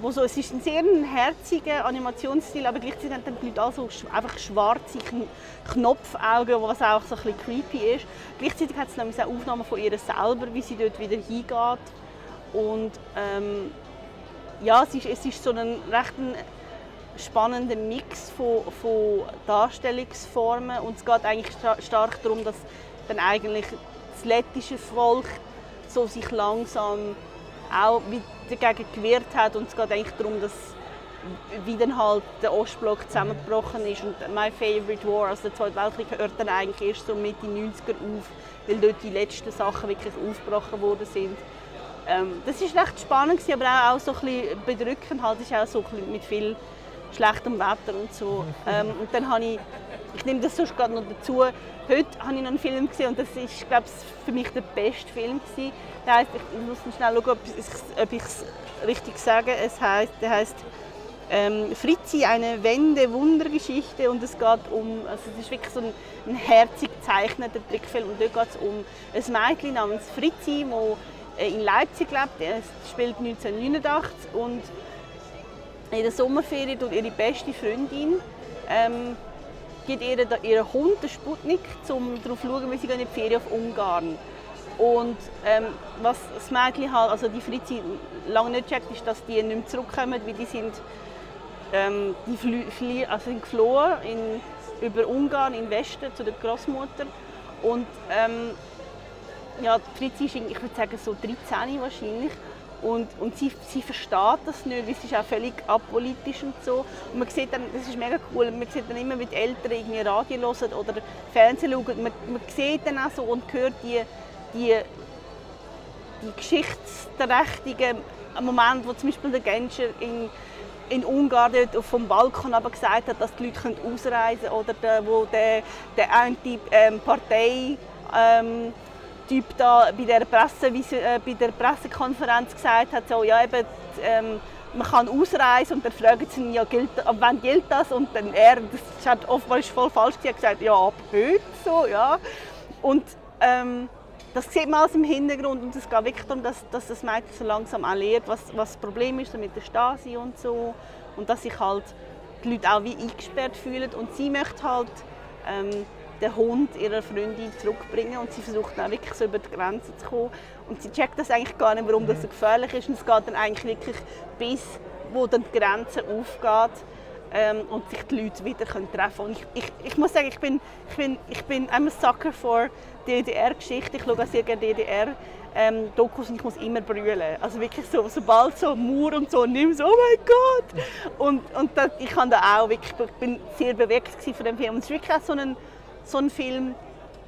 wo 0.00 0.10
so, 0.10 0.22
es 0.22 0.36
ist 0.36 0.52
ein 0.52 0.60
sehr 0.60 0.82
herziger 0.82 1.84
Animationsstil, 1.84 2.66
aber 2.66 2.80
gleichzeitig 2.80 3.12
haben 3.12 3.36
die 3.40 3.46
Leute 3.46 3.62
also 3.62 3.88
einfach 4.12 4.38
schwarze 4.38 4.98
Knopfaugen, 5.72 6.60
was 6.62 6.82
auch 6.82 7.02
so 7.02 7.14
ein 7.14 7.22
bisschen 7.22 7.38
creepy 7.38 7.94
ist. 7.94 8.06
Gleichzeitig 8.38 8.76
hat 8.76 8.88
es 8.88 8.96
nämlich 8.96 9.22
auch 9.22 9.28
Aufnahmen 9.28 9.64
von 9.64 9.78
ihr 9.78 9.96
selber, 9.98 10.52
wie 10.52 10.62
sie 10.62 10.76
dort 10.76 10.98
wieder 10.98 11.16
hingeht. 11.16 11.84
Und 12.52 12.92
ähm, 13.16 13.70
ja, 14.62 14.82
es 14.82 14.94
ist, 14.94 15.06
es 15.06 15.24
ist 15.26 15.42
so 15.42 15.50
ein 15.50 15.76
recht 15.90 16.14
spannender 17.18 17.76
Mix 17.76 18.30
von, 18.30 18.62
von 18.80 19.22
Darstellungsformen. 19.46 20.80
Und 20.80 20.96
es 20.96 21.04
geht 21.04 21.24
eigentlich 21.24 21.54
stark 21.80 22.22
darum, 22.22 22.44
dass 22.44 22.56
dann 23.08 23.18
eigentlich 23.18 23.66
das 24.14 24.24
lettische 24.24 24.78
Volk 24.78 25.26
so 25.88 26.06
sich 26.06 26.30
langsam 26.30 27.16
auch 27.72 28.02
dagegen 28.48 28.86
gewehrt 28.94 29.34
hat. 29.34 29.56
Und 29.56 29.68
es 29.68 29.76
geht 29.76 29.90
eigentlich 29.90 30.14
darum, 30.16 30.40
dass 30.40 30.52
wie 31.64 31.76
dann 31.76 31.96
halt 31.96 32.22
der 32.42 32.52
Ostblock 32.52 33.06
zusammengebrochen 33.08 33.86
ist. 33.86 34.02
Und 34.02 34.14
«My 34.34 34.50
Favorite 34.50 35.06
War», 35.06 35.28
also 35.28 35.48
der 35.48 35.54
Zweite 35.54 35.76
Weltkrieg, 35.76 36.06
hört 36.18 36.32
dann 36.38 36.48
eigentlich 36.48 36.88
erst 36.88 37.06
so 37.06 37.14
Mitte 37.14 37.46
90er 37.46 37.92
auf, 37.92 38.28
weil 38.66 38.76
dort 38.78 38.96
die 39.02 39.10
letzten 39.10 39.50
Sachen 39.50 39.88
wirklich 39.88 40.12
aufgebrochen 40.28 40.80
worden 40.80 41.06
sind. 41.06 41.36
Ähm, 42.06 42.42
das 42.44 42.60
ist 42.60 42.76
recht 42.76 43.00
spannend, 43.00 43.40
aber 43.50 43.64
auch, 43.64 43.94
auch 43.94 44.00
so 44.00 44.12
ein 44.12 44.20
bisschen 44.20 44.64
bedrückend, 44.66 45.22
halt, 45.22 45.40
ist 45.40 45.54
auch 45.54 45.66
so 45.66 45.78
ein 45.78 45.84
bisschen 45.84 46.12
mit 46.12 46.24
viel 46.24 46.56
schlechtem 47.14 47.58
Wetter 47.58 47.98
und 47.98 48.12
so. 48.12 48.44
Ähm, 48.66 48.92
und 49.00 49.08
dann 49.12 49.28
habe 49.28 49.44
ich, 49.44 49.58
ich 50.16 50.24
nehme 50.24 50.40
das 50.40 50.56
sonst 50.56 50.76
gerade 50.76 50.94
noch 50.94 51.04
dazu, 51.08 51.44
heute 51.88 52.18
habe 52.18 52.34
ich 52.34 52.40
noch 52.40 52.48
einen 52.48 52.58
Film 52.58 52.88
gesehen 52.88 53.08
und 53.08 53.18
das 53.18 53.28
ist, 53.30 53.68
glaube 53.68 53.84
ich, 53.86 54.24
für 54.24 54.32
mich 54.32 54.48
der 54.50 54.62
beste 54.62 55.12
Film 55.12 55.40
gewesen. 55.40 55.72
Der 56.06 56.14
heißt, 56.16 56.30
ich 56.34 56.66
muss 56.66 56.78
schnell 56.96 57.14
schauen, 57.14 57.38
ob 58.02 58.12
ich 58.12 58.22
es 58.22 58.44
richtig 58.86 59.18
sage. 59.18 59.52
Es 59.54 59.80
heißt, 59.80 60.12
der 60.20 60.30
heißt 60.30 60.56
ähm, 61.30 61.74
Fritzi, 61.74 62.24
eine 62.24 62.62
Wende-Wundergeschichte 62.62 64.10
und 64.10 64.22
es 64.22 64.32
geht 64.32 64.70
um, 64.70 65.00
also 65.08 65.22
es 65.32 65.44
ist 65.44 65.50
wirklich 65.50 65.72
so 65.72 65.80
ein, 65.80 65.92
ein 66.26 66.36
herzig 66.36 66.90
gezeichneter 67.00 67.60
Trickfilm 67.68 68.10
und 68.10 68.20
dort 68.20 68.34
geht 68.34 68.48
es 68.50 68.56
um 68.56 68.84
ein 69.14 69.48
Mädchen 69.48 69.74
namens 69.74 70.02
Fritzi, 70.14 70.66
das 70.68 71.48
in 71.48 71.60
Leipzig 71.60 72.10
lebt. 72.10 72.40
Er 72.40 72.62
spielt 72.90 73.16
1989 73.18 74.34
und 74.34 74.62
in 75.94 76.02
der 76.02 76.12
Sommerferien 76.12 76.78
tut 76.78 76.92
ihre 76.92 77.10
beste 77.10 77.52
Freundin 77.52 78.20
ähm, 78.68 79.16
gibt 79.86 80.02
ihr 80.02 80.18
ihren 80.42 80.72
Hund, 80.72 81.02
den 81.02 81.08
Sputnik, 81.08 81.60
um 81.88 82.22
darauf 82.22 82.40
zu 82.40 82.46
schauen, 82.46 82.70
wie 82.70 82.76
sie 82.78 82.86
in 82.86 82.98
die 82.98 83.06
Ferien 83.06 83.40
auf 83.40 83.50
Ungarn. 83.52 84.18
Und 84.78 85.16
ähm, 85.46 85.66
was 86.02 86.18
das 86.34 86.50
Mädchen 86.50 86.92
halt, 86.92 87.10
also 87.10 87.28
die 87.28 87.40
Fritzi 87.40 87.80
lange 88.28 88.50
nicht 88.50 88.68
checkt, 88.68 88.90
ist, 88.90 89.06
dass 89.06 89.24
die 89.24 89.42
nicht 89.42 89.56
mehr 89.56 89.66
zurückkommen, 89.66 90.20
weil 90.24 90.34
die 90.34 90.46
sind, 90.46 90.72
ähm, 91.72 92.14
die 92.26 92.36
flie 92.36 93.06
also 93.06 93.26
sind 93.26 93.42
geflohen 93.42 93.92
in, 94.02 94.40
über 94.86 95.06
Ungarn 95.06 95.54
in 95.54 95.70
Westen 95.70 96.14
zu 96.16 96.24
der 96.24 96.34
Großmutter. 96.34 97.06
Und 97.62 97.86
ähm, 98.10 98.50
ja, 99.62 99.78
Fritzi 99.96 100.24
ist, 100.24 100.34
ich 100.34 100.60
würde 100.60 100.74
sagen, 100.74 100.98
so 101.02 101.14
13 101.14 101.80
wahrscheinlich 101.80 102.32
und, 102.84 103.08
und 103.18 103.36
sie, 103.38 103.50
sie 103.68 103.80
versteht 103.80 104.40
das 104.44 104.66
nicht, 104.66 104.86
weil 104.86 104.94
sie 104.94 105.06
ist 105.06 105.14
auch 105.14 105.24
völlig 105.24 105.54
apolitisch 105.66 106.42
und 106.42 106.54
so. 106.62 106.84
Und 107.12 107.18
man 107.18 107.28
sieht 107.28 107.52
dann, 107.52 107.62
das 107.72 107.88
ist 107.88 107.96
mega 107.98 108.18
cool, 108.34 108.50
man 108.50 108.68
sieht 108.68 108.88
dann 108.88 108.98
immer, 108.98 109.18
wie 109.18 109.24
die 109.24 109.34
Eltern 109.34 109.72
irgendwie 109.72 110.00
Radio 110.00 110.36
hören 110.38 110.72
oder 110.74 110.94
Fernsehen 111.32 111.72
schauen. 111.72 112.02
Man, 112.02 112.12
man 112.28 112.40
sieht 112.54 112.86
dann 112.86 112.98
auch 112.98 113.10
so 113.16 113.22
und 113.22 113.50
hört 113.52 113.72
die, 113.82 114.02
die, 114.52 114.74
die 116.22 116.32
geschichtsträchtigen 116.36 117.96
Momente, 118.42 118.86
wo 118.86 118.92
zum 118.92 119.08
Beispiel 119.08 119.30
der 119.30 119.40
Genscher 119.40 119.88
in, 120.00 120.28
in 120.90 121.04
Ungarn 121.06 121.52
dort 121.52 121.82
vom 121.84 122.06
Balkon 122.06 122.52
aber 122.52 122.68
gesagt 122.68 123.08
hat, 123.08 123.18
dass 123.18 123.34
die 123.36 123.46
Leute 123.46 123.76
ausreisen 123.82 124.40
können 124.42 124.52
oder 124.52 124.74
der, 124.74 125.06
wo 125.06 125.24
der, 125.24 125.62
der 125.96 126.12
Anti-Partei 126.12 127.78
ähm, 128.14 128.74
Typ 129.28 129.44
da 129.56 129.90
bei 129.96 130.04
der, 130.04 130.24
Presse, 130.24 130.66
äh, 130.66 131.18
bei 131.24 131.34
der 131.34 131.52
Pressekonferenz 131.52 132.54
gesagt 132.54 132.92
hat, 132.92 133.08
so, 133.08 133.24
ja, 133.24 133.42
eben, 133.42 133.66
ähm, 134.02 134.40
man 134.74 134.86
kann 134.86 135.08
ausreisen 135.08 135.76
und 135.76 135.84
dann 135.84 135.92
fragen 135.92 136.26
sie 136.28 136.40
ihn, 136.40 136.52
ja, 136.52 136.64
gilt, 136.64 137.06
ab 137.06 137.16
wann 137.18 137.40
gilt 137.40 137.64
das? 137.68 137.92
Und 137.92 138.08
dann 138.14 138.34
er, 138.34 138.56
das 138.56 139.06
hat 139.06 139.28
offenbar 139.28 139.62
voll 139.62 139.90
falsch 139.90 140.16
gesagt, 140.16 140.36
gesagt, 140.36 140.62
ja, 140.62 140.74
ab 140.74 140.94
heute 141.12 141.40
so, 141.64 141.86
ja. 141.86 142.18
Und 142.82 143.04
ähm, 143.40 143.88
das 144.34 144.52
sieht 144.52 144.68
man 144.68 144.80
alles 144.80 144.94
im 144.96 145.04
Hintergrund 145.04 145.62
und 145.62 145.76
es 145.76 145.88
geht 145.88 146.04
wirklich 146.04 146.26
darum, 146.26 146.42
dass, 146.42 146.68
dass 146.70 146.88
das 146.88 147.02
Mädchen 147.04 147.32
so 147.38 147.44
langsam 147.44 147.84
auch 147.84 147.94
lernt, 147.94 148.26
was, 148.26 148.40
was 148.54 148.72
das 148.72 148.76
Problem 148.78 149.20
ist 149.20 149.32
mit 149.38 149.54
der 149.54 149.60
Stasi 149.60 150.16
und 150.16 150.38
so 150.38 150.74
und 151.16 151.28
dass 151.28 151.42
sich 151.42 151.58
halt 151.58 151.84
die 152.42 152.50
Leute 152.50 152.68
auch 152.70 152.82
wie 152.82 152.96
eingesperrt 152.96 153.56
fühlen 153.56 153.90
und 153.94 154.14
sie 154.16 154.30
möchte 154.30 154.62
halt 154.62 154.90
ähm, 155.48 155.86
den 156.24 156.36
Hund 156.36 156.76
ihrer 156.76 157.02
Freundin 157.02 157.52
zurückbringen 157.60 158.18
und 158.18 158.32
sie 158.32 158.42
versucht 158.42 158.76
dann 158.76 158.90
wirklich 158.90 159.14
so 159.14 159.24
über 159.24 159.38
die 159.38 159.50
Grenze 159.50 159.96
zu 159.96 160.06
kommen 160.06 160.30
und 160.68 160.82
sie 160.82 160.90
checkt 160.90 161.18
das 161.18 161.30
eigentlich 161.30 161.56
gar 161.58 161.74
nicht, 161.74 161.86
warum 161.86 162.06
das 162.06 162.22
so 162.22 162.28
gefährlich 162.28 162.72
ist 162.74 162.88
und 162.88 162.94
es 162.94 163.04
geht 163.04 163.22
dann 163.26 163.36
eigentlich 163.36 163.64
wirklich 163.64 163.96
bis, 164.38 164.62
wo 165.12 165.26
dann 165.26 165.44
die 165.44 165.58
Grenze 165.58 166.02
aufgeht 166.02 166.84
ähm, 167.32 167.62
und 167.68 167.88
sich 167.90 168.02
die 168.04 168.20
Leute 168.20 168.44
wieder 168.44 168.64
können 168.64 168.90
treffen 168.90 169.26
können. 169.26 169.36
Ich, 169.54 169.64
ich, 169.64 169.72
ich 169.84 169.98
muss 169.98 170.12
sagen, 170.12 170.28
ich 170.28 170.38
bin, 170.38 170.60
ich 170.88 170.96
bin, 170.96 171.18
ich 171.28 171.44
bin 171.44 171.68
I'm 171.68 171.88
a 171.88 171.90
sucker 171.90 172.32
for 172.32 172.70
DDR-Geschichte. 173.06 173.96
Ich 173.96 174.04
schaue 174.04 174.22
auch 174.22 174.26
sehr 174.26 174.42
gerne 174.42 174.60
DDR. 174.60 175.08
Ähm, 175.56 175.92
Dokus 175.94 176.30
und 176.30 176.36
ich 176.36 176.42
muss 176.42 176.56
immer 176.56 176.80
brüllen. 176.80 177.36
Also 177.40 177.60
wirklich 177.60 177.86
so, 177.86 178.08
sobald 178.08 178.58
so 178.58 178.74
Mur 178.74 179.14
und 179.14 179.30
so 179.30 179.46
nimm 179.46 179.72
so, 179.72 179.84
oh 179.84 179.88
mein 179.88 180.26
Gott! 180.26 180.84
Und, 181.18 181.54
und 181.54 181.70
das, 181.76 181.90
ich 182.00 182.10
kann 182.10 182.28
da 182.28 182.40
auch 182.58 182.68
wirklich, 182.68 182.92
ich 182.92 183.12
bin 183.20 183.40
sehr 183.56 183.74
bewegt 183.74 184.08
von 184.08 184.44
dem 184.44 184.58
Film. 184.58 184.74
Und 184.74 184.78
es 184.78 184.84
ist 184.86 184.90
wirklich 184.90 185.12
auch 185.12 185.22
so 185.22 185.32
ein, 185.32 185.56
so 186.04 186.18
ein 186.18 186.30
Film, 186.30 186.74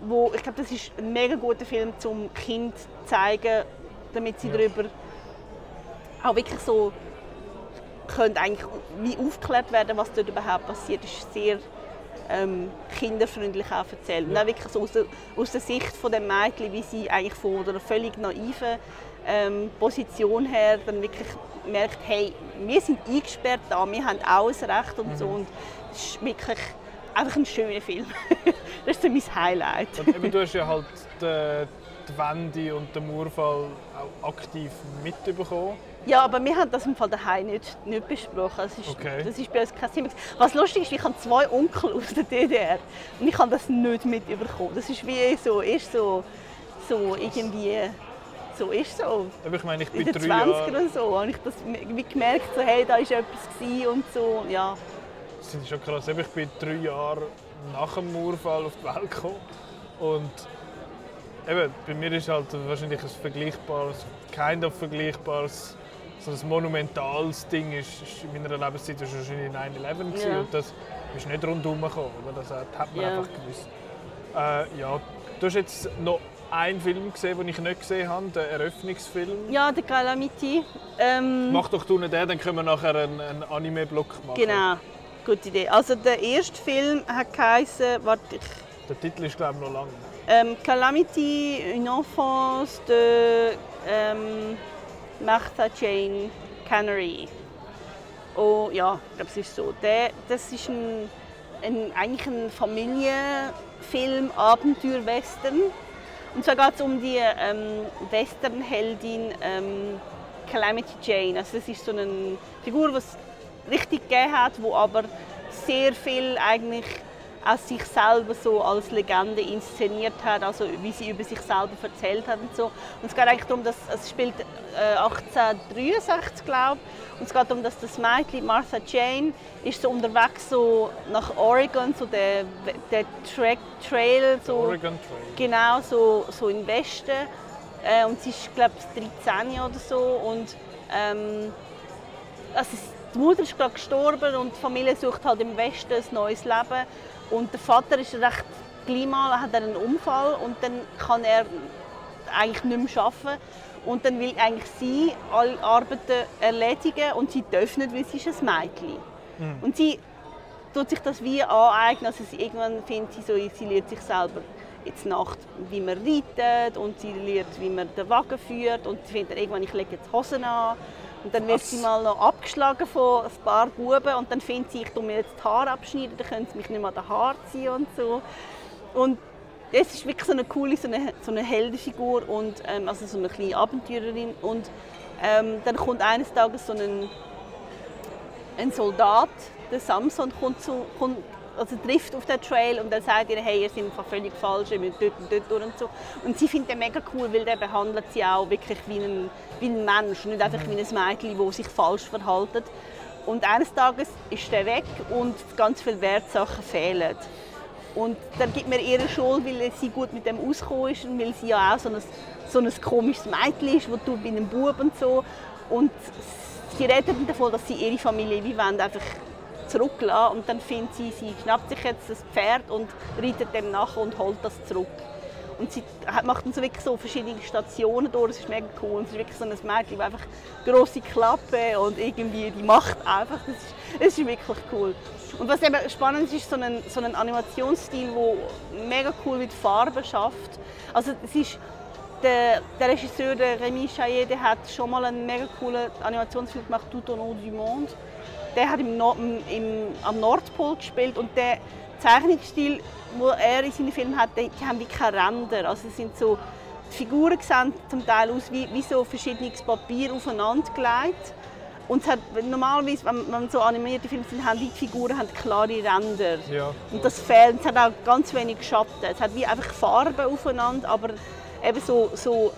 wo, 0.01 0.33
ich 0.35 0.43
glaube, 0.43 0.63
das 0.63 0.71
ist 0.71 0.93
ein 0.99 1.13
mega 1.13 1.37
guter 1.37 1.65
Film, 1.65 1.93
zum 1.99 2.33
Kind 2.35 2.77
zu 2.79 2.87
zeigen, 3.07 3.65
damit 4.13 4.41
sie 4.41 4.49
ja. 4.49 4.57
darüber 4.57 4.85
auch 6.23 6.37
wirklich 6.37 6.61
so 6.61 6.93
können 8.07 8.37
eigentlich 8.37 8.67
wie 9.01 9.17
aufgeklärt 9.17 9.73
werden, 9.73 9.97
was 9.97 10.13
dort 10.13 10.29
überhaupt 10.29 10.67
passiert. 10.67 11.03
Das 11.03 11.11
ist 11.11 11.33
sehr 11.33 11.59
ähm, 12.29 12.71
kinderfreundlich 12.99 13.67
auch 13.67 13.85
erzählt. 13.91 14.27
Ja. 14.27 14.31
Und 14.31 14.37
auch 14.39 14.47
wirklich 14.47 14.69
so 14.69 14.83
aus 14.83 14.93
der, 14.93 15.05
aus 15.37 15.53
der 15.53 15.61
Sicht 15.61 15.97
von 15.97 16.13
dem 16.13 16.27
Mädchen, 16.27 16.73
wie 16.73 16.83
sie 16.83 17.11
eigentlich 17.11 17.35
von 17.35 17.69
einer 17.69 17.81
völlig 17.81 18.17
naiven 18.17 18.79
ähm, 19.27 19.71
Position 19.79 20.47
her 20.47 20.79
dann 20.85 21.03
wirklich 21.03 21.27
merkt, 21.67 21.99
hey, 22.07 22.33
wir 22.65 22.81
sind 22.81 23.01
eingesperrt 23.09 23.61
da, 23.69 23.91
wir 23.91 24.05
haben 24.05 24.19
auch 24.25 24.49
ein 24.49 24.71
Recht 24.71 24.99
und 24.99 25.09
mhm. 25.09 25.17
so. 25.17 25.27
Und 25.27 25.47
das 25.91 26.05
ist 26.05 26.25
wirklich 26.25 26.59
einfach 27.17 27.37
ein 27.37 27.47
schöner 27.47 27.81
Film. 27.81 28.07
das 28.87 28.97
ist 28.97 29.03
so 29.03 29.09
mein 29.09 29.23
Highlight. 29.35 29.89
Und 29.99 30.09
eben, 30.09 30.31
du 30.31 30.41
hast 30.41 30.53
ja 30.53 30.67
halt 30.67 30.87
die, 31.21 31.67
die 32.09 32.19
Wende 32.19 32.77
und 32.77 32.95
den 32.95 33.07
Murfall 33.07 33.67
auch 34.23 34.29
aktiv 34.29 34.71
mitbekommen. 35.03 35.77
Ja, 36.05 36.23
aber 36.23 36.43
wir 36.45 36.55
haben 36.55 36.71
das 36.71 36.87
im 36.87 36.95
Fall 36.95 37.09
daheim 37.09 37.47
nicht, 37.47 37.85
nicht 37.85 38.07
besprochen. 38.07 38.59
Das 38.59 38.79
ist, 38.79 38.89
okay. 38.89 39.25
das 39.25 39.37
ist 39.39 39.53
bei 39.53 39.63
uns 39.63 39.75
kein 39.75 39.93
Thema. 39.93 40.09
Was 40.39 40.55
lustig 40.55 40.83
ist, 40.83 40.93
ich 40.93 41.03
habe 41.03 41.15
zwei 41.19 41.51
Onkel 41.51 41.95
aus 41.95 42.15
der 42.15 42.23
DDR 42.23 42.79
und 43.19 43.27
ich 43.27 43.37
habe 43.37 43.51
das 43.51 43.69
nicht 43.69 44.05
mitbekommen. 44.05 44.71
Das 44.75 44.89
ist 44.89 45.05
wie 45.05 45.37
so, 45.37 45.61
ist 45.61 45.91
so, 45.91 46.23
so 46.89 47.17
irgendwie 47.17 47.91
so 48.57 48.71
ist 48.71 48.97
so. 48.99 49.27
Aber 49.45 49.57
ich 49.57 49.65
meine, 49.65 49.83
ich 49.83 49.91
bin 49.91 50.07
in 50.07 50.13
den 50.13 50.23
20 50.23 50.29
Jahre... 50.29 50.71
oder 50.71 50.89
so 50.89 51.19
habe 51.19 51.31
ich 51.31 51.37
das 51.45 51.55
gemerkt, 52.09 52.55
so, 52.55 52.63
hey, 52.63 52.85
da 52.85 52.95
war 52.95 53.01
etwas 53.01 53.89
und 53.93 54.05
so, 54.15 54.45
ja. 54.49 54.77
Das 55.53 55.63
ist 55.63 55.69
schon 55.69 55.81
krass. 55.81 56.09
Ich 56.09 56.27
bin 56.29 56.51
drei 56.59 56.75
Jahre 56.75 57.23
nach 57.73 57.95
dem 57.95 58.13
Mauerfall 58.13 58.65
auf 58.65 58.73
die 58.81 58.85
Welt 58.85 59.11
gekommen 59.11 59.37
und 60.01 60.31
eben, 61.49 61.73
bei 61.87 61.95
mir 61.95 62.13
ist 62.13 62.29
halt 62.29 62.47
wahrscheinlich 62.67 63.01
ein 63.01 63.09
vergleichbares, 63.09 64.05
kind 64.33 64.65
of 64.65 64.75
vergleichbares 64.75 65.77
so 66.19 66.33
ein 66.33 66.49
monumentales 66.49 67.47
Ding 67.47 67.73
ist, 67.73 68.03
ist 68.03 68.25
in 68.25 68.43
meiner 68.43 68.59
Lebenszeit 68.59 69.01
wahrscheinlich 69.01 69.53
9-11 69.53 70.29
ja. 70.29 70.41
und 70.41 70.53
das 70.53 70.75
ist 71.17 71.29
nicht 71.29 71.45
rundherum 71.45 71.81
gekommen. 71.81 72.11
Das 72.35 72.51
hat 72.51 72.95
man 72.97 73.05
ja. 73.05 73.19
einfach 73.19 73.29
gewusst. 73.33 73.69
Äh, 74.35 74.81
ja, 74.81 75.01
du 75.39 75.47
hast 75.47 75.55
jetzt 75.55 75.89
noch 76.01 76.19
einen 76.51 76.81
Film 76.81 77.13
gesehen, 77.13 77.39
den 77.39 77.49
ich 77.49 77.59
nicht 77.59 77.81
gesehen 77.81 78.09
habe, 78.09 78.27
den 78.29 78.45
Eröffnungsfilm. 78.45 79.51
Ja, 79.51 79.71
der 79.71 79.85
Calamity. 79.85 80.65
Ähm, 80.99 81.53
Mach 81.53 81.69
doch 81.69 81.85
du 81.85 81.99
nicht 81.99 82.13
den, 82.13 82.29
dann 82.29 82.39
können 82.39 82.57
wir 82.57 82.63
nachher 82.65 82.97
einen, 82.97 83.21
einen 83.21 83.43
Anime-Block 83.45 84.27
machen. 84.27 84.41
Genau, 84.41 84.77
gute 85.27 85.49
Idee. 85.49 85.69
Also 85.69 85.95
der 85.95 86.23
erste 86.23 86.57
Film 86.63 87.03
hat 87.07 87.33
geheißen, 87.33 88.05
warte 88.05 88.37
ich... 88.37 88.41
Der 88.89 89.01
Titel 89.01 89.25
ist 89.25 89.37
glaube 89.37 89.55
ich 89.55 89.61
noch 89.61 89.73
lang. 89.73 89.89
Ähm, 90.29 90.57
Calamity, 90.63 91.63
une 91.75 91.89
enfance 91.89 92.81
de... 92.89 93.57
Ähm, 93.89 94.57
Martha 95.21 95.69
Jane 95.81 96.31
Canary. 96.69 97.29
Oh 98.37 98.69
ja, 98.73 99.01
ich 99.11 99.17
glaube, 99.17 99.31
es 99.31 99.37
ist 99.37 99.57
so. 99.57 99.73
Der, 99.83 100.11
das 100.29 100.53
ist 100.53 100.69
ein, 100.69 101.09
ein, 101.63 101.91
eigentlich 101.95 102.27
ein 102.27 102.51
Familienfilm, 102.51 104.31
Abenteuer-Western. 104.37 105.63
Und 106.35 106.45
zwar 106.45 106.57
geht 106.57 106.75
es 106.75 106.81
um 106.83 107.01
die 107.01 107.17
ähm, 107.17 107.87
Westernheldin 108.11 109.33
ähm, 109.41 110.01
Calamity 110.51 110.93
Jane. 111.01 111.39
Also 111.39 111.57
das 111.57 111.69
ist 111.69 111.83
so 111.85 111.93
eine 111.93 112.37
Figur, 112.63 112.89
die 112.89 113.01
richtig 113.71 114.09
gegeben 114.09 114.33
hat, 114.33 114.53
wo 114.59 114.75
aber 114.75 115.05
sehr 115.67 115.93
viel 115.93 116.37
eigentlich 116.39 116.85
aus 117.47 117.69
sich 117.69 117.85
selber 117.85 118.35
so 118.35 118.61
als 118.61 118.91
Legende 118.91 119.41
inszeniert 119.41 120.15
hat, 120.25 120.43
also 120.43 120.67
wie 120.83 120.91
sie 120.91 121.11
über 121.11 121.23
sich 121.23 121.41
selber 121.41 121.71
erzählt 121.81 122.27
hat 122.27 122.41
und 122.41 122.55
so. 122.57 122.67
Und 122.67 123.09
es 123.09 123.15
geht 123.15 123.27
eigentlich 123.27 123.45
darum, 123.45 123.63
dass 123.63 123.77
es 123.95 124.11
spielt 124.11 124.35
äh, 124.77 124.97
1863, 124.99 126.45
glaube 126.45 126.79
ich, 126.83 127.21
und 127.21 127.27
es 127.27 127.33
geht 127.33 127.49
darum, 127.49 127.63
dass 127.63 127.79
das 127.79 127.99
Mädchen 127.99 128.45
Martha 128.45 128.79
Jane 128.85 129.33
ist 129.63 129.81
so 129.81 129.91
unterwegs 129.91 130.51
so 130.51 130.91
nach 131.13 131.37
Oregon, 131.37 131.95
so 131.97 132.07
der, 132.07 132.45
der 132.91 133.05
Track 133.35 133.59
Trail, 133.89 134.41
so 134.45 134.57
Oregon 134.57 134.99
Trail. 134.99 135.37
genau 135.37 135.81
so 135.81 136.27
so 136.31 136.49
im 136.49 136.67
Westen. 136.67 137.11
Äh, 137.85 138.05
und 138.05 138.21
sie 138.21 138.31
ist 138.31 138.53
glaube 138.57 138.75
ich 138.97 139.03
13 139.25 139.61
oder 139.61 139.79
so 139.79 139.99
und 139.99 140.57
ähm, 140.93 141.53
also 142.55 142.77
die 143.17 143.21
Mutter 143.23 143.43
ist 143.43 143.57
gerade 143.57 143.73
gestorben 143.73 144.35
und 144.37 144.55
die 144.55 144.61
Familie 144.61 144.95
sucht 144.95 145.25
halt 145.25 145.41
im 145.41 145.57
Westen 145.57 145.95
ein 145.95 146.05
neues 146.13 146.45
Leben 146.45 146.87
und 147.31 147.53
der 147.53 147.61
Vater 147.61 147.99
ist 147.99 148.15
recht 148.15 148.45
gleich 148.85 149.07
mal, 149.07 149.41
hat 149.41 149.55
einen 149.55 149.75
Unfall 149.75 150.35
und 150.45 150.57
dann 150.61 150.81
kann 150.99 151.25
er 151.25 151.47
eigentlich 152.39 152.65
nicht 152.65 152.95
mehr 152.95 153.05
arbeiten. 153.05 153.41
Und 153.87 154.05
dann 154.05 154.19
will 154.19 154.35
eigentlich 154.37 154.69
sie 154.81 155.13
alle 155.33 155.63
Arbeiten 155.63 156.27
erledigen 156.41 157.13
und 157.15 157.31
sie 157.31 157.45
darf 157.51 157.77
nicht, 157.77 157.95
weil 157.95 158.05
sie 158.05 158.17
ist 158.17 158.43
ein 158.43 158.45
Mädchen. 158.45 158.97
Mhm. 159.39 159.59
Und 159.63 159.77
sie 159.77 159.99
tut 160.75 160.91
sich 160.91 160.99
das 160.99 161.23
wie 161.23 161.43
aneignen, 161.43 162.07
also 162.07 162.25
sie, 162.29 162.37
irgendwann 162.37 162.83
findet 162.85 163.15
sie 163.15 163.23
so, 163.23 163.35
sie 163.35 163.65
lernt 163.65 163.89
sich 163.89 164.01
selber 164.01 164.43
jetzt 164.85 165.07
Nacht, 165.07 165.39
wie 165.71 165.81
man 165.81 165.99
reitet 165.99 166.77
und 166.77 167.01
sie 167.01 167.13
lernt, 167.13 167.61
wie 167.61 167.71
man 167.71 167.89
den 167.97 168.09
Wagen 168.09 168.39
führt 168.39 168.87
und 168.87 168.99
sie 169.07 169.13
findet 169.13 169.39
irgendwann, 169.39 169.63
ich 169.63 169.73
lege 169.73 169.93
jetzt 169.93 170.13
Hosen 170.13 170.45
an 170.45 170.77
und 171.27 171.35
dann 171.35 171.49
wird 171.49 171.61
sie 171.61 171.79
mal 171.79 172.05
noch 172.05 172.21
abgeschlagen 172.21 172.87
von 172.87 173.25
ein 173.25 173.31
paar 173.45 173.67
Buben 173.67 174.15
und 174.15 174.31
dann 174.31 174.41
findet 174.41 174.71
sie, 174.71 174.83
ich 174.83 174.91
tue 174.91 175.03
mir 175.03 175.17
jetzt 175.17 175.33
die 175.37 175.43
Haare 175.43 175.73
abschneiden, 175.73 176.17
dann 176.17 176.25
können 176.25 176.47
sie 176.49 176.57
mich 176.57 176.71
nicht 176.71 176.81
mehr 176.81 176.89
an 176.89 176.95
den 176.95 177.09
Haaren 177.09 177.37
ziehen 177.51 177.69
und 177.69 177.89
so. 177.97 178.23
Und 178.95 179.19
es 179.73 179.93
ist 179.93 180.07
wirklich 180.07 180.25
so 180.25 180.31
eine 180.31 180.45
coole, 180.45 180.77
so 180.77 180.87
eine, 180.87 181.13
so 181.23 181.33
eine 181.33 181.43
Heldenfigur 181.43 182.29
und 182.29 182.63
ähm, 182.69 182.89
also 182.89 183.07
so 183.07 183.19
eine 183.19 183.29
kleine 183.29 183.57
Abenteurerin 183.57 184.37
und 184.41 184.71
ähm, 185.21 185.61
dann 185.65 185.75
kommt 185.75 186.01
eines 186.01 186.33
Tages 186.33 186.65
so 186.65 186.75
ein, 186.75 187.11
ein 188.57 188.71
Soldat, 188.71 189.31
der 189.73 189.81
Samson, 189.81 190.33
kommt, 190.39 190.63
zu, 190.63 190.87
kommt 190.97 191.19
also 191.57 191.77
trifft 191.77 192.15
auf 192.15 192.27
den 192.27 192.41
Trail 192.41 192.81
und 192.81 192.93
dann 192.93 193.03
sagt 193.03 193.31
ihr, 193.31 193.41
hey, 193.43 193.63
ihr 193.63 193.71
seid 193.71 193.85
völlig 194.09 194.33
falsch, 194.35 194.71
ihr 194.71 194.79
müsst 194.79 195.01
dort 195.01 195.13
und 195.19 195.33
dort 195.33 195.51
durch 195.51 195.65
und 195.65 195.79
so. 195.79 195.89
Und 196.25 196.39
sie 196.39 196.49
findet 196.49 196.71
den 196.71 196.79
mega 196.79 197.01
cool, 197.15 197.33
weil 197.33 197.45
der 197.45 197.57
behandelt 197.57 198.05
sie 198.13 198.25
auch 198.25 198.49
wirklich 198.49 198.79
wie 198.87 198.99
ein, 198.99 199.31
wie 199.61 199.67
ein 199.67 199.85
Mensch, 199.85 200.25
nicht 200.25 200.41
einfach 200.41 200.61
wie 200.69 200.79
ein 200.79 201.09
Mädchen, 201.09 201.39
das 201.39 201.57
sich 201.57 201.69
falsch 201.69 202.03
verhält. 202.03 202.65
Und 203.27 203.45
eines 203.45 203.75
Tages 203.75 204.09
ist 204.31 204.51
der 204.53 204.67
weg 204.67 204.85
und 205.11 205.35
ganz 205.57 205.83
viele 205.83 206.01
Wertsachen 206.01 206.63
fehlen. 206.63 207.17
Und 207.95 208.17
dann 208.39 208.53
gibt 208.53 208.69
mir 208.69 208.79
ihre 208.79 209.09
Schuld, 209.09 209.45
weil 209.47 209.73
sie 209.81 209.89
gut 209.89 210.13
mit 210.13 210.27
dem 210.27 210.39
ausgekommen 210.39 210.93
ist 210.93 211.05
und 211.05 211.19
weil 211.19 211.33
sie 211.35 211.49
ja 211.49 211.75
auch 211.75 211.79
so 211.79 211.89
ein, 211.89 212.03
so 212.49 212.59
ein 212.59 212.71
komisches 212.81 213.25
Mädchen 213.25 213.77
ist, 213.77 213.91
wo 213.91 213.97
du 213.97 214.17
bei 214.19 214.29
einem 214.29 214.47
Bub 214.47 214.79
und 214.79 214.97
so. 214.99 215.25
Und 215.71 215.91
sie 216.77 216.85
redet 216.85 217.17
davon, 217.27 217.51
dass 217.51 217.67
sie 217.67 217.75
ihre 217.75 217.97
Familie 217.99 218.45
wie 218.45 218.57
wollen, 218.57 218.81
einfach 218.81 219.01
zurücklassen 219.69 220.39
und 220.39 220.49
dann 220.49 220.61
findet 220.61 220.95
sie, 220.95 221.11
sie 221.11 221.35
schnappt 221.43 221.69
sich 221.71 221.83
jetzt 221.83 222.09
das 222.09 222.23
Pferd 222.33 222.71
und 222.71 222.89
reitet 223.21 223.55
dem 223.55 223.71
nach 223.71 223.97
und 223.97 224.19
holt 224.19 224.39
das 224.43 224.53
zurück. 224.67 224.87
Und 225.59 225.73
sie 225.73 225.83
macht 226.25 226.45
dann 226.45 226.53
so 226.53 226.61
wirklich 226.61 226.85
so 226.85 226.97
verschiedene 226.97 227.41
Stationen 227.41 228.13
durch, 228.13 228.33
das 228.33 228.41
ist 228.41 228.49
mega 228.49 228.67
cool. 228.83 228.99
Und 228.99 229.05
es 229.05 229.13
ist 229.13 229.19
wirklich 229.19 229.37
so 229.37 229.45
ein 229.45 229.51
Mädchen, 229.51 229.99
das 229.99 230.01
einfach 230.01 230.27
grosse 230.65 231.01
Klappe 231.01 231.79
und 231.81 231.99
irgendwie 231.99 232.51
die 232.51 232.63
macht 232.63 232.99
einfach, 233.07 233.39
das 233.47 233.57
ist, 233.57 233.75
das 233.99 234.19
ist 234.19 234.27
wirklich 234.27 234.59
cool. 234.73 234.95
Und 235.39 235.49
was 235.49 235.63
eben 235.63 235.77
spannend 235.89 236.25
ist, 236.25 236.35
ist 236.35 236.51
so 236.51 236.57
ein, 236.57 236.83
so 236.89 237.01
ein 237.01 237.15
Animationsstil, 237.15 238.11
der 238.13 238.87
mega 238.87 239.13
cool 239.25 239.39
mit 239.39 239.53
Farben 239.53 240.05
schafft. 240.05 240.59
Also 240.93 241.13
es 241.25 241.35
ist 241.35 241.59
der, 242.23 242.61
der 242.79 242.89
Regisseur, 242.89 243.35
der 243.35 243.59
Rémi 243.61 243.89
Chaillet, 243.89 244.29
der 244.29 244.43
hat 244.43 244.59
schon 244.75 244.91
mal 244.91 245.05
einen 245.05 245.25
mega 245.27 245.47
coolen 245.59 245.91
Animationsfilm 246.03 246.67
gemacht, 246.67 246.87
Tout 246.91 247.11
au 247.11 247.17
nom 247.17 247.35
du 247.35 247.51
monde 247.51 247.93
der 248.57 248.71
hat 248.71 248.81
im, 248.81 248.99
im, 248.99 249.89
am 250.03 250.19
Nordpol 250.19 250.77
gespielt 250.77 251.19
und 251.19 251.29
der, 251.37 251.59
Zeichnungsstil, 252.01 252.81
wo 253.19 253.29
er 253.29 253.65
in 253.65 253.73
seinen 253.73 253.93
Filmen 253.93 254.17
hat, 254.17 254.31
die 254.37 254.51
haben 254.65 254.79
wie 254.79 254.85
keine 254.85 255.17
Ränder. 255.17 255.69
Also 255.69 255.89
es 255.89 255.97
sind 255.97 256.17
so, 256.17 256.39
die 256.91 256.97
Figuren 256.97 257.39
sehen 257.41 257.73
zum 257.89 258.05
Teil 258.05 258.31
aus 258.31 258.51
wie, 258.51 258.69
wie 258.73 258.83
so 258.83 259.05
verschiedenes 259.05 259.63
Papier 259.63 260.13
aufeinander 260.13 260.71
gelegt. 260.73 261.33
Und 261.89 262.03
es 262.03 262.09
hat, 262.09 262.19
normalerweise, 262.43 263.05
wenn, 263.05 263.31
wenn 263.31 263.49
so 263.49 263.61
animierte 263.61 264.09
Filme 264.09 264.25
sind, 264.29 264.45
haben 264.45 264.59
die 264.59 264.71
Figuren 264.71 265.17
haben 265.17 265.33
klare 265.33 265.69
Ränder. 265.69 266.39
Ja. 266.51 266.73
Und 266.91 267.05
das 267.05 267.21
fehlt. 267.21 267.61
Es 267.61 267.67
hat 267.67 267.77
auch 267.77 267.93
ganz 268.05 268.35
wenig 268.35 268.57
Schatten. 268.61 268.91
Es 269.03 269.21
hat 269.21 269.35
wie 269.35 269.47
einfach 269.47 269.73
Farben 269.73 270.27
aufeinander, 270.27 270.89
aber 270.89 271.11
eben 271.65 271.81
so, 271.81 272.11
so 272.15 272.53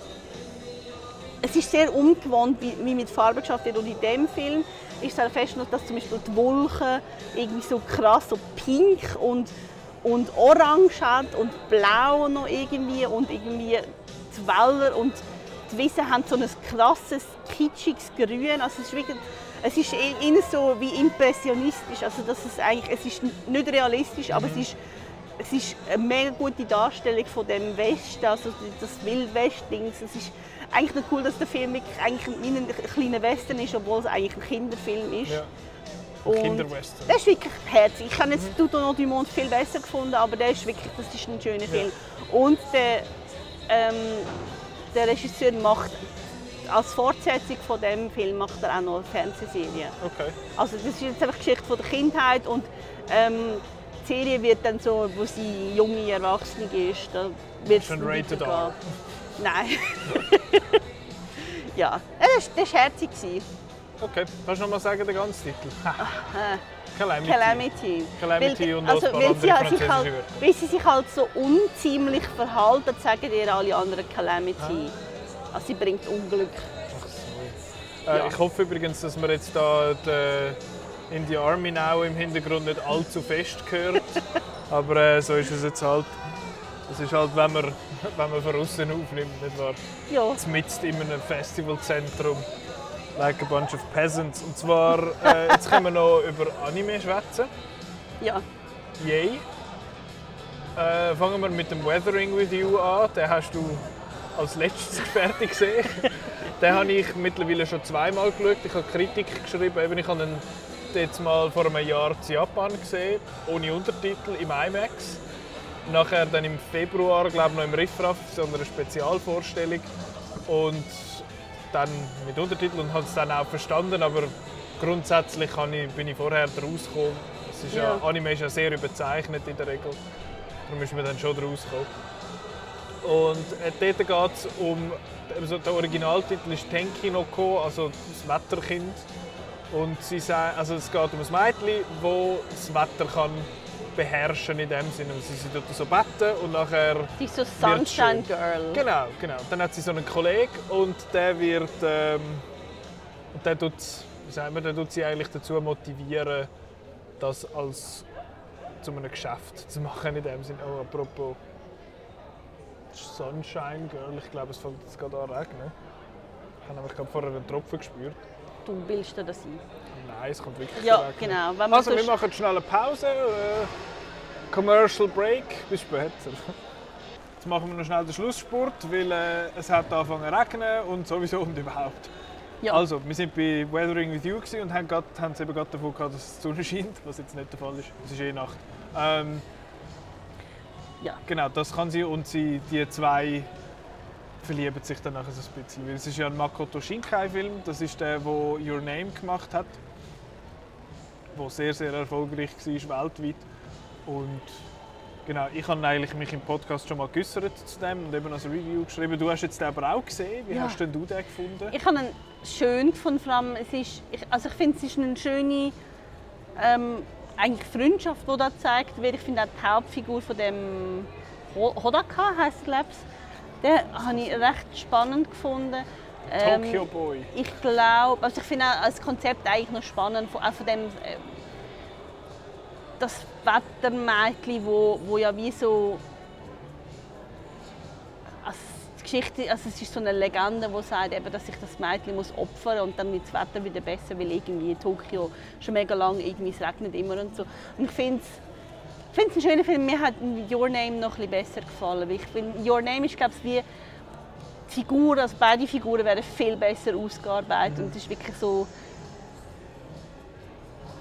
es 1.43 1.55
ist 1.55 1.71
sehr 1.71 1.95
ungewohnt, 1.95 2.61
wie, 2.61 2.75
wie 2.83 2.95
mit 2.95 3.11
Farben 3.11 3.41
geschafft 3.41 3.67
wird. 3.67 3.77
Und 3.77 3.87
in 3.87 4.01
dem 4.01 4.29
Film 4.29 4.65
ist 5.03 5.19
es 5.19 5.25
auch 5.25 5.31
fest, 5.31 5.55
dass 5.71 5.87
zum 5.87 5.97
Beispiel 5.97 6.19
die 6.27 6.37
Wolken 6.37 7.01
irgendwie 7.35 7.67
so 7.67 7.81
krass 7.81 8.29
so 8.29 8.39
pink 8.57 9.17
und, 9.21 9.49
und 10.03 10.31
orange 10.37 11.01
hat 11.01 11.35
und 11.35 11.51
blau 11.69 12.29
noch 12.29 12.49
irgendwie 12.49 13.07
und 13.07 13.31
irgendwie 13.31 13.79
die 14.37 14.47
Wälder 14.47 14.97
und 14.97 15.13
die 15.71 15.79
Wiesen 15.79 16.09
haben 16.09 16.25
so 16.27 16.37
ein 16.37 16.49
krasses, 16.71 17.25
kitschiges 17.57 18.11
Grün. 18.17 18.61
Also 18.61 18.77
es 18.81 18.87
ist 18.87 18.93
wirklich, 18.95 19.17
es 19.63 19.77
ist 19.77 19.93
eher 19.93 20.43
so 20.51 20.77
wie 20.79 20.95
impressionistisch. 21.01 22.03
Also 22.03 22.23
das 22.27 22.45
ist 22.45 22.59
eigentlich, 22.59 22.99
es 22.99 23.05
ist 23.07 23.23
nicht 23.47 23.69
realistisch, 23.73 24.31
aber 24.31 24.47
es 24.47 24.57
ist 24.57 24.77
es 25.39 25.53
ist 25.53 25.77
eine 25.89 26.03
mega 26.03 26.31
gute 26.31 26.65
Darstellung 26.65 27.25
von 27.27 27.47
dem 27.47 27.77
Westen, 27.77 28.27
also 28.27 28.53
das 28.81 28.91
Wildwest-Ding. 29.05 29.87
Es 29.87 30.03
ist 30.03 30.33
eigentlich 30.71 30.95
noch 30.95 31.13
cool, 31.13 31.23
dass 31.23 31.39
der 31.39 31.47
Film 31.47 31.75
wirklich 31.75 31.99
eigentlich 32.01 32.27
ein 32.27 32.67
kleiner 32.95 33.23
Western 33.23 33.59
ist, 33.59 33.75
obwohl 33.75 34.01
es 34.01 34.07
eigentlich 34.07 34.37
ein 34.37 34.43
Kinderfilm 34.43 35.23
ist. 35.23 35.33
Ja. 35.33 35.43
Und. 36.25 36.59
Das 37.09 37.17
ist 37.19 37.27
wirklich 37.27 37.53
herzig. 37.67 38.07
Ich 38.11 38.19
habe 38.19 38.33
jetzt 38.33 38.57
«Tout 38.57 38.75
au 38.75 38.81
nom 38.81 38.97
du 38.97 39.07
monde» 39.07 39.31
viel 39.31 39.49
besser 39.49 39.81
gefunden, 39.81 40.15
aber 40.15 40.37
der 40.37 40.51
ist 40.51 40.67
wirklich, 40.67 40.91
das 40.97 41.15
ist 41.15 41.29
ein 41.29 41.41
schöner 41.41 41.65
Film. 41.65 41.91
Und 42.33 42.59
der, 42.73 43.03
ähm, 43.71 43.95
der 44.95 45.09
Regisseur 45.09 45.53
macht 45.53 45.91
als 46.71 46.93
Fortsetzung 46.93 47.57
von 47.67 47.81
dem 47.81 48.11
Film 48.11 48.39
macht 48.39 48.63
er 48.63 48.77
auch 48.77 48.83
noch 48.83 48.97
eine 48.97 49.05
Fernsehserie. 49.05 49.89
Okay. 50.05 50.31
Also 50.57 50.77
das 50.77 50.87
ist 50.87 51.01
jetzt 51.01 51.23
einfach 51.23 51.37
die 51.37 51.45
Geschichte 51.45 51.65
von 51.65 51.79
der 51.79 51.87
Kindheit 51.87 52.47
und 52.47 52.65
ähm, 53.11 53.55
die 54.03 54.07
Serie 54.07 54.43
wird 54.43 54.59
dann 54.63 54.79
so, 54.79 55.09
wo 55.17 55.25
sie 55.25 55.75
junge 55.75 56.11
Erwachsene 56.11 56.67
ist, 56.91 57.09
da 57.13 57.31
wird 57.65 57.85
Schon 57.85 58.03
rated 58.03 58.41
R. 58.41 58.75
Nein. 59.43 59.71
ja, 61.77 62.01
das 62.19 62.51
war 62.57 62.81
herzig. 62.81 63.11
gewesen. 63.11 63.43
Okay. 64.01 64.25
Kannst 64.47 64.61
du 64.61 64.65
noch 64.65 64.71
mal 64.71 64.81
sagen, 64.81 65.05
den 65.07 65.15
ganzen 65.15 65.43
Titel? 65.43 65.75
Calamity. 66.97 67.31
Calamity. 67.31 68.05
Calamity 68.21 68.67
weil, 68.69 68.75
und 68.77 68.89
also, 68.89 69.13
weil, 69.13 69.35
sie 69.37 69.53
halt 69.53 69.69
sich 69.69 69.89
halt, 69.89 70.13
weil 70.41 70.53
sie 70.53 70.67
sich 70.67 70.85
halt 70.85 71.07
so 71.15 71.29
unziemlich 71.35 72.25
verhalten, 72.37 72.95
sagen 73.03 73.33
ihr 73.33 73.55
alle 73.55 73.75
anderen 73.75 74.09
Calamity. 74.09 74.91
Also 75.53 75.67
sie 75.67 75.75
bringt 75.75 76.07
Unglück. 76.09 76.49
Äh, 78.07 78.19
Ja. 78.19 78.27
Ich 78.27 78.39
hoffe 78.39 78.63
übrigens, 78.63 79.01
dass 79.01 79.17
man 79.17 79.31
jetzt 79.31 79.55
da 79.55 79.95
die, 79.95 81.15
in 81.15 81.27
die 81.27 81.37
Army 81.37 81.71
Now 81.71 82.03
im 82.03 82.17
Hintergrund 82.17 82.67
nicht 82.67 82.81
allzu 82.87 83.21
fest 83.23 83.59
hört. 83.71 84.03
Aber 84.71 84.97
äh, 84.97 85.23
so 85.23 85.35
ist 85.35 85.51
es 85.51 85.63
jetzt 85.63 85.83
halt. 85.83 86.07
Es 86.93 87.01
ist 87.01 87.13
halt, 87.13 87.31
wenn 87.37 87.53
man, 87.53 87.73
wenn 88.17 88.31
man 88.31 88.43
von 88.43 88.57
außen 88.57 88.91
aufnimmt, 88.91 89.43
nicht 89.43 89.59
wahr? 89.59 89.75
Ja. 90.11 90.23
Mitten 90.47 90.87
in 90.87 90.97
einem 90.97 91.21
Festivalzentrum. 91.21 92.37
Like 93.19 93.43
a 93.43 93.47
bunch 93.47 93.75
of 93.75 93.81
peasants. 93.93 94.43
Und 94.43 94.57
zwar, 94.57 94.99
äh, 95.25 95.49
jetzt 95.49 95.69
können 95.69 95.85
wir 95.85 95.91
noch 95.91 96.21
über 96.21 96.47
Anime 96.67 97.01
schwätzen. 97.01 97.47
ja. 98.21 98.41
Yay. 99.05 99.39
Äh, 100.77 101.15
fangen 101.17 101.41
wir 101.41 101.49
mit 101.49 101.71
dem 101.71 101.85
Weathering 101.85 102.37
with 102.37 102.53
You 102.53 102.79
an. 102.79 103.09
Den 103.15 103.29
hast 103.29 103.55
du 103.55 103.65
als 104.37 104.55
letztes 104.57 105.01
fertig 105.13 105.51
gesehen. 105.51 105.85
Den 106.61 106.73
habe 106.75 106.93
ich 106.93 107.15
mittlerweile 107.17 107.67
schon 107.67 107.83
zweimal 107.85 108.31
geschaut. 108.33 108.57
Ich 108.65 108.75
habe 108.75 108.85
Kritik 108.91 109.27
geschrieben. 109.45 109.77
Eben, 109.79 109.99
ich 109.99 110.07
habe 110.07 110.23
ihn 110.25 110.35
jetzt 110.95 111.21
mal 111.21 111.51
vor 111.51 111.67
einem 111.67 111.87
Jahr 111.87 112.11
in 112.11 112.33
Japan 112.35 112.73
gesehen, 112.81 113.21
ohne 113.47 113.73
Untertitel, 113.73 114.35
im 114.41 114.51
IMAX. 114.51 115.19
Nachher 115.93 116.27
dann 116.27 116.45
im 116.45 116.59
Februar, 116.71 117.29
glaube 117.31 117.51
ich, 117.51 117.57
noch 117.57 117.65
im 117.65 117.75
Riffraff, 117.75 118.17
so 118.35 118.43
einer 118.43 118.65
Spezialvorstellung. 118.65 119.81
Und 120.47 120.85
dann 121.73 121.89
mit 122.27 122.39
Untertitel 122.39 122.79
und 122.81 122.93
habe 122.93 123.05
es 123.05 123.15
dann 123.15 123.31
auch 123.31 123.47
verstanden, 123.47 124.03
aber 124.03 124.23
grundsätzlich 124.81 125.51
ich, 125.73 125.91
bin 125.91 126.09
ich 126.09 126.17
vorher 126.17 126.45
rausgekommen. 126.45 127.17
Es 127.51 127.65
ist 127.65 127.75
ja. 127.75 127.97
Ja. 127.97 128.07
Anime 128.07 128.33
ist 128.33 128.41
ja 128.41 128.49
sehr 128.49 128.73
überzeichnet 128.73 129.43
in 129.47 129.57
der 129.57 129.67
Regel, 129.67 129.91
darum 130.69 130.83
ist 130.83 130.93
man 130.95 131.05
dann 131.05 131.19
schon 131.19 131.37
rausgekommen. 131.37 131.87
Und 133.03 133.53
äh, 133.63 133.95
dort 133.95 133.99
geht 133.99 134.37
es 134.37 134.49
um, 134.59 134.93
also 135.41 135.59
der 135.59 135.73
Originaltitel 135.73 136.53
ist 136.53 136.69
Tenki 136.71 137.11
no 137.11 137.25
Ko, 137.25 137.61
also 137.61 137.89
das 137.91 138.29
Wetterkind. 138.29 138.95
Und 139.73 140.03
sie 140.03 140.19
sagen, 140.19 140.57
also 140.57 140.75
es 140.75 140.91
geht 140.91 141.11
um 141.13 141.21
ein 141.21 141.55
Mädchen, 141.63 141.85
das 142.03 142.39
das 142.51 142.75
Wetter 142.75 143.11
kann 143.13 143.31
beherrschen 143.99 144.61
in 144.61 144.69
dem 144.69 144.89
Sinne. 144.93 145.13
Also 145.13 145.35
sie 145.35 145.49
tut 145.49 145.65
so 145.75 145.85
betten 145.85 146.33
und 146.43 146.53
nachher 146.53 146.97
Sie 147.19 147.25
ist 147.25 147.35
so 147.35 147.45
Sunshine. 147.45 148.23
Girl. 148.23 148.73
Genau, 148.73 149.07
genau. 149.21 149.37
Dann 149.51 149.61
hat 149.61 149.75
sie 149.75 149.81
so 149.81 149.91
einen 149.91 150.07
Kollegen 150.07 150.57
und 150.69 150.95
der 151.13 151.39
wird, 151.39 151.69
ähm, 151.83 152.21
und 153.35 153.45
der 153.45 153.59
tut, 153.59 153.75
wie 154.27 154.33
sagen 154.33 154.55
wir, 154.55 154.63
der 154.63 154.75
tut 154.75 154.93
sie 154.93 155.05
eigentlich 155.05 155.29
dazu 155.31 155.61
motivieren, 155.61 156.47
das 157.19 157.45
als 157.55 158.05
zu 158.83 158.93
einem 158.93 159.11
Geschäft 159.11 159.69
zu 159.69 159.81
machen 159.81 160.15
in 160.15 160.23
dem 160.23 160.45
Sinne. 160.45 160.61
Oh, 160.65 160.81
apropos 160.83 161.35
Sunshine 162.93 163.89
Girl, 163.91 164.17
ich 164.17 164.31
glaube, 164.31 164.53
es 164.53 164.59
fängt 164.59 164.81
jetzt 164.83 164.99
gerade 164.99 165.19
an 165.19 165.29
zu 165.29 165.35
regnen. 165.35 165.73
Ich 166.61 166.69
habe 166.69 166.77
nämlich 166.77 166.95
gerade 166.95 167.09
vorher 167.11 167.31
einen 167.31 167.47
Tropfen 167.49 167.79
gespürt. 167.79 168.15
Du 168.65 168.75
bildest 168.87 169.17
dir 169.17 169.25
das 169.25 169.39
ein. 169.45 169.59
Es 170.27 170.43
kommt 170.43 170.59
wirklich 170.59 170.85
Ja, 170.85 170.97
regnen. 170.97 171.15
genau. 171.31 171.53
Wenn 171.57 171.73
Also, 171.73 171.95
wir 171.97 172.05
machen 172.05 172.33
schnell 172.33 172.51
eine 172.51 172.61
Pause. 172.61 173.07
Äh, 173.07 174.53
Commercial 174.53 175.09
Break. 175.09 175.45
Bis 175.69 175.81
später. 175.83 176.11
Jetzt 177.37 177.47
machen 177.47 177.69
wir 177.69 177.75
noch 177.77 177.85
schnell 177.85 178.05
den 178.05 178.13
Schlussspurt, 178.13 178.91
weil 178.91 179.13
äh, 179.13 179.51
es 179.57 179.71
hat 179.71 179.93
angefangen 179.93 180.29
zu 180.29 180.37
regnen 180.39 180.83
und 180.89 181.07
sowieso 181.07 181.41
und 181.41 181.57
überhaupt. 181.57 182.09
Ja. 182.63 182.73
Also, 182.73 183.01
wir 183.05 183.15
sind 183.15 183.35
bei 183.35 183.67
Weathering 183.71 184.13
with 184.13 184.25
You 184.25 184.41
und 184.61 184.73
haben, 184.75 184.89
grad, 184.89 185.05
haben 185.21 185.33
es 185.33 185.41
eben 185.41 185.55
gerade 185.55 185.71
davon 185.71 185.95
gehabt, 185.95 186.15
dass 186.15 186.37
die 186.37 186.43
Sonne 186.43 186.65
scheint, 186.65 186.97
was 187.05 187.19
jetzt 187.19 187.35
nicht 187.37 187.53
der 187.53 187.59
Fall 187.59 187.79
ist. 187.79 187.91
Es 188.05 188.13
ist 188.13 188.21
eh 188.21 188.33
Nacht. 188.33 188.57
Ähm, 188.97 189.41
Ja. 191.03 191.15
Genau, 191.29 191.49
das 191.49 191.73
kann 191.73 191.91
sie 191.93 192.03
und 192.03 192.27
sie, 192.27 192.61
die 192.73 192.89
zwei 192.89 193.45
verlieben 194.43 194.83
sich 194.83 195.01
dann 195.01 195.13
nachher 195.13 195.31
so 195.31 195.41
ein 195.57 195.63
bisschen. 195.63 195.87
Weil 195.87 195.95
es 195.95 196.07
ist 196.09 196.17
ja 196.19 196.27
ein 196.27 196.37
Makoto 196.37 196.81
Shinkai-Film, 196.81 197.63
das 197.65 197.81
ist 197.81 198.01
der, 198.01 198.19
der 198.19 198.27
Your 198.27 198.81
Name 198.81 199.07
gemacht 199.21 199.55
hat, 199.55 199.67
der 201.39 201.51
sehr, 201.51 201.75
sehr 201.75 201.93
erfolgreich 201.93 202.51
war 202.89 203.05
weltweit. 203.05 203.37
Und 204.07 204.41
genau, 205.27 205.47
ich 205.53 205.67
habe 205.69 205.87
eigentlich 205.87 206.15
mich 206.15 206.33
im 206.33 206.41
Podcast 206.41 206.89
schon 206.89 206.99
mal 206.99 207.09
geäußert 207.09 207.53
zu 207.67 207.79
dem 207.79 208.07
und 208.07 208.15
eben 208.15 208.33
als 208.33 208.45
Review 208.47 208.85
geschrieben. 208.85 209.19
Du 209.19 209.31
hast 209.31 209.43
jetzt 209.43 209.61
den 209.61 209.69
aber 209.69 209.93
auch 209.95 210.05
gesehen. 210.05 210.47
Wie 210.49 210.55
Ja. 210.55 210.63
hast 210.63 210.79
denn 210.81 210.93
du 210.93 211.05
den 211.05 211.19
gefunden? 211.19 211.69
Ich 211.73 211.85
habe 211.85 211.97
ihn 211.99 212.09
schön 212.45 212.91
gefunden. 212.91 213.21
Vor 213.21 213.33
allem, 213.35 213.57
es 213.57 213.73
ist, 213.73 214.03
also 214.31 214.49
ich 214.49 214.55
finde, 214.55 214.77
es 214.77 214.83
ist 214.85 214.99
eine 214.99 215.17
schöne 215.17 215.73
ähm, 216.61 217.03
eigentlich 217.37 217.67
Freundschaft, 217.69 218.23
die 218.31 218.37
da 218.37 218.49
gezeigt 218.49 219.01
wird. 219.01 219.15
Ich 219.15 219.21
finde 219.21 219.43
auch 219.43 219.47
die 219.47 219.67
Hauptfigur 219.67 220.21
von 220.23 220.37
dem 220.37 221.07
Ho- 221.55 221.75
Hodaka 221.83 222.37
heißt 222.37 222.67
ich, 222.67 222.97
den 223.63 223.79
habe 223.93 224.21
ich 224.21 224.31
recht 224.33 224.67
spannend 224.79 225.31
gefunden. 225.31 225.77
Ähm, 226.33 226.63
Tokyo 226.63 226.85
Boy. 226.87 227.25
Ich 227.35 227.61
glaube, 227.61 228.23
also 228.23 228.41
ich 228.41 228.47
finde 228.47 228.65
auch 228.67 228.85
das 228.85 229.01
Konzept 229.01 229.47
eigentlich 229.47 229.71
noch 229.71 229.83
spannend, 229.83 230.29
auch 230.35 230.53
von 230.53 230.67
dem 230.67 230.81
äh, 230.81 231.17
das 232.99 233.25
Wettermädchen, 233.45 234.65
wo, 234.65 235.01
wo 235.07 235.19
ja 235.19 235.35
wie 235.37 235.51
so 235.51 235.99
also 238.45 238.59
die 238.99 239.03
Geschichte, 239.03 239.51
also 239.51 239.69
es 239.69 239.81
ist 239.81 239.93
so 239.93 240.01
eine 240.01 240.13
Legende, 240.13 240.69
die 240.69 240.83
sagt, 240.83 241.15
eben, 241.15 241.31
dass 241.31 241.47
sich 241.47 241.55
das 241.61 241.79
Mädchen 241.79 242.17
muss 242.17 242.33
opfern 242.37 242.81
und 242.81 242.99
dann 242.99 243.13
wird 243.13 243.23
das 243.25 243.33
Wetter 243.33 243.65
wieder 243.65 243.81
besser, 243.81 244.19
weil 244.19 244.33
irgendwie 244.33 244.73
in 244.73 244.81
Tokio 244.81 245.31
schon 245.61 245.75
mega 245.75 245.95
lang 245.95 246.19
irgendwie 246.19 246.51
es 246.51 246.61
regnet 246.61 246.95
immer 246.95 247.21
und 247.21 247.37
so. 247.37 247.45
Und 247.77 247.85
ich 247.85 247.91
finde 247.91 248.21
es 248.23 248.29
ich 249.11 249.25
finde 249.25 249.31
es 249.31 249.37
ein 249.37 249.51
schöner 249.51 249.65
Film. 249.65 249.87
Mir 249.87 249.99
hat 249.99 250.15
Your 250.53 250.69
Name 250.69 250.93
noch 250.93 251.19
ein 251.19 251.29
bisschen 251.29 251.31
besser 251.31 251.61
gefallen. 251.63 252.09
weil 252.09 252.17
Ich 252.17 252.27
finde, 252.27 252.71
Your 252.71 252.83
Name 252.83 253.07
ist 253.07 253.17
glaube 253.17 253.33
ich 253.39 253.45
wie 253.45 253.63
die 254.79 254.85
Figuren, 254.85 255.19
also 255.19 255.35
beide 255.39 255.67
Figuren 255.67 256.05
werden 256.05 256.23
viel 256.23 256.57
besser 256.57 256.95
ausgearbeitet 256.97 257.81
und 257.81 257.91
es 257.91 257.97
ist 257.97 258.11
wirklich 258.11 258.37
so 258.37 258.67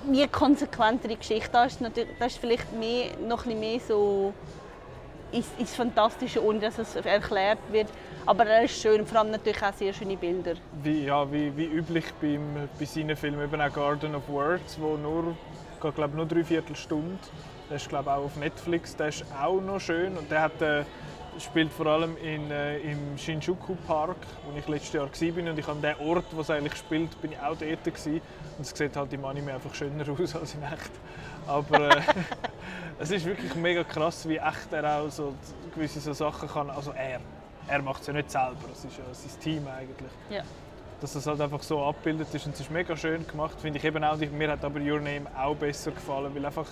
wie 0.10 0.22
eine 0.22 0.30
konsequentere 0.30 1.16
Geschichte. 1.16 1.50
Da 1.52 1.66
ist, 1.66 1.82
natürlich, 1.82 2.10
das 2.18 2.34
ist 2.34 2.40
vielleicht 2.40 2.72
mehr, 2.74 3.18
noch 3.28 3.46
ein 3.46 3.60
mehr 3.60 3.80
so 3.80 4.34
ins, 5.32 5.48
ins 5.58 5.76
Fantastische, 5.76 6.44
ohne 6.44 6.60
dass 6.60 6.78
es 6.78 6.96
erklärt 6.96 7.60
wird. 7.72 7.90
Aber 8.26 8.46
er 8.46 8.64
ist 8.64 8.82
schön, 8.82 9.06
vor 9.06 9.20
allem 9.20 9.32
natürlich 9.32 9.62
auch 9.62 9.74
sehr 9.74 9.94
schöne 9.94 10.16
Bilder. 10.18 10.54
Wie, 10.82 11.06
ja, 11.06 11.30
wie, 11.32 11.56
wie 11.56 11.66
üblich 11.66 12.06
beim, 12.22 12.70
bei 12.80 12.86
seinen 12.86 13.16
Filmen, 13.16 13.44
eben 13.44 13.62
auch 13.62 13.74
Garden 13.74 14.16
of 14.16 14.28
Words, 14.30 14.80
wo 14.80 14.96
nur 14.98 15.36
Geht 15.82 15.96
glaube 15.96 16.16
nur 16.16 16.26
drei 16.26 16.44
Viertelstunde. 16.44 17.20
Der 17.70 17.78
ist 17.78 17.88
glaube 17.88 18.12
auch 18.12 18.26
auf 18.26 18.36
Netflix. 18.38 18.96
Der 18.96 19.10
ist 19.10 19.24
auch 19.40 19.62
noch 19.62 19.80
schön 19.80 20.18
und 20.18 20.32
der 20.32 20.42
hat, 20.42 20.62
äh, 20.62 20.84
spielt 21.40 21.72
vor 21.72 21.88
allem 21.88 22.18
in, 22.18 22.52
äh, 22.52 22.80
im 22.80 23.18
Shinjuku 23.18 23.76
Park, 23.88 24.18
wo 24.46 24.58
ich 24.58 24.68
letztes 24.68 24.94
Jahr 24.94 25.06
war 25.06 25.52
und 25.52 25.60
ich 25.60 25.68
an 25.68 25.82
dem 25.82 26.00
Ort, 26.00 26.26
wo 26.32 26.42
es 26.42 26.50
eigentlich 26.50 26.76
spielt, 26.76 27.22
bin 27.22 27.32
ich 27.32 27.40
auch 27.40 27.58
dort 27.58 27.84
gewesen. 27.84 28.22
und 28.58 28.62
es 28.62 28.70
sieht 28.70 28.96
halt 28.96 29.14
im 29.14 29.26
Anime 29.26 29.54
einfach 29.54 29.74
schöner 29.74 30.08
aus 30.22 30.36
als 30.36 30.56
in 30.56 30.64
echt. 30.64 30.92
Aber 31.48 31.98
äh, 31.98 32.02
es 33.00 33.12
ist 33.12 33.26
wirklich 33.26 33.54
mega 33.56 33.84
krass, 33.84 34.28
wie 34.28 34.38
echt 34.38 34.72
er 34.72 35.00
auch 35.00 35.10
so 35.10 35.34
gewisse 35.74 36.00
so 36.00 36.14
Sachen 36.14 36.50
kann. 36.50 36.70
Also 36.70 36.92
er, 36.92 37.20
er 37.68 37.82
macht 37.82 38.02
es 38.02 38.08
ja 38.08 38.14
nicht 38.14 38.32
selber, 38.32 38.56
es 38.72 38.86
ist 38.86 38.98
ja 38.98 39.04
sein 39.12 39.40
Team 39.40 39.68
eigentlich. 39.68 40.12
Ja. 40.30 40.44
Dass 41.00 41.14
das 41.14 41.28
halt 41.28 41.40
einfach 41.40 41.62
so 41.62 41.84
abgebildet 41.84 42.34
ist 42.34 42.46
und 42.48 42.56
es 42.56 42.62
ist 42.62 42.72
mega 42.72 42.98
schön 42.98 43.26
gemacht, 43.28 43.60
finde 43.62 43.78
ich 43.78 43.86
eben 43.86 44.04
auch. 44.04 44.18
Mir 44.18 44.52
hat 44.52 44.66
aber 44.66 44.80
Your 44.80 45.00
Name 45.00 45.28
auch 45.38 45.56
besser 45.56 45.92
gefallen, 45.92 46.34
weil 46.34 46.46
einfach 46.46 46.68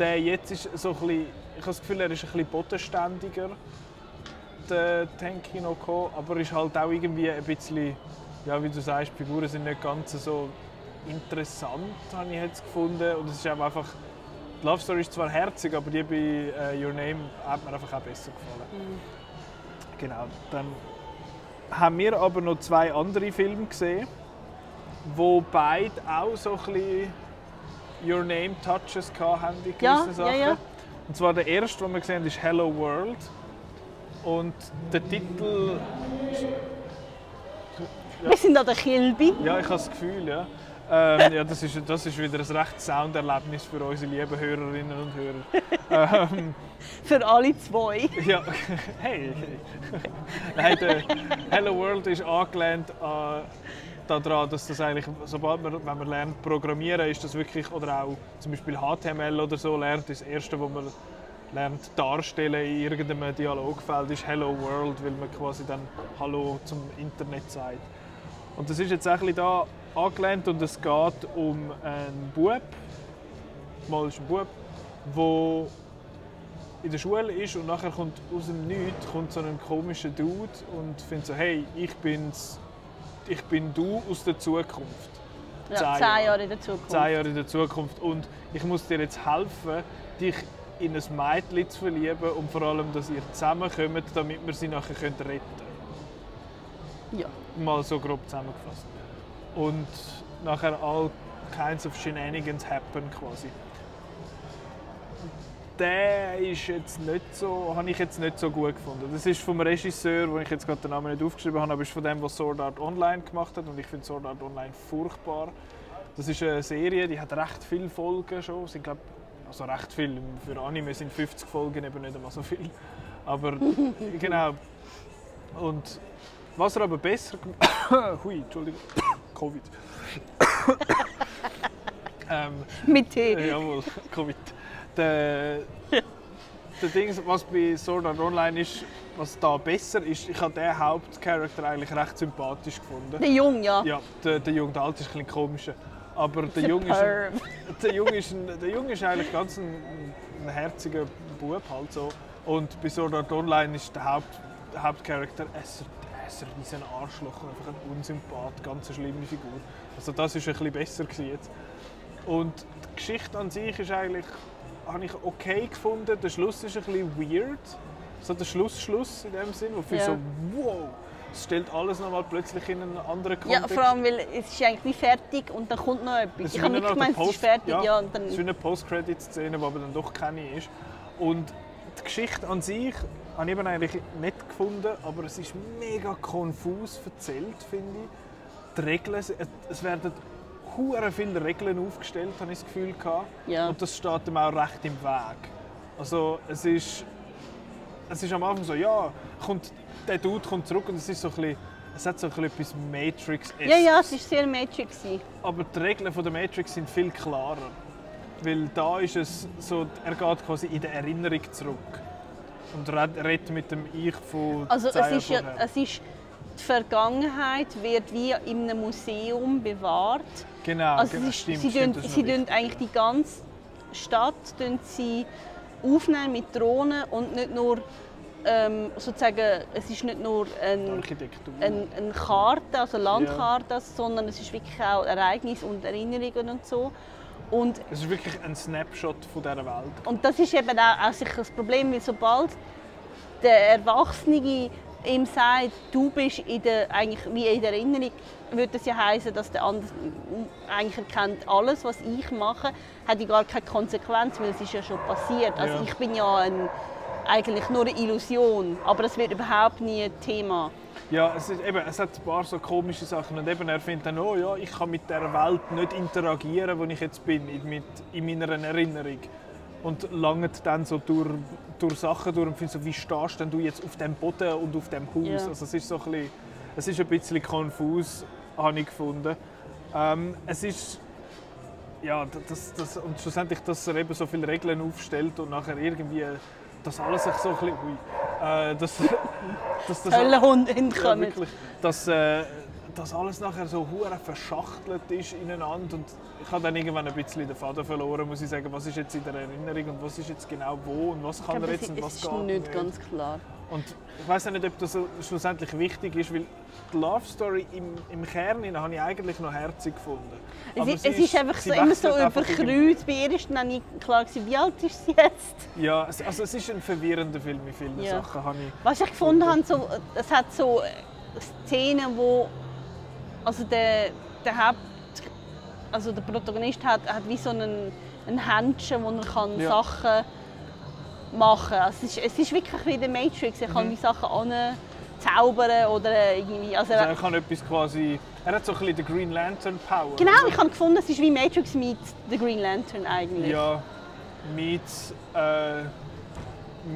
der 0.00 0.18
jetzt 0.18 0.50
ist 0.50 0.78
so 0.78 0.90
ein 0.90 0.94
bisschen, 0.94 1.26
ich 1.60 1.66
habe 1.66 1.72
das 1.76 1.80
Gefühl, 1.80 2.00
er 2.00 2.10
ist 2.10 2.24
ein 2.24 2.30
bisschen 2.32 2.46
bodenständiger, 2.46 3.50
der 4.70 5.16
Tenki 5.18 5.60
no 5.60 5.74
Ko, 5.74 6.10
aber 6.16 6.36
ist 6.38 6.52
halt 6.52 6.76
auch 6.78 6.90
irgendwie 6.90 7.30
ein 7.30 7.44
bisschen, 7.44 7.94
ja 8.46 8.62
wie 8.62 8.70
du 8.70 8.80
sagst, 8.80 9.12
die 9.18 9.24
Figuren 9.24 9.46
sind 9.46 9.64
nicht 9.64 9.82
ganz 9.82 10.12
so 10.24 10.48
interessant, 11.06 11.84
habe 12.16 12.30
ich 12.30 12.36
jetzt 12.40 12.64
gefunden 12.64 13.14
und 13.16 13.28
es 13.28 13.36
ist 13.36 13.46
auch 13.48 13.60
einfach, 13.60 13.84
die 14.62 14.66
Love 14.66 14.80
Story 14.80 15.02
ist 15.02 15.12
zwar 15.12 15.28
herzig, 15.28 15.74
aber 15.74 15.90
die 15.90 16.02
bei 16.02 16.14
äh, 16.16 16.82
Your 16.82 16.94
Name 16.94 17.16
hat 17.46 17.62
mir 17.64 17.74
einfach 17.74 17.92
auch 17.92 18.02
besser 18.02 18.30
gefallen. 18.32 19.00
Genau, 19.98 20.24
dann 20.50 20.66
haben 21.70 21.98
wir 21.98 22.18
aber 22.18 22.40
noch 22.40 22.58
zwei 22.60 22.90
andere 22.92 23.30
Filme 23.32 23.66
gesehen, 23.66 24.08
wo 25.14 25.42
beide 25.42 25.92
auch 26.08 26.36
so 26.36 26.52
ein 26.52 26.72
bisschen 26.72 27.12
Your 28.06 28.20
Name 28.20 28.56
Touches 28.64 29.12
hatten 29.20 29.56
in 29.64 29.74
Ja, 29.78 30.04
gewissen 30.04 30.22
ja, 30.22 30.26
Sachen. 30.26 30.40
ja. 30.40 30.56
Und 31.10 31.16
zwar 31.16 31.34
der 31.34 31.44
erste, 31.44 31.82
den 31.82 31.92
wir 31.92 31.98
gesehen 31.98 32.20
haben, 32.20 32.26
ist 32.28 32.40
Hello 32.40 32.72
World. 32.72 33.18
Und 34.22 34.54
der 34.92 35.02
Titel, 35.08 35.76
Wir 38.22 38.36
sind 38.36 38.56
an 38.56 38.64
der 38.64 38.76
Kilby. 38.76 39.32
ja, 39.42 39.58
ich 39.58 39.64
habe 39.64 39.74
das 39.74 39.90
Gefühl, 39.90 40.28
ja. 40.28 40.46
Ähm, 40.88 41.32
ja, 41.32 41.42
das 41.42 41.64
ist, 41.64 41.82
das 41.84 42.06
ist 42.06 42.16
wieder 42.16 42.38
ein 42.38 42.56
recht 42.56 42.80
Sounderlebnis 42.80 43.64
für 43.64 43.82
unsere 43.82 44.08
lieben 44.08 44.38
Hörerinnen 44.38 44.96
und 45.02 45.12
Hörer. 45.90 46.28
ähm, 46.30 46.54
Für 47.02 47.26
alle 47.26 47.58
zwei. 47.58 48.08
Ja, 48.24 48.44
hey. 49.00 49.32
Nein, 50.54 50.78
der 50.80 51.02
Hello 51.50 51.74
World 51.76 52.06
ist 52.06 52.22
angelehnt 52.22 52.92
an 53.02 53.42
daran, 54.10 54.50
dass 54.50 54.66
das 54.66 54.80
eigentlich, 54.80 55.06
sobald 55.24 55.62
man, 55.62 55.74
wenn 55.74 55.98
man 55.98 56.06
lernt 56.08 56.42
programmieren, 56.42 57.08
ist 57.08 57.22
das 57.22 57.34
wirklich, 57.34 57.70
oder 57.70 58.02
auch 58.02 58.16
zum 58.40 58.52
Beispiel 58.52 58.76
HTML 58.76 59.40
oder 59.40 59.56
so 59.56 59.76
lernt, 59.76 60.08
das 60.08 60.22
Erste, 60.22 60.60
was 60.60 60.70
man 60.70 60.86
lernt 61.52 61.90
darstellen 61.96 62.66
in 62.66 62.80
irgendeinem 62.80 63.34
Dialogfeld, 63.34 64.10
ist 64.10 64.26
Hello 64.26 64.56
World, 64.60 65.02
weil 65.04 65.12
man 65.12 65.30
quasi 65.32 65.64
dann 65.66 65.80
Hallo 66.18 66.58
zum 66.64 66.78
Internet 66.98 67.50
sagt. 67.50 67.78
Und 68.56 68.68
das 68.68 68.78
ist 68.78 68.90
jetzt 68.90 69.06
ein 69.06 69.18
bisschen 69.18 69.36
da 69.36 69.66
angelehnt 69.94 70.48
und 70.48 70.60
es 70.60 70.80
geht 70.80 71.28
um 71.36 71.72
einen 71.82 72.32
Bub, 72.34 72.62
mal 73.88 74.08
ist 74.08 74.18
ein 74.18 74.26
Bub, 74.26 74.46
der 75.16 75.66
in 76.82 76.90
der 76.90 76.98
Schule 76.98 77.32
ist 77.32 77.56
und 77.56 77.66
nachher 77.66 77.90
kommt 77.90 78.16
aus 78.34 78.46
dem 78.46 78.66
Nichts 78.66 79.06
kommt 79.12 79.32
so 79.32 79.40
ein 79.40 79.58
komischer 79.66 80.08
Dude 80.08 80.48
und 80.76 81.00
findet 81.00 81.26
so, 81.26 81.34
hey, 81.34 81.64
ich 81.76 81.94
bin's, 81.96 82.58
ich 83.30 83.42
bin 83.44 83.72
du 83.72 84.02
aus 84.10 84.24
der 84.24 84.38
Zukunft. 84.38 85.10
Ja, 85.70 85.76
Zehn 85.76 86.00
Jahre. 86.00 86.24
Jahre 86.24 86.42
in 86.42 86.48
der 86.48 86.60
Zukunft. 86.60 86.90
Zehn 86.90 87.12
Jahre 87.12 87.28
in 87.28 87.34
der 87.36 87.46
Zukunft 87.46 88.00
und 88.00 88.26
ich 88.52 88.64
muss 88.64 88.86
dir 88.86 88.98
jetzt 88.98 89.24
helfen, 89.24 89.84
dich 90.20 90.34
in 90.80 90.96
ein 90.96 91.16
Mädchen 91.16 91.70
zu 91.70 91.78
verlieben 91.78 92.30
und 92.30 92.50
vor 92.50 92.62
allem, 92.62 92.92
dass 92.92 93.08
ihr 93.08 93.22
zusammenkommt, 93.32 94.04
damit 94.14 94.44
wir 94.44 94.54
sie 94.54 94.66
nachher 94.66 95.00
retten 95.00 95.24
können. 95.24 95.40
Ja. 97.20 97.28
Mal 97.56 97.84
so 97.84 98.00
grob 98.00 98.20
zusammengefasst. 98.24 98.86
Und 99.54 99.86
nachher 100.44 100.82
all 100.82 101.10
kinds 101.54 101.86
of 101.86 101.96
shenanigans 101.96 102.68
happen 102.68 103.08
quasi. 103.10 103.48
Der 105.80 106.38
ist 106.38 106.66
jetzt 106.66 107.00
nicht 107.00 107.34
so, 107.34 107.72
habe 107.74 107.90
ich 107.90 107.98
jetzt 107.98 108.20
nicht 108.20 108.38
so 108.38 108.50
gut 108.50 108.76
gefunden. 108.76 109.08
Das 109.10 109.24
ist 109.24 109.40
vom 109.40 109.58
Regisseur, 109.62 110.30
wo 110.30 110.38
ich 110.38 110.50
jetzt 110.50 110.66
gerade 110.66 110.78
den 110.82 110.90
Namen 110.90 111.10
nicht 111.10 111.22
aufgeschrieben 111.24 111.58
habe, 111.58 111.72
aber 111.72 111.80
ist 111.80 111.90
von 111.90 112.04
dem, 112.04 112.20
was 112.20 112.36
Sword 112.36 112.60
Art 112.60 112.78
Online 112.78 113.22
gemacht 113.22 113.56
hat 113.56 113.66
und 113.66 113.78
ich 113.78 113.86
finde 113.86 114.04
Sword 114.04 114.26
Art 114.26 114.42
Online 114.42 114.74
furchtbar. 114.74 115.48
Das 116.18 116.28
ist 116.28 116.42
eine 116.42 116.62
Serie, 116.62 117.08
die 117.08 117.18
hat 117.18 117.32
recht 117.32 117.64
viele 117.64 117.88
Folgen 117.88 118.42
schon, 118.42 118.68
sind 118.68 118.84
glaub, 118.84 118.98
also 119.48 119.64
recht 119.64 119.90
viel. 119.90 120.20
Für 120.44 120.60
Anime 120.60 120.92
sind 120.92 121.10
50 121.10 121.48
Folgen 121.48 121.82
eben 121.82 122.02
nicht 122.02 122.14
einmal 122.14 122.30
so 122.30 122.42
viel. 122.42 122.68
Aber 123.24 123.52
genau. 124.20 124.54
Und 125.58 125.98
was 126.58 126.76
er 126.76 126.82
aber 126.82 126.98
besser 126.98 127.38
gemacht 127.38 128.20
Hui, 128.24 128.34
Entschuldigung. 128.34 128.80
Covid. 129.34 129.62
ähm, 132.30 132.52
Mit 132.86 133.08
Tee. 133.08 133.32
äh, 133.32 133.48
jawohl, 133.48 133.82
Covid. 134.10 134.36
Der, 134.96 135.60
der 136.82 136.88
Ding, 136.88 137.16
was 137.26 137.44
bei 137.44 137.76
Sword 137.76 138.06
Art 138.06 138.18
Online 138.18 138.60
ist, 138.60 138.84
was 139.16 139.38
da 139.38 139.56
besser 139.56 140.02
ist, 140.02 140.28
ich 140.28 140.40
habe 140.40 140.54
den 140.54 140.76
Hauptcharakter 140.78 141.64
eigentlich 141.64 141.94
recht 141.94 142.18
sympathisch 142.18 142.80
gefunden. 142.80 143.18
Der 143.20 143.30
Jung, 143.30 143.62
ja. 143.62 143.82
Ja, 143.84 144.00
der, 144.24 144.40
der 144.40 144.52
Junge, 144.52 144.72
der 144.72 144.82
Alte 144.82 145.02
ist 145.02 145.08
ein 145.08 145.12
bisschen 145.12 145.26
komischer. 145.26 145.74
Aber 146.16 146.42
der 146.42 146.68
Junge 146.68 146.86
ist, 146.90 147.02
ein, 147.02 147.40
der 147.82 147.94
Junge 147.94 148.16
ist, 148.16 148.32
ein, 148.32 148.60
der 148.60 148.68
Junge 148.68 148.92
ist 148.92 149.02
eigentlich 149.02 149.32
ganz 149.32 149.58
ein, 149.58 149.74
ein 150.42 150.48
herziger 150.48 151.06
Bub 151.38 151.62
halt 151.70 151.92
so. 151.92 152.08
Und 152.46 152.80
bei 152.80 152.88
Sword 152.88 153.14
Art 153.14 153.30
Online 153.32 153.76
ist 153.76 153.94
der, 153.94 154.04
Haupt, 154.04 154.40
der 154.72 154.82
Hauptcharakter 154.82 155.44
ein, 155.44 155.50
ein 155.54 156.46
riesen 156.58 156.82
Arschloch, 156.82 157.34
einfach 157.34 157.68
ein 157.68 157.96
Unsympath, 157.96 158.62
ganz 158.62 158.86
eine 158.86 158.94
schlimme 158.94 159.26
Figur. 159.26 159.60
Also 159.96 160.12
das 160.12 160.34
ist 160.34 160.48
ein 160.48 160.54
bisschen 160.54 160.72
besser 160.72 161.04
gewesen 161.04 161.28
jetzt. 161.28 161.50
Und 162.26 162.52
die 162.60 162.96
Geschichte 162.96 163.38
an 163.38 163.50
sich 163.50 163.78
ist 163.78 163.90
eigentlich, 163.90 164.26
habe 164.92 165.04
ich 165.04 165.12
okay 165.22 165.66
gefunden. 165.66 166.18
Der 166.20 166.28
Schluss 166.28 166.62
ist 166.64 166.76
ein 166.76 166.82
bisschen 166.84 167.30
weird. 167.32 167.58
So 168.22 168.34
der 168.34 168.44
Schluss-Schluss 168.44 169.24
in 169.24 169.32
dem 169.32 169.52
Sinn, 169.54 169.70
wo 169.74 169.82
viel 169.82 169.98
Ja. 169.98 170.04
so 170.04 170.16
wow, 170.54 170.88
es 171.32 171.44
stellt 171.44 171.72
alles 171.72 172.00
nochmal 172.00 172.24
plötzlich 172.28 172.68
in 172.68 172.82
einen 172.82 172.98
anderen 172.98 173.38
Ja, 173.48 173.60
Kontext. 173.60 173.72
vor 173.74 173.82
allem, 173.84 174.04
weil 174.04 174.18
es 174.34 174.52
ist 174.52 174.62
eigentlich 174.62 174.84
wie 174.84 174.92
fertig 174.92 175.50
und 175.50 175.70
dann 175.70 175.78
kommt 175.78 176.04
noch 176.04 176.18
etwas. 176.18 176.46
Es 176.46 176.54
Ich 176.56 176.62
habe 176.62 176.74
nicht 176.74 176.86
gemeint, 176.88 177.12
es 177.16 177.18
ist 177.20 177.26
Post- 177.26 177.38
fertig. 177.40 177.68
Ja, 177.68 177.82
Ja, 177.82 177.98
und 177.98 178.14
dann, 178.14 178.24
es 178.24 178.32
ist 178.32 178.36
wie 178.38 178.42
eine 178.42 178.52
Post-Credit-Szene, 178.54 179.56
die 179.58 179.64
aber 179.64 179.78
dann 179.78 179.94
doch 179.94 180.12
keine 180.12 180.54
ist. 180.54 180.68
Und 181.18 181.46
die 181.98 182.04
Geschichte 182.04 182.46
an 182.46 182.60
sich 182.60 182.94
habe 183.38 183.50
ich 183.50 183.56
eben 183.58 183.66
eigentlich 183.66 184.02
nicht 184.20 184.48
gefunden, 184.48 184.88
aber 185.02 185.24
es 185.24 185.38
ist 185.38 185.54
mega 185.78 186.14
konfus 186.20 187.00
erzählt, 187.06 187.62
finde 187.70 188.00
ich. 188.04 188.76
Die 188.76 188.80
Regeln, 188.82 189.14
es 189.70 189.82
werden 189.82 190.12
hure 190.80 191.12
viele 191.12 191.42
Regeln 191.44 191.78
aufgestellt, 191.86 192.32
habe 192.40 192.52
ich 192.52 192.58
das 192.60 192.66
Gefühl 192.66 192.92
gehabt. 192.92 193.26
Ja. 193.46 193.68
Und 193.68 193.80
das 193.80 193.96
steht 193.96 194.26
ihm 194.28 194.36
auch 194.36 194.52
recht 194.54 194.84
im 194.84 194.92
Weg. 195.02 195.36
Also 195.98 196.38
es 196.48 196.64
ist, 196.64 197.04
es 198.08 198.22
ist 198.22 198.32
am 198.32 198.42
Anfang 198.42 198.64
so, 198.64 198.74
ja, 198.74 199.12
kommt, 199.44 199.72
der 200.08 200.18
Dude 200.18 200.48
kommt 200.48 200.66
zurück 200.66 200.88
und 200.88 200.96
es 200.96 201.08
ist 201.08 201.20
so 201.20 201.28
ein 201.28 201.34
bisschen, 201.34 201.56
es 201.94 202.06
hat 202.06 202.18
so 202.18 202.26
ein 202.28 202.32
bisschen 202.32 202.44
etwas 202.46 202.74
matrix 202.90 203.54
ja, 203.58 203.76
ja, 203.76 204.00
es 204.00 204.12
war 204.12 204.18
sehr 204.18 204.46
Matrix. 204.46 205.00
aber 205.42 205.64
die 205.64 205.78
Regeln 205.78 206.12
von 206.12 206.22
der 206.22 206.32
Matrix 206.32 206.74
sind 206.74 206.88
viel 206.88 207.10
klarer. 207.10 207.58
Weil 208.42 208.68
da 208.74 209.00
ist 209.00 209.16
es 209.16 209.46
so, 209.58 209.86
er 210.02 210.14
geht 210.14 210.46
quasi 210.46 210.66
in 210.68 210.80
der 210.80 210.94
Erinnerung 210.94 211.40
zurück. 211.52 211.76
Und 212.74 212.88
red- 212.88 213.22
redet 213.22 213.50
mit 213.50 213.70
dem 213.70 213.84
Ich 213.92 214.14
von 214.14 214.64
Also 214.70 214.88
es 214.88 215.10
ist, 215.10 215.28
ja, 215.28 215.40
es 215.58 215.76
ist, 215.76 216.00
die 216.58 216.62
Vergangenheit 216.62 217.66
wird 217.82 218.10
wie 218.12 218.32
in 218.46 218.62
einem 218.70 218.80
Museum 218.80 219.62
bewahrt. 219.62 220.22
Genau, 220.64 220.96
Also 220.96 221.16
genau 221.16 221.28
ist, 221.28 221.36
stimmt, 221.36 221.58
sie 221.58 221.70
stimmt, 221.70 221.94
tun, 221.94 222.04
sie 222.08 222.22
tun 222.22 222.46
eigentlich 222.48 222.76
die 222.76 222.92
ganze 222.92 223.42
Stadt 223.92 224.34
tun 224.58 224.78
sie 224.82 225.26
aufnehmen 225.82 226.32
mit 226.32 226.54
Drohnen 226.54 227.04
und 227.10 227.34
nicht 227.34 227.54
nur 227.54 227.78
ähm, 228.44 228.90
sozusagen, 228.96 229.64
es 229.74 229.90
ist 229.90 230.04
nicht 230.04 230.20
nur 230.20 230.46
ein, 230.62 231.02
eine, 231.60 231.86
eine 231.96 232.12
Karte, 232.12 232.80
also 232.80 232.96
Landkarte, 232.98 233.80
sondern 233.80 234.28
es 234.28 234.40
ist 234.40 234.52
wirklich 234.52 234.80
auch 234.80 235.04
Ereignisse 235.04 235.66
und 235.66 235.84
Erinnerungen 235.84 236.48
und 236.48 236.64
so. 236.64 236.92
Und, 237.50 237.80
Es 237.90 238.00
ist 238.00 238.08
wirklich 238.10 238.34
ein 238.42 238.54
Snapshot 238.54 239.24
von 239.32 239.42
dieser 239.42 239.56
Welt. 239.56 239.90
und 240.04 240.24
das 240.24 240.38
ist 240.38 240.54
eben 240.54 240.78
auch, 240.78 241.08
auch 241.08 241.12
sicher 241.12 241.36
das 241.38 241.50
Problem, 241.50 241.92
weil 241.92 242.00
sobald 242.00 242.50
der 243.42 243.72
Erwachsene 243.72 244.70
ihm 245.04 245.26
sagt, 245.26 245.70
du 245.92 246.10
bist 246.10 246.40
in 246.40 246.62
der, 246.62 246.90
eigentlich 246.92 247.20
wie 247.32 247.46
in 247.46 247.60
der 247.60 247.72
Erinnerung, 247.72 248.10
würde 248.50 248.72
das 248.72 248.84
ja 248.84 248.96
heißen, 248.96 249.32
dass 249.32 249.50
der 249.50 249.62
andere 249.62 249.88
eigentlich 250.68 250.98
erkennt, 250.98 251.48
alles, 251.48 251.84
was 251.84 252.00
ich 252.00 252.30
mache, 252.30 252.72
hat 253.06 253.20
ja 253.20 253.26
gar 253.26 253.44
keine 253.44 253.64
Konsequenz, 253.64 254.40
weil 254.40 254.50
es 254.50 254.60
ist 254.60 254.72
ja 254.72 254.82
schon 254.82 254.98
passiert. 255.06 255.58
Also 255.58 255.74
Ja. 255.74 255.82
ich 255.82 255.94
bin 255.94 256.14
ja 256.14 256.36
ein, 256.36 256.68
eigentlich 257.26 257.68
nur 257.70 257.82
eine 257.86 257.98
Illusion, 257.98 258.76
aber 258.84 259.04
das 259.04 259.16
wird 259.16 259.32
überhaupt 259.32 259.80
nie 259.80 260.10
Thema. 260.24 260.70
Ja, 261.10 261.32
es, 261.36 261.48
ist, 261.50 261.62
eben, 261.64 261.78
es 261.88 261.98
hat 261.98 262.10
ein 262.16 262.24
paar 262.24 262.44
so 262.44 262.58
komische 262.58 263.04
Sachen. 263.04 263.38
Und 263.38 263.48
eben, 263.48 263.68
er 263.68 263.80
findet 263.80 264.06
dann, 264.06 264.18
oh 264.18 264.36
ja, 264.36 264.56
ich 264.56 264.70
kann 264.70 264.90
mit 264.90 265.08
der 265.10 265.32
Welt 265.32 265.72
nicht 265.72 265.92
interagieren, 265.92 266.78
wo 266.78 266.84
ich 266.84 267.00
jetzt 267.00 267.24
bin, 267.24 267.48
in, 267.48 267.68
mit, 267.68 267.84
in 268.12 268.26
meiner 268.26 268.52
Erinnerung. 268.52 269.18
Und 269.82 270.12
langt 270.12 270.64
dann 270.64 270.84
so 270.84 270.98
durch, 270.98 271.30
durch 271.78 271.98
Sachen 271.98 272.34
durch 272.34 272.46
und 272.48 272.56
findet 272.56 272.72
so, 272.72 272.84
wie 272.84 272.92
stehst 272.92 273.40
denn 273.40 273.50
du 273.50 273.58
jetzt 273.58 273.82
auf 273.84 273.96
dem 273.96 274.14
Boden 274.14 274.52
und 274.54 274.76
auf 274.76 274.88
dem 274.90 275.06
Haus? 275.14 275.26
Ja. 275.26 275.48
Also 275.48 275.64
es 275.64 275.74
ist 275.74 275.88
so 275.88 275.96
ein 275.96 276.02
bisschen, 276.10 276.30
es 276.76 276.88
ist 276.88 277.00
ein 277.00 277.06
bisschen 277.06 277.42
konfus, 277.42 278.24
habe 278.56 278.80
ich 278.80 278.86
gefunden. 278.86 279.36
Ähm, 279.94 280.34
es 280.46 280.62
ist 280.62 281.00
ja, 282.02 282.26
das, 282.48 282.72
das, 282.74 282.96
und 282.96 283.20
schlussendlich, 283.20 283.60
dass 283.60 283.86
er 283.86 283.96
eben 283.96 284.14
so 284.14 284.26
viele 284.26 284.46
Regeln 284.48 284.80
aufstellt 284.80 285.38
und 285.38 285.50
nachher 285.50 285.76
irgendwie 285.76 286.24
das 286.82 286.98
alles 287.00 287.24
sich 287.24 287.34
so 287.34 287.50
ein 287.50 287.56
bisschen, 287.56 287.72
ui, 287.72 288.46
äh, 288.46 288.74
dass, 288.74 288.96
dass 289.88 290.02
das, 290.02 290.16
Höllenhund 290.16 290.68
ja, 290.96 291.20
wirklich, 291.20 291.48
dass, 291.82 292.08
äh, 292.08 292.44
dass 292.94 293.14
alles 293.14 293.40
nachher 293.40 293.66
so 293.66 293.86
hure 293.90 294.18
verschachtelt 294.18 295.10
ist 295.10 295.34
ineinander 295.34 295.96
und 295.96 296.06
ich 296.42 296.50
habe 296.50 296.62
dann 296.62 296.76
irgendwann 296.76 297.06
ein 297.06 297.14
bisschen 297.14 297.46
den 297.46 297.56
Faden 297.56 297.84
verloren, 297.84 298.26
muss 298.28 298.40
ich 298.42 298.48
sagen, 298.48 298.66
was 298.70 298.86
ist 298.86 298.96
jetzt 298.96 299.14
in 299.14 299.24
der 299.24 299.34
Erinnerung 299.34 299.96
und 299.96 300.02
was 300.02 300.18
ist 300.18 300.28
jetzt 300.28 300.48
genau 300.48 300.78
wo 300.84 301.12
und 301.12 301.22
was 301.22 301.44
kann 301.44 301.62
er 301.62 301.70
jetzt 301.70 301.90
und 301.90 302.02
was 302.02 302.14
ist 302.14 302.22
geht 302.30 302.42
nicht 302.44 302.72
ganz 302.72 302.98
klar. 302.98 303.38
und 303.70 303.84
ich 304.18 304.28
weiß 304.28 304.46
nicht, 304.50 304.64
ob 304.64 304.78
das 304.78 304.98
schlussendlich 305.26 305.76
wichtig 305.78 306.14
ist, 306.16 306.32
weil 306.32 306.44
die 306.92 306.96
Love 306.96 307.24
Story 307.26 307.66
im, 307.72 307.94
im 308.10 308.24
Kern 308.26 308.76
habe 308.76 308.94
ich 308.94 309.00
eigentlich 309.00 309.38
noch 309.40 309.52
herzig 309.52 309.94
gefunden. 309.94 310.30
Es, 310.74 310.86
ist, 310.86 311.06
es 311.06 311.18
ist 311.18 311.36
einfach 311.36 311.56
so 311.56 311.72
immer 311.72 311.94
so 311.94 312.08
überkreuzt. 312.08 313.06
Bei 313.06 313.12
ihr 313.12 313.32
ist 313.34 313.48
dann 313.50 313.68
nicht 313.68 313.82
klar, 314.00 314.24
gewesen, 314.24 314.46
wie 314.46 314.56
alt 314.56 314.82
ist 314.82 315.06
sie 315.06 315.12
jetzt. 315.16 315.56
Ja, 315.76 316.06
es- 316.08 316.20
also 316.22 316.42
es 316.44 316.54
ist 316.54 316.70
ein 316.70 316.80
verwirrender 316.82 317.40
Film 317.40 317.60
in 317.66 317.72
vielen 317.74 318.02
Ja. 318.02 318.22
Sachen. 318.22 318.44
Habe 318.44 318.58
ich, 318.58 318.72
Was 318.84 319.00
ich 319.00 319.08
gefunden 319.10 319.44
habe, 319.46 319.62
so, 319.64 319.88
es 320.14 320.30
hat 320.30 320.52
so 320.52 320.80
Szenen, 321.66 322.16
wo 322.16 322.48
also 323.44 323.64
der, 323.64 324.10
der 324.44 324.56
Haupt, 324.68 324.78
also 325.92 326.12
der 326.12 326.22
Protagonist 326.22 326.84
hat, 326.84 327.00
hat 327.06 327.26
wie 327.28 327.36
so 327.36 327.50
einen, 327.50 327.92
einen 328.26 328.38
Händchen, 328.38 329.02
wo 329.02 329.10
er 329.10 329.20
kann 329.20 329.58
Ja. 329.60 329.68
Sachen 329.68 330.24
machen 331.32 331.70
kann. 331.70 331.82
Also 331.82 331.98
es, 332.06 332.16
ist, 332.16 332.24
es 332.26 332.38
ist 332.38 332.52
wirklich 332.52 332.86
wie 332.86 332.98
der 332.98 333.08
Matrix. 333.08 333.60
Er 333.60 333.68
kann 333.68 333.86
Mhm. 333.86 333.92
wie 333.92 333.96
Sachen 333.96 334.28
zaubern 335.20 335.86
oder 335.86 336.34
irgendwie. 336.34 336.76
Also 336.76 336.94
also 336.94 337.04
er, 337.04 337.14
kann 337.14 337.34
etwas 337.34 337.66
quasi... 337.66 338.18
Er 338.44 338.54
hat 338.54 338.64
so 338.64 338.72
ein 338.72 338.78
bisschen 338.78 338.96
den 338.96 339.04
Green 339.04 339.32
Lantern 339.32 339.78
Power. 339.86 340.16
genau, 340.16 340.46
ich 340.48 340.56
habe 340.56 340.70
gefunden, 340.70 340.96
es 340.96 341.08
ist 341.10 341.20
wie 341.20 341.30
Matrix 341.30 341.74
meets 341.74 342.14
The 342.30 342.38
Green 342.38 342.58
Lantern 342.60 343.06
eigentlich. 343.06 343.50
Ja, 343.50 343.82
meets... 344.54 345.12
Äh, 345.34 345.82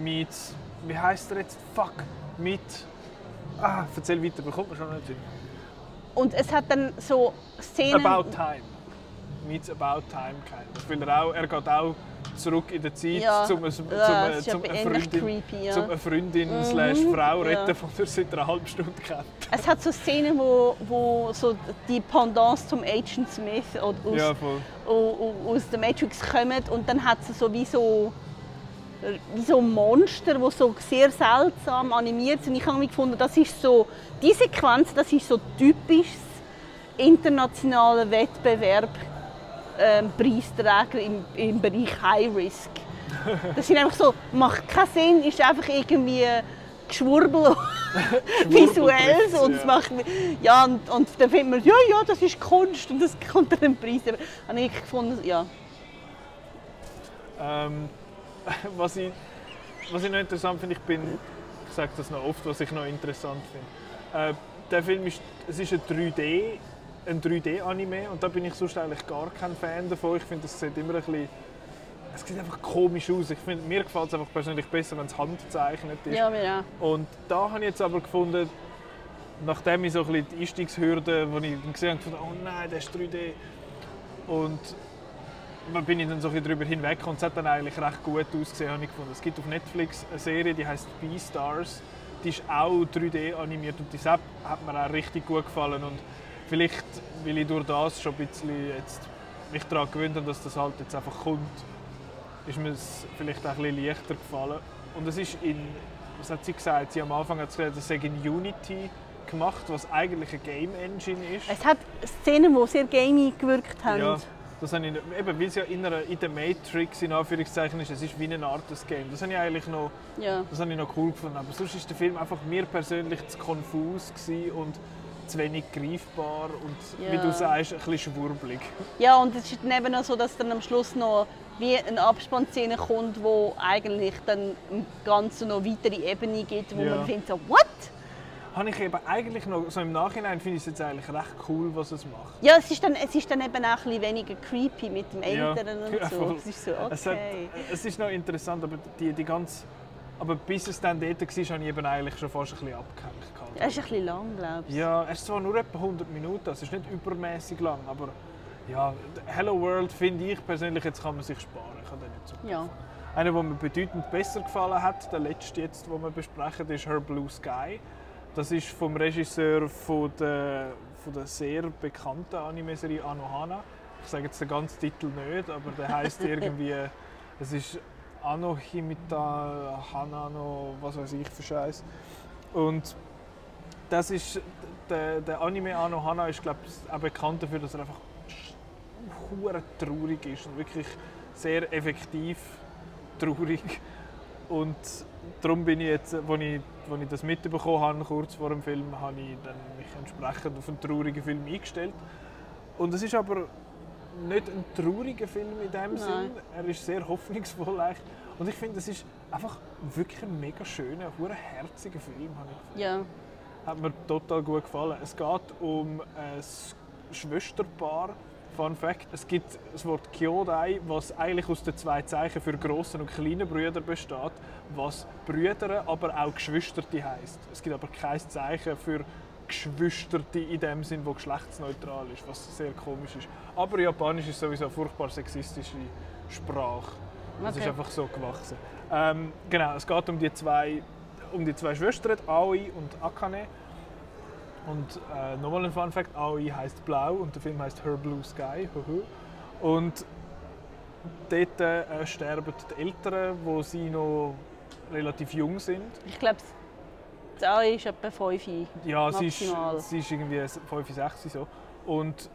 meets... 0.03 0.55
Wie 0.87 0.99
heißt 0.99 1.31
er 1.33 1.39
jetzt? 1.39 1.59
Fuck. 1.75 1.93
Mit... 2.39 2.61
Ah, 3.61 3.85
erzähl 3.95 4.23
weiter, 4.23 4.43
bekommt 4.43 4.69
man 4.71 4.79
schon 4.79 4.95
nicht 4.95 5.07
hin. 5.07 5.17
Und 6.15 6.33
es 6.35 6.51
hat 6.53 6.65
dann 6.69 6.93
so 6.99 7.33
Szenen. 7.61 8.05
About 8.05 8.31
Time. 8.31 8.63
Meets 9.49 9.71
About 9.71 10.03
Time 10.11 10.35
of. 10.77 10.89
Weil 10.89 11.03
er, 11.09 11.23
auch, 11.25 11.33
er 11.35 11.47
geht 11.47 11.69
auch 11.69 11.95
zurück 12.37 12.65
in 12.73 12.83
der 12.83 12.95
Zeit, 12.95 13.23
Ja. 13.23 13.45
um, 13.47 13.59
eine- 13.59 13.71
zum, 13.71 13.87
Ja, 13.91 14.33
zum 14.41 14.61
aber 14.63 14.71
eine 14.71 14.79
Freundin, 15.01 15.21
creepy, 15.21 15.65
ja. 15.67 15.73
zum 15.73 15.85
eine 15.85 15.99
Freundin 15.99 16.59
Mhm, 16.59 16.65
slash 16.65 16.99
Frau 16.99 17.45
ja. 17.45 17.51
retten, 17.65 17.77
die 17.97 18.01
er 18.03 18.07
seit 18.07 18.33
einer 18.33 18.47
halben 18.47 18.67
Stunde 18.67 18.93
kennt. 19.07 19.25
Es 19.51 19.67
hat 19.69 19.83
so 19.83 19.93
Szenen, 19.93 20.37
wo, 20.39 20.75
wo 20.89 21.31
so 21.33 21.55
die 21.89 22.01
Pendants 22.01 22.67
zum 22.69 22.81
Agent 22.83 23.31
Smith 23.31 23.65
aus, 23.81 23.95
Ja, 24.17 24.31
aus 25.47 25.69
der 25.71 25.79
Matrix 25.79 26.21
kommen 26.21 26.63
und 26.71 26.89
dann 26.89 27.05
hat 27.05 27.19
es 27.29 27.39
so 27.39 27.53
wie 27.53 27.65
so 27.65 28.13
wie 29.35 29.43
so 29.43 29.61
Monster, 29.61 30.35
die 30.35 30.51
so 30.51 30.75
sehr 30.89 31.11
seltsam 31.11 31.93
animiert 31.93 32.43
sind. 32.43 32.57
Ich 32.57 32.65
habe 32.67 32.79
mir 32.79 32.87
gefunden, 32.87 33.17
das 33.19 33.37
ist 33.37 33.61
so 33.61 33.87
die 34.23 34.33
Sequenz, 34.33 34.95
das 34.95 35.13
ist 35.13 35.29
so 35.29 35.39
typisch 35.59 36.07
internationaler 36.97 38.11
Wettbewerb 38.11 38.89
ähm, 39.79 40.11
Preisträger 40.17 41.01
im, 41.01 41.25
im 41.35 41.61
Bereich 41.61 42.01
High 42.03 42.35
Risk. 42.35 42.71
Das 43.55 43.67
sind 43.67 43.79
einfach 43.79 43.97
so, 43.97 44.15
macht 44.33 44.69
keinen 44.69 44.89
Sinn, 44.89 45.25
ist 45.25 45.41
einfach 45.41 45.69
irgendwie 45.69 46.25
Geschwurbel 46.89 47.57
visuell 48.49 49.35
und 49.43 49.53
ja. 49.53 49.59
es 49.59 49.65
macht 49.65 49.93
ja 50.43 50.65
und, 50.65 50.89
und 50.91 51.09
dann 51.19 51.31
findet 51.31 51.49
man 51.49 51.65
ja 51.65 51.75
ja 51.89 52.05
das 52.07 52.21
ist 52.21 52.39
Kunst 52.39 52.91
und 52.91 53.01
das 53.01 53.17
kommt 53.33 53.53
dann 53.53 53.61
den 53.61 53.77
Preis 53.77 54.03
über. 54.07 54.19
habe 54.49 54.61
ich 54.61 54.73
gefunden 54.73 55.19
ja 55.25 55.47
Ähm, 57.41 57.89
was, 58.77 58.97
ich, 58.97 59.13
was 59.91 60.05
ich 60.05 60.11
noch 60.11 60.19
interessant 60.19 60.61
finde, 60.61 60.77
ich 60.77 60.83
bin, 60.83 61.19
ich 61.69 61.75
sage 61.75 61.93
das 61.97 62.11
noch 62.11 62.25
oft, 62.25 62.45
was 62.47 62.61
ich 62.61 62.71
noch 62.73 62.85
interessant 62.85 63.43
finde. 63.53 64.31
Äh, 64.31 64.35
der 64.71 64.83
Film 64.83 65.07
ist, 65.07 65.21
es 65.49 65.59
ist 65.59 65.73
ein 65.73 65.81
3D, 65.89 66.59
ein 67.07 67.21
3D-Anime 67.21 68.11
und 68.11 68.23
da 68.23 68.29
bin 68.29 68.45
ich 68.45 68.55
sonst 68.55 68.77
eigentlich 68.79 69.07
gar 69.07 69.31
kein 69.31 69.55
Fan 69.57 69.89
davon. 69.89 70.17
Ich 70.17 70.23
finde, 70.23 70.47
es 70.47 70.59
sieht 70.59 70.77
immer 70.77 70.95
ein 70.95 71.03
bisschen, 71.03 71.29
es 72.15 72.27
sieht 72.27 72.39
einfach 72.39 72.61
komisch 72.63 73.11
aus. 73.11 73.31
Ich 73.31 73.39
finde, 73.39 73.67
mir 73.67 73.83
gefällt 73.83 74.09
es 74.09 74.15
einfach 74.15 74.33
persönlich 74.33 74.67
besser, 74.67 74.97
wenn 74.97 75.07
es 75.07 75.17
handgezeichnet 75.17 75.99
ist. 76.05 76.17
ja 76.17 76.31
mir 76.31 76.65
auch. 76.81 76.93
Und 76.93 77.07
da 77.29 77.51
habe 77.51 77.61
ich 77.61 77.67
jetzt 77.67 77.83
aber 77.83 78.01
gefunden, 78.01 78.49
nachdem 79.45 79.85
ich 79.85 79.93
so 79.93 80.01
ein 80.01 80.07
bisschen 80.07 80.27
die 80.33 80.41
Einstiegshürde, 80.41 81.31
wo 81.31 81.39
ich 81.39 81.73
gesehen 81.73 81.91
habe, 81.91 81.99
gefunden, 81.99 82.19
oh 82.23 82.33
nein, 82.45 82.71
der 82.71 82.79
ist 82.79 82.95
3D. 82.95 83.33
Und 84.27 84.61
dann 85.73 85.85
bin 85.85 86.01
ich 86.01 86.09
dann 86.09 86.21
so 86.21 86.29
ein 86.29 86.35
bisschen 86.35 86.49
darüber 86.49 86.65
hinweg 86.65 87.07
und 87.07 87.17
es 87.17 87.23
hat 87.23 87.37
dann 87.37 87.47
eigentlich 87.47 87.79
recht 87.79 88.03
gut 88.03 88.27
ausgesehen, 88.39 88.71
habe 88.71 88.85
ich 88.85 88.91
gefunden. 88.91 89.13
Es 89.13 89.21
gibt 89.21 89.39
auf 89.39 89.47
Netflix 89.47 90.05
eine 90.11 90.19
Serie, 90.19 90.55
die 90.55 90.67
heißt 90.67 90.87
Beastars. 91.01 91.83
Die 92.23 92.31
ist 92.31 92.43
auch 92.49 92.85
3D 92.85 93.35
animiert 93.35 93.75
und 93.79 93.93
die 93.93 93.99
hat 94.09 94.21
hat 94.45 94.65
mir 94.65 94.79
auch 94.79 94.93
richtig 94.93 95.27
gut 95.27 95.45
gefallen. 95.45 95.83
Und 95.85 95.99
vielleicht, 96.49 96.85
weil 97.25 97.39
ich 97.39 97.47
durch 97.47 97.67
das 97.67 98.01
schon 98.03 98.15
ein 98.15 98.27
bisschen 98.27 98.69
jetzt 98.77 99.01
mich 99.53 99.65
daran 99.65 99.91
gewöhnt 99.91 100.17
habe, 100.17 100.27
dass 100.27 100.43
das 100.43 100.57
halt 100.57 100.75
jetzt 100.79 100.95
einfach 100.95 101.17
kommt, 101.23 101.41
ist 102.47 102.59
mir 102.59 102.71
es 102.71 103.07
vielleicht 103.17 103.47
auch 103.47 103.51
ein 103.53 103.63
bisschen 103.63 103.85
leichter 103.87 104.15
gefallen. 104.15 104.59
Und 104.97 105.09
es 105.09 105.17
ist 105.17 105.39
in, 105.43 105.59
was 106.19 106.31
hat 106.31 106.45
sie 106.45 106.53
gesagt? 106.53 106.93
Sie 106.93 107.01
am 107.03 107.13
Anfang 107.13 107.39
hat 107.41 107.51
sie 107.53 107.59
gesagt, 107.59 107.77
es 107.77 107.89
sei 107.89 107.97
in 107.97 108.19
Unity 108.29 108.91
gemacht, 109.31 109.65
was 109.69 109.91
eigentlich 109.91 110.31
eine 110.31 110.39
Game 110.41 110.71
Engine 110.75 111.25
ist. 111.37 111.49
Es 111.51 111.65
hat 111.65 111.79
Szenen, 112.23 112.55
die 112.55 112.67
sehr 112.69 112.85
gamey 112.85 113.33
gewirkt 113.39 113.83
haben. 113.85 113.99
Ja, 114.01 114.17
das 114.61 114.73
habe 114.73 114.87
ich, 114.87 114.93
eben, 115.19 115.39
weil 115.41 115.47
es 115.47 115.55
ja 115.55 115.65
in, 115.65 115.85
einer, 115.85 116.03
in 116.03 116.19
der 116.19 116.29
Matrix 116.29 117.03
in 117.03 117.13
Anführungszeichen 117.13 117.81
ist, 117.81 117.91
es 117.91 118.03
ist 118.03 118.19
wie 118.19 118.33
eine 118.33 118.47
Art 118.47 118.69
des 118.71 118.87
Game. 118.87 119.11
Das 119.11 119.23
habe 119.23 119.33
ich 119.33 119.39
eigentlich 119.39 119.67
noch, 119.67 119.91
Ja. 120.19 120.43
das 120.51 120.61
habe 120.61 120.71
ich 120.71 120.77
noch 120.79 120.97
cool 120.97 121.11
gefunden. 121.13 121.37
Aber 121.37 121.53
sonst 121.53 121.75
ist 121.75 121.89
der 121.89 121.97
Film 121.97 122.17
einfach 122.17 122.39
mir 122.49 122.65
persönlich 122.67 123.27
zu 123.29 123.39
konfus 123.39 124.13
gewesen 124.15 124.53
und 124.53 124.75
zu 125.27 125.39
wenig 125.39 125.65
greifbar 125.73 126.51
und 126.63 126.77
wie 127.11 127.15
Ja. 127.17 127.23
du 127.23 127.33
sagst, 127.33 127.73
ein 127.73 127.79
bisschen 127.79 128.13
schwurbelig. 128.15 128.61
Ja, 128.99 129.17
und 129.17 129.35
es 129.37 129.51
ist 129.53 129.59
dann 129.63 129.71
eben 129.73 129.95
auch 129.95 130.05
so, 130.05 130.17
dass 130.17 130.37
dann 130.37 130.51
am 130.53 130.61
Schluss 130.63 130.95
noch 130.95 131.27
wie 131.59 131.77
eine 131.79 132.03
Abspannszene 132.03 132.77
kommt, 132.77 133.23
wo 133.23 133.55
eigentlich 133.59 134.15
dann 134.27 134.57
im 134.71 134.85
Ganzen 135.05 135.49
noch 135.49 135.65
weitere 135.65 135.97
Ebene 136.11 136.45
gibt, 136.45 136.77
wo 136.77 136.83
Ja. 136.83 136.97
man 136.97 137.07
findet 137.07 137.29
so, 137.29 137.39
what? 137.49 137.65
Habe 138.57 138.71
ich 138.71 138.79
eben 138.81 138.99
eigentlich 139.05 139.47
noch, 139.47 139.69
so 139.69 139.81
im 139.81 139.91
Nachhinein 139.91 140.41
finde 140.41 140.57
ich 140.59 140.63
es 140.63 140.67
jetzt 140.67 140.81
eigentlich 140.81 141.09
recht 141.09 141.35
cool, 141.49 141.75
was 141.75 141.91
es 141.91 142.05
macht. 142.07 142.35
Ja, 142.41 142.55
es 142.59 142.71
ist 142.71 142.83
dann, 142.85 142.95
es 142.95 143.13
ist 143.15 143.29
dann 143.29 143.41
eben 143.41 143.65
auch 143.65 143.69
ein 143.71 143.77
bisschen 143.85 144.03
weniger 144.03 144.35
creepy 144.49 144.91
mit 144.91 145.13
dem 145.13 145.23
Ja. 145.25 145.51
Älteren 145.55 145.83
und 145.83 145.93
Ja, 146.01 146.09
so. 146.09 146.17
voll. 146.19 146.37
Es 146.39 146.47
ist 146.47 146.65
so, 146.65 146.71
Es, 146.91 147.07
hat, 147.07 147.15
okay. 147.15 147.49
es 147.73 147.85
ist 147.85 147.99
noch 147.99 148.09
interessant, 148.11 148.63
aber, 148.63 148.77
die, 149.01 149.13
die 149.13 149.25
ganz, 149.25 149.65
aber 150.21 150.37
bis 150.37 150.69
es 150.69 150.81
dann 150.81 151.01
dort 151.01 151.21
war, 151.21 151.27
habe 151.27 151.63
ich 151.65 151.69
eben 151.69 151.85
eigentlich 151.87 152.17
schon 152.19 152.31
fast 152.31 152.53
ein 152.53 152.59
bisschen 152.61 152.75
abgehängt. 152.79 153.34
Es 153.57 153.69
ist 153.69 153.79
ein 153.79 153.83
bisschen 153.83 154.05
lang, 154.05 154.37
glaube 154.37 154.65
ich. 154.69 154.75
Ja, 154.75 155.05
es 155.05 155.21
ist 155.21 155.27
zwar 155.27 155.41
nur 155.41 155.55
etwa 155.57 155.79
100 155.79 156.11
Minuten, 156.13 156.51
es 156.51 156.63
ist 156.63 156.73
nicht 156.73 156.91
übermäßig 156.91 157.61
lang, 157.61 157.79
aber 157.87 158.09
ja, 158.69 158.95
Hello 159.27 159.61
World 159.61 159.93
finde 159.93 160.25
ich 160.25 160.45
persönlich, 160.45 160.83
jetzt 160.85 161.03
kann 161.03 161.15
man 161.15 161.25
sich 161.25 161.39
sparen. 161.41 161.79
Ich 161.85 161.91
habe 161.91 162.01
den 162.01 162.11
nicht 162.11 162.29
so 162.29 162.49
Ja. 162.49 162.69
Einer, 163.15 163.31
der 163.31 163.43
mir 163.43 163.55
bedeutend 163.55 164.11
besser 164.11 164.41
gefallen 164.41 164.83
hat, 164.83 165.13
der 165.13 165.21
letzte 165.21 165.61
jetzt, 165.61 165.87
den 165.87 166.03
wir 166.03 166.11
besprechen, 166.11 166.69
ist 166.69 166.87
Her 166.87 166.99
Blue 167.01 167.29
Sky. 167.29 167.79
Das 168.35 168.51
ist 168.51 168.67
vom 168.69 168.97
Regisseur 168.97 169.69
von 169.69 170.11
der, 170.19 170.73
von 171.05 171.13
der 171.13 171.27
sehr 171.27 171.63
bekannten 171.71 172.35
Anime-Serie 172.35 173.05
Anohana. 173.05 173.63
Ich 174.03 174.11
sage 174.11 174.25
jetzt 174.25 174.41
den 174.41 174.49
ganzen 174.49 174.81
Titel 174.81 175.07
nicht, 175.07 175.49
aber 175.49 175.71
der 175.79 175.89
heißt 175.89 176.25
irgendwie, 176.25 176.75
es 177.39 177.53
ist 177.53 177.79
Anohimita 178.23 179.85
Hanano, 179.93 180.75
was 180.81 180.97
weiß 180.97 181.13
ich 181.13 181.29
für 181.29 181.43
Scheiß. 181.43 181.85
Und 182.53 182.97
das 183.95 184.11
ist 184.11 184.41
der, 184.91 185.21
der 185.21 185.41
Anime 185.41 185.77
Anohana 185.77 186.27
ist 186.27 186.43
glaube 186.43 186.59
ich 186.67 186.93
auch 186.93 186.99
bekannt 186.99 187.41
dafür, 187.45 187.61
dass 187.61 187.75
er 187.75 187.81
einfach 187.81 188.01
hure 189.31 189.63
traurig 189.79 190.27
ist 190.27 190.47
und 190.47 190.59
wirklich 190.59 190.87
sehr 191.35 191.73
effektiv 191.73 192.39
traurig. 193.21 193.81
Und 194.49 194.77
darum 195.41 195.65
bin 195.65 195.81
ich 195.81 195.87
jetzt, 195.87 196.13
als 196.13 196.25
ich, 196.41 196.61
als 196.91 197.03
ich 197.03 197.09
das 197.09 197.23
mitbekommen 197.23 197.81
habe, 197.81 198.05
kurz 198.05 198.35
vor 198.35 198.49
dem 198.49 198.65
Film, 198.65 199.01
habe 199.01 199.21
ich 199.21 199.37
dann 199.45 199.55
mich 199.79 199.87
entsprechend 199.97 200.59
auf 200.59 200.69
einen 200.69 200.81
traurigen 200.81 201.23
Film 201.23 201.45
eingestellt. 201.47 201.95
Und 202.79 202.93
es 202.95 203.03
ist 203.03 203.15
aber 203.15 203.47
nicht 204.29 204.49
ein 204.49 204.65
trauriger 204.75 205.29
Film 205.29 205.61
in 205.65 205.71
dem 205.71 205.95
Nein. 205.95 205.99
Sinn. 205.99 206.31
Er 206.57 206.65
ist 206.65 206.85
sehr 206.85 207.07
hoffnungsvoll. 207.07 207.81
Und 208.41 208.49
ich 208.49 208.55
finde, 208.57 208.79
es 208.79 208.89
ist 208.89 209.05
einfach 209.31 209.57
wirklich 209.95 210.21
ein 210.21 210.41
mega 210.41 210.65
schöner, 210.65 211.13
hure 211.17 211.35
herziger 211.35 212.01
Film. 212.01 212.31
habe 212.37 212.49
ich 212.51 212.75
gefunden. 212.75 212.81
ja. 212.81 213.24
Hat 213.67 213.79
mir 213.81 213.93
total 214.07 214.43
gut 214.43 214.65
gefallen. 214.65 214.99
Es 215.03 215.17
geht 215.17 215.55
um 215.61 216.01
ein 216.17 216.43
Schwesterpaar. 217.13 218.11
Fun 218.57 218.77
Fact: 218.77 219.09
Es 219.13 219.27
gibt 219.27 219.59
das 219.73 219.85
Wort 219.85 220.13
Kyodai, 220.13 220.81
was 220.87 221.17
eigentlich 221.19 221.49
aus 221.49 221.63
den 221.63 221.77
zwei 221.77 222.03
Zeichen 222.03 222.41
für 222.41 222.57
großen 222.57 223.01
und 223.01 223.11
kleinen 223.11 223.49
Brüder 223.49 223.81
besteht, 223.81 224.33
was 224.77 225.07
Brüder, 225.27 225.83
aber 225.89 226.17
auch 226.17 226.33
Geschwisterte 226.35 227.03
heißt. 227.03 227.41
Es 227.53 227.63
gibt 227.63 227.75
aber 227.75 227.89
kein 227.89 228.21
Zeichen 228.21 228.77
für 228.77 229.05
Geschwisterte 229.49 230.39
in 230.39 230.61
dem 230.61 230.85
Sinn, 230.85 231.05
wo 231.05 231.13
geschlechtsneutral 231.13 232.07
ist, 232.15 232.27
was 232.29 232.57
sehr 232.57 232.71
komisch 232.73 233.17
ist. 233.17 233.29
Aber 233.57 233.79
Japanisch 233.81 234.29
ist 234.29 234.39
sowieso 234.39 234.67
eine 234.67 234.73
furchtbar 234.73 235.11
sexistische 235.11 235.77
Sprache. 236.31 236.93
Das 237.43 237.57
ist 237.57 237.63
Okay. 237.63 237.71
einfach 237.71 237.91
so 237.91 238.07
gewachsen. 238.07 238.57
Ähm, 238.93 239.33
genau, 239.51 239.75
es 239.75 239.87
geht 239.87 240.09
um 240.09 240.19
die 240.19 240.33
zwei, 240.33 240.81
um 241.35 241.45
die 241.45 241.55
zwei 241.55 241.75
Schwestern, 241.75 242.19
Aoi 242.27 242.71
und 242.77 243.03
Akane. 243.03 243.47
Und 244.67 244.99
äh, 245.15 245.37
nochmal 245.37 245.65
ein 245.65 245.73
Fun 245.73 245.93
Fact: 245.93 246.17
Aoi 246.17 246.49
heißt 246.49 246.85
Blau 246.85 247.15
und 247.15 247.35
der 247.35 247.43
Film 247.43 247.61
heißt 247.61 247.85
Her 247.85 247.97
Blue 247.97 248.23
Sky. 248.25 248.69
Und 249.61 250.07
dort 251.29 251.61
äh, 251.61 252.07
sterben 252.07 252.55
die 252.71 252.83
Eltern, 252.83 253.37
wo 253.45 253.63
sie 253.63 253.91
noch 253.91 254.35
relativ 254.93 255.35
jung 255.35 255.59
sind. 255.59 255.83
Ich 256.07 256.19
glaube, 256.19 256.39
das 257.39 257.49
A 257.49 257.63
ist 257.63 257.85
etwa 257.85 258.11
5. 258.11 258.49
Ja, 258.85 259.13
sie 259.13 259.27
ist, 259.27 259.45
sie 259.79 259.99
ist 259.99 260.11
irgendwie 260.11 260.41
5, 260.49 260.95
6 260.95 261.23
so. 261.25 261.47
Und 261.85 262.31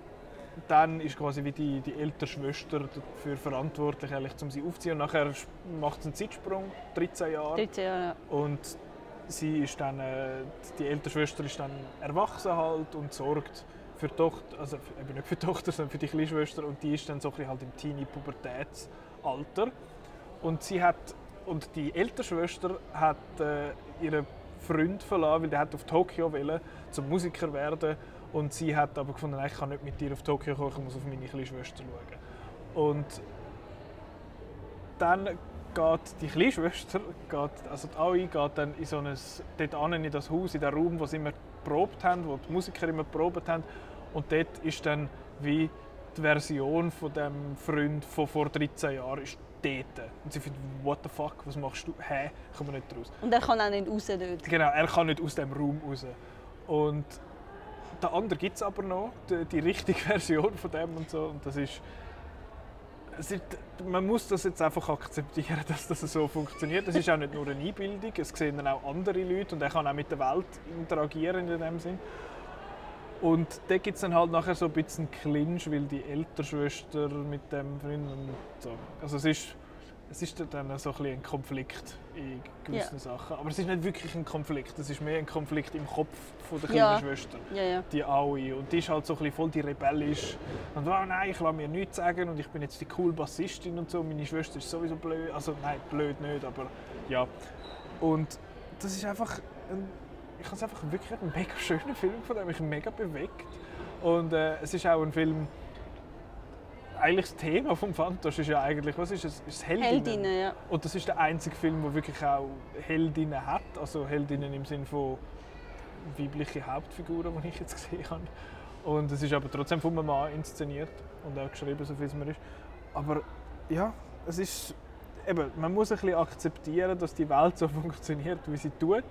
dann 0.67 0.99
ist 0.99 1.17
quasi 1.17 1.43
wie 1.43 1.51
die, 1.51 1.79
die 1.81 1.93
ältere 1.93 2.27
Schwester 2.27 2.79
dafür 2.79 3.37
verantwortlich, 3.37 4.13
eigentlich, 4.13 4.33
um 4.41 4.51
sie 4.51 4.61
aufzuziehen. 4.61 4.93
Und 4.93 4.99
nachher 4.99 5.31
macht 5.79 6.03
sie 6.03 6.09
einen 6.09 6.15
Zeitsprung, 6.15 6.65
13 6.95 7.31
Jahre. 7.31 7.55
13 7.55 7.83
Jahre. 7.83 8.15
Und 8.29 8.59
sie 9.29 9.59
ist 9.59 9.79
dann, 9.79 9.99
äh, 9.99 10.43
die 10.77 10.87
ältere 10.87 11.11
Schwester 11.11 11.43
ist 11.43 11.59
dann 11.59 11.71
erwachsen 12.01 12.51
halt 12.51 12.95
und 12.95 13.13
sorgt 13.13 13.65
für 13.97 14.07
die 14.07 14.15
Tochter, 14.15 14.59
also 14.59 14.77
eben 14.99 15.13
nicht 15.13 15.27
für 15.27 15.35
die 15.35 15.45
Tochter, 15.45 15.71
sondern 15.73 15.91
für 15.91 15.97
die 15.97 16.07
kleine 16.07 16.27
Schwester. 16.27 16.65
Und 16.65 16.81
die 16.83 16.93
ist 16.93 17.07
dann 17.07 17.19
so 17.19 17.31
halt 17.37 17.61
im 17.61 17.75
Teenie-Pubertätsalter. 17.75 19.71
Und 20.41 20.63
sie 20.63 20.81
hat, 20.81 21.15
und 21.45 21.75
die 21.75 21.93
ältere 21.93 22.23
Schwester 22.23 22.79
hat 22.93 23.17
äh, 23.39 23.71
ihren 24.01 24.25
Freund 24.59 25.03
verlassen, 25.03 25.43
weil 25.43 25.49
der 25.49 25.59
hat 25.59 25.75
auf 25.75 25.83
Tokio 25.83 26.31
wollen, 26.31 26.59
zum 26.91 27.09
Musiker 27.09 27.51
werden. 27.53 27.95
Und 28.31 28.53
sie 28.53 28.75
hat 28.75 28.97
aber 28.97 29.13
gefunden, 29.13 29.39
ich 29.45 29.53
kann 29.53 29.69
nicht 29.69 29.83
mit 29.83 29.99
dir 29.99 30.13
auf 30.13 30.21
Tokio 30.21 30.55
kommen, 30.55 30.69
ich 30.69 30.77
muss 30.77 30.95
auf 30.95 31.03
meine 31.05 31.25
kleine 31.25 31.45
Schwester 31.45 31.83
schauen. 31.83 32.87
Und 32.87 33.21
dann 34.99 35.37
geht 35.73 36.21
die 36.21 36.27
kleine 36.27 36.51
Schwester, 36.51 36.99
geht, 37.29 37.69
also 37.69 37.87
die 37.87 37.97
Aoi, 37.97 38.27
geht 38.27 38.51
dann 38.55 38.73
in 38.77 38.85
so 38.85 38.97
ein, 38.97 39.17
dort 39.57 39.75
an 39.75 39.93
in 39.93 40.11
das 40.11 40.29
Haus, 40.29 40.55
in 40.55 40.61
den 40.61 40.73
Raum, 40.73 40.99
wo 40.99 41.05
sie 41.05 41.17
immer 41.17 41.31
probt 41.63 42.03
haben, 42.03 42.25
wo 42.27 42.37
die 42.37 42.51
Musiker 42.51 42.87
immer 42.87 43.03
probt 43.03 43.47
haben. 43.47 43.63
Und 44.13 44.31
dort 44.31 44.59
ist 44.59 44.85
dann 44.85 45.09
wie 45.39 45.69
die 46.17 46.21
Version 46.21 46.91
von 46.91 47.13
dem 47.13 47.55
Freund 47.55 48.03
von 48.03 48.27
vor 48.27 48.49
13 48.49 48.95
Jahren 48.95 49.21
ist 49.21 49.37
dort. 49.61 50.09
Und 50.23 50.33
sie 50.33 50.39
findet, 50.39 50.59
what 50.83 50.99
the 51.03 51.09
fuck, 51.09 51.35
was 51.45 51.55
machst 51.55 51.87
du? 51.87 51.93
Hä? 51.99 52.31
Ich 52.51 52.57
komme 52.57 52.71
nicht 52.71 52.85
raus. 52.95 53.11
Und 53.21 53.31
er 53.31 53.39
kann 53.39 53.61
auch 53.61 53.69
nicht 53.69 53.87
raus 53.87 54.07
dort. 54.07 54.43
Genau, 54.43 54.69
er 54.69 54.87
kann 54.87 55.07
nicht 55.07 55.21
aus 55.21 55.35
dem 55.35 55.51
Raum 55.51 55.81
raus. 55.87 56.05
Und 56.67 57.05
der 58.01 58.13
andere 58.13 58.39
gibt 58.39 58.55
es 58.55 58.63
aber 58.63 58.83
noch, 58.83 59.11
die, 59.29 59.45
die 59.45 59.59
richtige 59.59 59.99
Version 59.99 60.53
von 60.55 60.71
dem 60.71 60.97
und 60.97 61.09
so. 61.09 61.25
Und 61.25 61.45
das 61.45 61.55
ist, 61.55 61.81
man 63.87 64.05
muss 64.05 64.27
das 64.27 64.43
jetzt 64.43 64.61
einfach 64.61 64.89
akzeptieren, 64.89 65.59
dass 65.67 65.87
das 65.87 66.01
so 66.01 66.27
funktioniert. 66.27 66.87
Es 66.87 66.95
ist 66.95 67.09
auch 67.09 67.17
nicht 67.17 67.33
nur 67.33 67.47
eine 67.47 67.59
Einbildung, 67.59 68.13
es 68.17 68.29
sehen 68.29 68.57
dann 68.57 68.67
auch 68.67 68.83
andere 68.83 69.23
Leute 69.23 69.55
und 69.55 69.61
er 69.61 69.69
kann 69.69 69.87
auch 69.87 69.93
mit 69.93 70.09
der 70.11 70.19
Welt 70.19 70.45
interagieren 70.77 71.47
in 71.49 71.59
dem 71.59 71.79
Sinn. 71.79 71.99
Und 73.21 73.59
da 73.67 73.77
gibt 73.77 73.95
es 73.95 74.01
dann 74.01 74.15
halt 74.15 74.31
nachher 74.31 74.55
so 74.55 74.65
ein 74.65 74.71
bisschen 74.71 75.09
Clinch, 75.11 75.69
weil 75.69 75.81
die 75.81 76.03
ältere 76.03 76.43
Schwester 76.43 77.09
mit 77.09 77.51
dem 77.51 77.79
Freund 77.81 78.09
und 78.09 78.29
so. 78.59 78.71
Also 79.01 79.17
es 79.17 79.25
ist, 79.25 79.55
es 80.11 80.21
ist 80.21 80.43
dann 80.51 80.77
so 80.79 80.93
ein, 80.99 81.05
ein 81.05 81.23
Konflikt 81.23 81.95
in 82.15 82.41
gewissen 82.63 82.97
Sachen. 82.97 83.37
Aber 83.37 83.49
es 83.49 83.59
ist 83.59 83.67
nicht 83.67 83.83
wirklich 83.83 84.13
ein 84.15 84.25
Konflikt, 84.25 84.77
es 84.79 84.89
ist 84.89 85.01
mehr 85.01 85.19
ein 85.19 85.25
Konflikt 85.25 85.75
im 85.75 85.85
Kopf 85.85 86.17
von 86.49 86.59
der 86.59 86.69
kleinen 86.69 86.91
Ja. 86.93 86.99
Schwester 86.99 87.37
Ja, 87.53 87.63
ja. 87.63 87.83
die 87.91 88.03
Aoi. 88.03 88.53
Und 88.53 88.71
die 88.71 88.79
ist 88.79 88.89
halt 88.89 89.05
so 89.05 89.17
ein 89.19 89.31
voll 89.31 89.49
die 89.49 89.59
rebellisch. 89.59 90.35
Und 90.75 90.87
oh 90.87 91.05
nein, 91.05 91.29
ich 91.29 91.39
lasse 91.39 91.53
mir 91.55 91.67
nichts 91.67 91.97
sagen 91.97 92.29
und 92.29 92.39
ich 92.39 92.47
bin 92.49 92.61
jetzt 92.61 92.81
die 92.81 92.85
coole 92.85 93.13
Bassistin 93.13 93.77
und 93.77 93.89
so. 93.89 94.01
Meine 94.03 94.25
Schwester 94.25 94.57
ist 94.57 94.69
sowieso 94.69 94.95
blöd. 94.95 95.31
Also 95.31 95.55
nein, 95.61 95.79
blöd 95.89 96.19
nicht, 96.21 96.43
aber 96.43 96.67
ja. 97.07 97.27
Und 98.01 98.39
das 98.79 98.95
ist 98.95 99.05
einfach, 99.05 99.39
ein, 99.69 99.87
ich 100.39 100.45
habe 100.45 100.55
es 100.55 100.63
einfach 100.63 100.81
wirklich 100.89 101.19
einen 101.19 101.31
mega 101.35 101.55
schönen 101.57 101.95
Film 101.95 102.23
von 102.23 102.35
dem, 102.35 102.47
mich 102.47 102.59
mega 102.59 102.89
bewegt. 102.89 103.45
Und 104.01 104.33
äh, 104.33 104.57
es 104.61 104.73
ist 104.73 104.87
auch 104.87 105.01
ein 105.01 105.11
Film, 105.11 105.47
eigentlich 106.99 107.25
das 107.27 107.35
Thema 107.35 107.75
vom 107.75 107.93
Fantosch 107.93 108.39
ist 108.39 108.47
ja 108.47 108.61
eigentlich, 108.61 108.97
was 108.97 109.11
ist 109.11 109.25
es? 109.25 109.43
Ist 109.47 109.67
Heldinnen? 109.67 109.93
Heldinnen, 109.93 110.39
ja. 110.39 110.53
Und 110.69 110.83
das 110.85 110.95
ist 110.95 111.07
der 111.07 111.17
einzige 111.17 111.55
Film, 111.55 111.81
der 111.81 111.93
wirklich 111.93 112.23
auch 112.25 112.49
Heldinnen 112.87 113.45
hat. 113.45 113.61
Also 113.79 114.07
Heldinnen 114.07 114.53
im 114.53 114.65
Sinne 114.65 114.85
von 114.85 115.17
weibliche 116.17 116.65
Hauptfiguren, 116.65 117.33
die 117.41 117.47
ich 117.49 117.59
jetzt 117.59 117.75
gesehen 117.75 118.09
habe. 118.09 118.21
Und 118.83 119.11
es 119.11 119.21
ist 119.21 119.33
aber 119.33 119.49
trotzdem 119.51 119.81
von 119.81 119.97
einem 119.97 120.07
Mann 120.07 120.31
inszeniert 120.33 120.89
und 121.25 121.37
auch 121.37 121.51
geschrieben, 121.51 121.83
so 121.83 121.93
viel 121.95 122.05
es 122.05 122.13
mir 122.13 122.29
ist. 122.31 122.39
Aber 122.93 123.21
ja, 123.69 123.93
es 124.25 124.39
ist 124.39 124.73
eben, 125.27 125.51
man 125.57 125.73
muss 125.73 125.91
ein 125.91 125.97
bisschen 125.97 126.15
akzeptieren, 126.15 126.97
dass 126.97 127.13
die 127.13 127.27
Welt 127.29 127.57
so 127.57 127.67
funktioniert, 127.81 128.39
wie 128.47 128.57
sie 128.57 128.71
tut. 128.71 129.03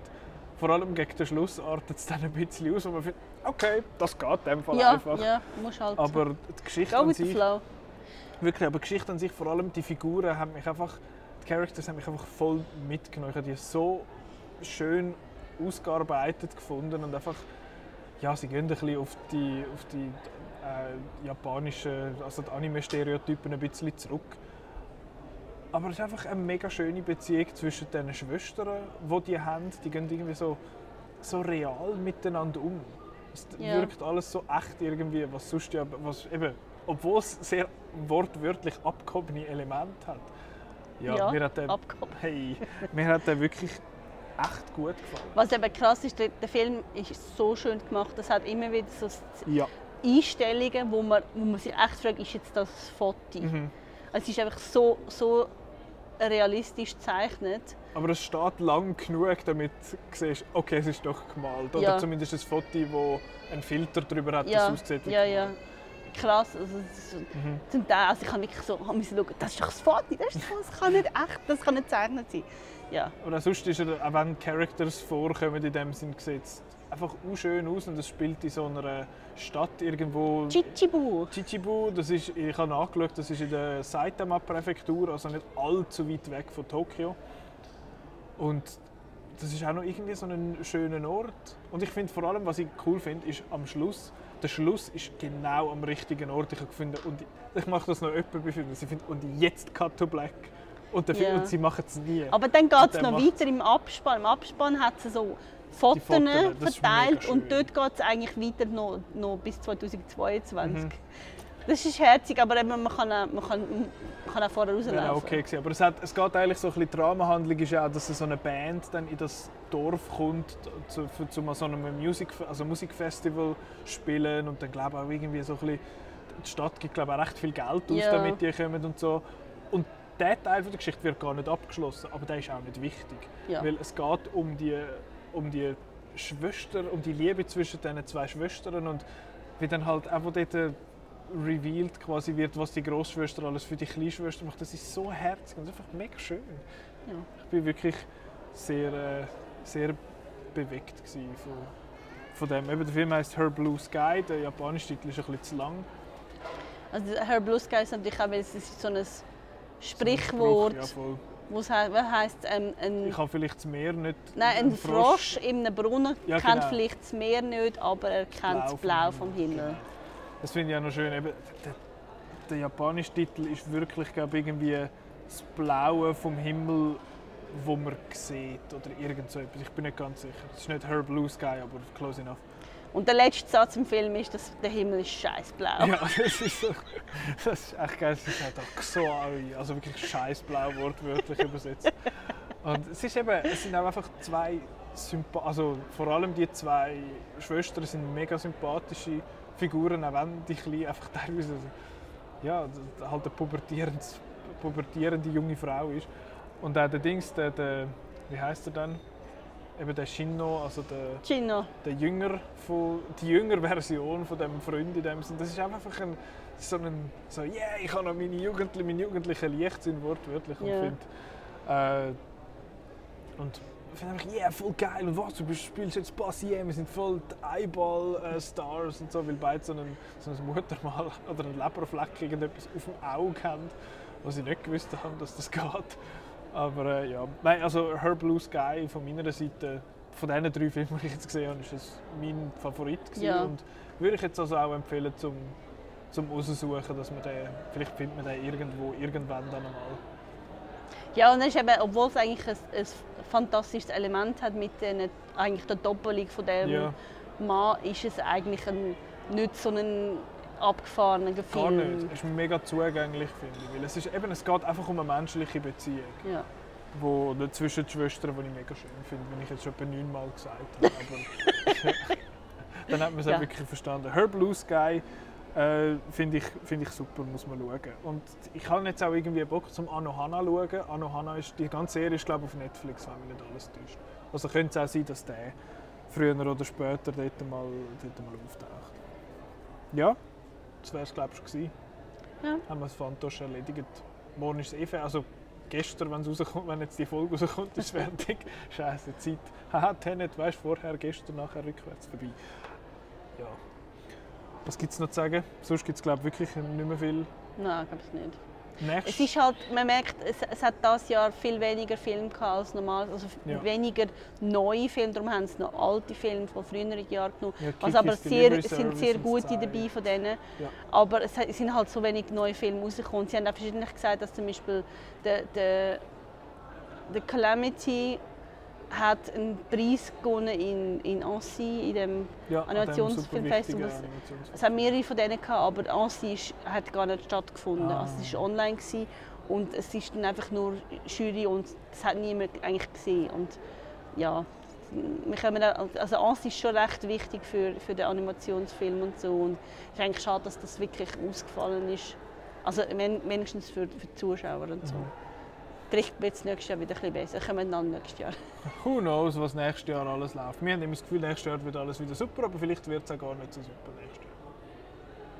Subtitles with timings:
[0.57, 3.81] Vor allem gegen den Schluss artet es dann ein bisschen aus, wo man findet, okay,
[3.97, 5.17] das geht in dem Fall Ja, einfach.
[5.19, 7.61] ja, musst halt Aber die Geschichte go an sich, flow.
[8.41, 10.97] Wirklich, aber die Geschichte an sich, vor allem die Figuren, haben mich einfach,
[11.43, 13.31] die Characters haben mich einfach voll mitgenommen.
[13.31, 14.01] Ich habe die so
[14.61, 15.13] schön
[15.65, 17.35] ausgearbeitet gefunden und einfach,
[18.21, 20.09] ja, sie gehen ein bisschen auf die, auf die
[20.65, 24.37] äh, japanischen, also die Anime-Stereotypen ein bisschen zurück.
[25.71, 28.69] Aber es ist einfach eine mega schöne Beziehung zwischen den Schwestern,
[29.09, 29.69] die die haben.
[29.83, 30.57] Die gehen irgendwie so,
[31.21, 32.79] so real miteinander um.
[33.33, 33.73] Es Ja.
[33.75, 36.55] wirkt alles so echt irgendwie, was sonst ja, was eben,
[36.89, 37.67] obwohl es sehr
[38.07, 40.19] wortwörtlich abgehobene Elemente hat.
[40.99, 41.77] Ja, Ja, mir hat der,
[42.19, 42.57] hey,
[42.91, 45.31] mir hat der wirklich echt gut gefallen.
[45.35, 48.17] Was eben krass ist, der, der Film ist so schön gemacht.
[48.17, 49.07] Es hat immer wieder so
[49.45, 49.67] Ja.
[50.03, 53.39] Einstellungen, wo man, wo man sich echt fragt, ist jetzt das ein Foto?
[53.39, 53.69] Mhm.
[54.11, 55.47] Es ist einfach so, so
[56.19, 57.75] realistisch gezeichnet.
[57.93, 61.75] Aber es steht lang genug, damit du siehst, okay, es ist doch gemalt.
[61.75, 61.97] Oder Ja.
[61.97, 65.47] zumindest ein Foto, das einen Filter drüber hat, Ja, das aussieht wie ja, ja.
[66.19, 66.55] Krass.
[66.55, 67.59] Also, das ist, Mhm.
[67.69, 70.35] zum Teil, also ich habe wirklich so musste schauen, das ist doch das Foto, das,
[70.35, 72.43] ist, das kann nicht echt, das kann nicht gezeichnet sein.
[72.91, 77.35] Ja, Oder sonst ist er, auch wenn Characters vorkommen, in dem Sinn es einfach auch
[77.37, 79.05] schön aus und es spielt in so einer
[79.35, 80.47] Stadt irgendwo.
[80.47, 81.27] Chichibu.
[81.27, 86.29] Chichibu, das ist, ich habe nachgeschaut, das ist in der Saitama-Präfektur, also nicht allzu weit
[86.31, 87.15] weg von Tokio.
[88.39, 88.63] Und
[89.39, 91.33] das ist auch noch irgendwie so ein schöner Ort.
[91.71, 94.11] Und ich finde vor allem, was ich cool finde, ist am Schluss,
[94.41, 96.53] der Schluss ist genau am richtigen Ort.
[96.53, 97.19] Ich habe gefunden, und
[97.55, 98.73] ich mache das noch öppe befinden.
[98.75, 100.33] Sie finden, und jetzt Cut to Black.
[100.91, 101.37] Und, der Film, Ja.
[101.39, 102.25] und sie machen es nie.
[102.31, 104.21] Aber dann geht es noch weiter im Abspann.
[104.21, 105.37] Im Abspann hat es so
[105.71, 110.83] Fotos verteilt und dort geht es eigentlich weiter noch, noch bis 2022.
[110.83, 110.89] Mhm.
[111.69, 114.99] Das ist herzig, aber eben, man, kann, auch- man, kann, man kann auch vorher rauslaufen.
[115.09, 115.59] auch okay gewesen.
[115.59, 118.07] Aber es, hat, es geht eigentlich so ein bisschen, die Rahmenhandlung ist ja auch, dass
[118.07, 120.57] so eine Band dann in das Dorf kommt,
[120.87, 123.55] zu, für, zu so einem Musik, also Musikfestival
[123.85, 125.79] spielen und dann glaube ich auch irgendwie so ein bisschen,
[126.43, 128.11] die Stadt gibt glaube ich auch recht viel Geld aus, Ja.
[128.13, 129.21] damit die kommen und so.
[129.69, 129.85] Und
[130.19, 133.17] der Teil von der Geschichte wird gar nicht abgeschlossen, aber der ist auch nicht wichtig.
[133.47, 133.63] Ja.
[133.63, 134.75] Weil es geht um die,
[135.33, 135.75] um die
[136.15, 139.05] Schwester, um die Liebe zwischen diesen zwei Schwestern und
[139.59, 140.71] wie dann halt auch dort äh,
[141.35, 144.59] revealed quasi wird, was die Großschwester alles für die Kleinschwester macht.
[144.61, 146.41] Das ist so herzig und einfach mega schön.
[147.07, 147.13] Ja.
[147.37, 147.95] Ich bin wirklich
[148.53, 149.25] sehr, äh,
[149.63, 149.93] sehr
[150.53, 151.53] bewegt von,
[152.33, 152.69] von dem.
[152.69, 155.85] Eben, der Film heißt Her Blue Sky, der japanische Titel ist ein bisschen zu lang.
[156.91, 159.07] Also Her Blue Sky ist natürlich auch, weil es ist so ein So ein
[159.81, 161.17] Sprichwort, Spruch,
[161.51, 164.17] Ja, was heisst, ähm, ein, Ich habe vielleicht das Meer nicht...
[164.35, 166.67] nein, ein Frosch in einem Brunnen Ja, kennt genau.
[166.69, 169.57] vielleicht das Meer nicht, aber er kennt das Blau vom Himmel.
[169.57, 169.77] Genau.
[170.41, 171.11] Das finde ich auch noch schön.
[171.11, 171.33] Eben,
[171.65, 171.75] der,
[172.49, 174.87] der japanische Titel ist wirklich glaub, ich, irgendwie
[175.27, 176.95] das Blaue vom Himmel,
[177.65, 179.61] wo man sieht oder irgend so etwas.
[179.61, 180.33] Ich bin nicht ganz sicher.
[180.53, 182.37] Es ist nicht Her Blue Sky, aber close enough.
[182.91, 185.85] Und der letzte Satz im Film ist, dass der Himmel ist scheißblau.
[185.85, 186.73] Ja, das ist so.
[187.45, 188.13] Das ist echt geil.
[188.13, 189.05] Es ist halt auch so
[189.57, 191.91] also wirklich scheißblau wortwörtlich übersetzt.
[192.63, 194.59] Und es ist eben, es sind auch einfach zwei
[194.95, 196.97] Sympa also vor allem die zwei
[197.39, 199.21] Schwestern sind mega sympathische
[199.59, 201.53] Figuren, auch wenn die klein einfach teilweise
[202.43, 202.65] ja,
[203.11, 203.99] halt eine pubertierende,
[204.61, 206.07] pubertierende junge Frau ist.
[206.61, 207.87] Und auch der Dings, der, der
[208.29, 208.99] wie heißt er dann?
[209.79, 211.65] Eben der Shinno, also der Gino.
[211.85, 215.37] der Jünger von, die jüngere Version von dem Freund in dem Sinn.
[215.37, 216.17] Das ist einfach ein,
[216.57, 220.81] so ein so yeah, ich habe noch meine Jugendlichen, meine jugendlichen Leichtsinn wortwörtlich und Ja.
[220.81, 220.97] finde
[221.69, 223.61] äh, und
[223.97, 229.01] finde einfach yeah, voll geil und was du spielst jetzt Bassier, wir sind voll Eyeball-Stars
[229.01, 233.03] und so, weil beide so einen, so ein Muttermal oder einen Leberfleck irgendetwas auf dem
[233.03, 233.69] Auge haben,
[234.23, 235.63] was sie nicht gewusst haben, dass das geht.
[236.53, 239.81] Aber äh, ja, Nein, also Her Blue Sky von meiner Seite,
[240.11, 243.23] von diesen drei Filmen, die ich jetzt gesehen habe, ist das mein Favorit gewesen.
[243.23, 243.43] Ja.
[243.43, 243.63] und
[243.99, 245.35] würde ich jetzt also auch empfehlen zum
[246.11, 249.73] zum raussuchen, dass man den, vielleicht findet man den irgendwo, irgendwann dann einmal.
[251.15, 252.85] Ja, und es ist eben, obwohl es eigentlich ein, ein
[253.29, 256.93] fantastisches Element hat mit den, eigentlich der Doppelung von dem Ja.
[257.39, 258.95] Mann, ist es eigentlich ein,
[259.31, 260.17] nicht so ein
[260.59, 261.97] abgefahrener Gar Film.
[261.99, 262.07] nicht.
[262.13, 263.75] Es ist mega zugänglich, finde ich.
[263.75, 265.99] Weil es, ist, eben, es geht einfach um eine menschliche Beziehung.
[266.29, 266.43] Ja.
[266.99, 270.27] wo, zwischen den Schwestern, die ich mega schön finde, wenn ich jetzt schon etwa neunmal
[270.33, 270.91] gesagt habe.
[272.89, 273.35] Dann hat man es Ja.
[273.37, 274.11] auch wirklich verstanden.
[274.11, 275.01] Her Blue Sky
[275.59, 277.93] äh, finde ich, find ich super, muss man schauen.
[278.03, 278.21] Und
[278.53, 280.89] ich habe jetzt auch irgendwie Bock zum Anohana zu schauen.
[280.89, 283.97] Anohana ist, die ganze Serie ist glaube ich auf Netflix, wenn mich nicht alles täuscht.
[284.31, 285.51] Also könnte es auch sein, dass der
[286.09, 287.65] früher oder später dort mal,
[288.01, 288.93] dort mal auftaucht.
[289.91, 290.15] Ja,
[290.81, 291.71] das wäre es glaube ich schon gewesen.
[292.41, 292.57] Ja.
[292.69, 293.85] Haben wir das Fantosch erledigt.
[294.37, 294.97] Morgen ist es eh.
[294.97, 295.25] Also
[295.69, 298.37] gestern, wenn, es rauskommt, wenn jetzt die Folge rauskommt, ist es fertig.
[298.69, 299.39] Scheiße, Zeit.
[299.73, 302.29] Haha, Tenet, weißt du, vorher, gestern, nachher, rückwärts vorbei.
[303.37, 303.47] Ja.
[304.65, 305.43] Was gibt es noch zu sagen?
[305.61, 307.25] Sonst gibt es, glaube ich, wirklich nicht mehr viel.
[307.57, 308.37] Nein, glaube ich nicht.
[308.81, 309.15] Nächstes.
[309.15, 312.73] Es ist halt, man merkt, es, es hat dieses Jahr viel weniger Filme gehabt als
[312.73, 313.61] normal, also Ja.
[313.61, 314.05] weniger
[314.39, 317.55] neue Filme, darum haben sie noch alte Filme von früheren Jahren genommen.
[317.59, 320.37] Ja, Was aber sehr, sind sehr gute dabei von denen.
[320.59, 320.69] Ja.
[320.91, 323.27] Aber es sind halt so wenig neue Filme rausgekommen.
[323.27, 324.81] Sie haben auch verschiedentlich gesagt, dass zum Beispiel
[325.25, 325.99] der, der,
[327.13, 328.17] der Calamity
[328.89, 333.05] hat einen Preis gewonnen in, in Annecy, in dem ja, an dem
[334.53, 337.89] es haben mehrere von denen gehabt, aber Annecy ist, hat gar nicht stattgefunden.
[337.89, 338.01] Ah.
[338.01, 339.07] Also es war online gewesen,
[339.49, 340.73] und es ist dann einfach nur
[341.07, 343.31] Jury und es hat niemand eigentlich gesehen.
[343.31, 343.59] Und
[344.15, 344.45] ja,
[344.91, 349.33] wir können also Annecy ist schon recht wichtig für, für den Animationsfilm und so.
[349.33, 349.57] Und
[349.91, 352.15] es ist eigentlich schade, dass das wirklich ausgefallen ist.
[352.63, 354.93] Also wenigstens für, für die Zuschauer und so.
[354.93, 355.28] Mhm.
[355.89, 357.39] Vielleicht wird es nächstes Jahr wieder ein bisschen besser.
[357.39, 358.33] Kommen dann nächstes Jahr.
[358.83, 360.63] Who knows, was nächstes Jahr alles läuft.
[360.63, 363.11] Wir haben immer das Gefühl, nächstes Jahr wird alles wieder super, aber vielleicht wird es
[363.11, 364.29] auch gar nicht so super nächstes Jahr.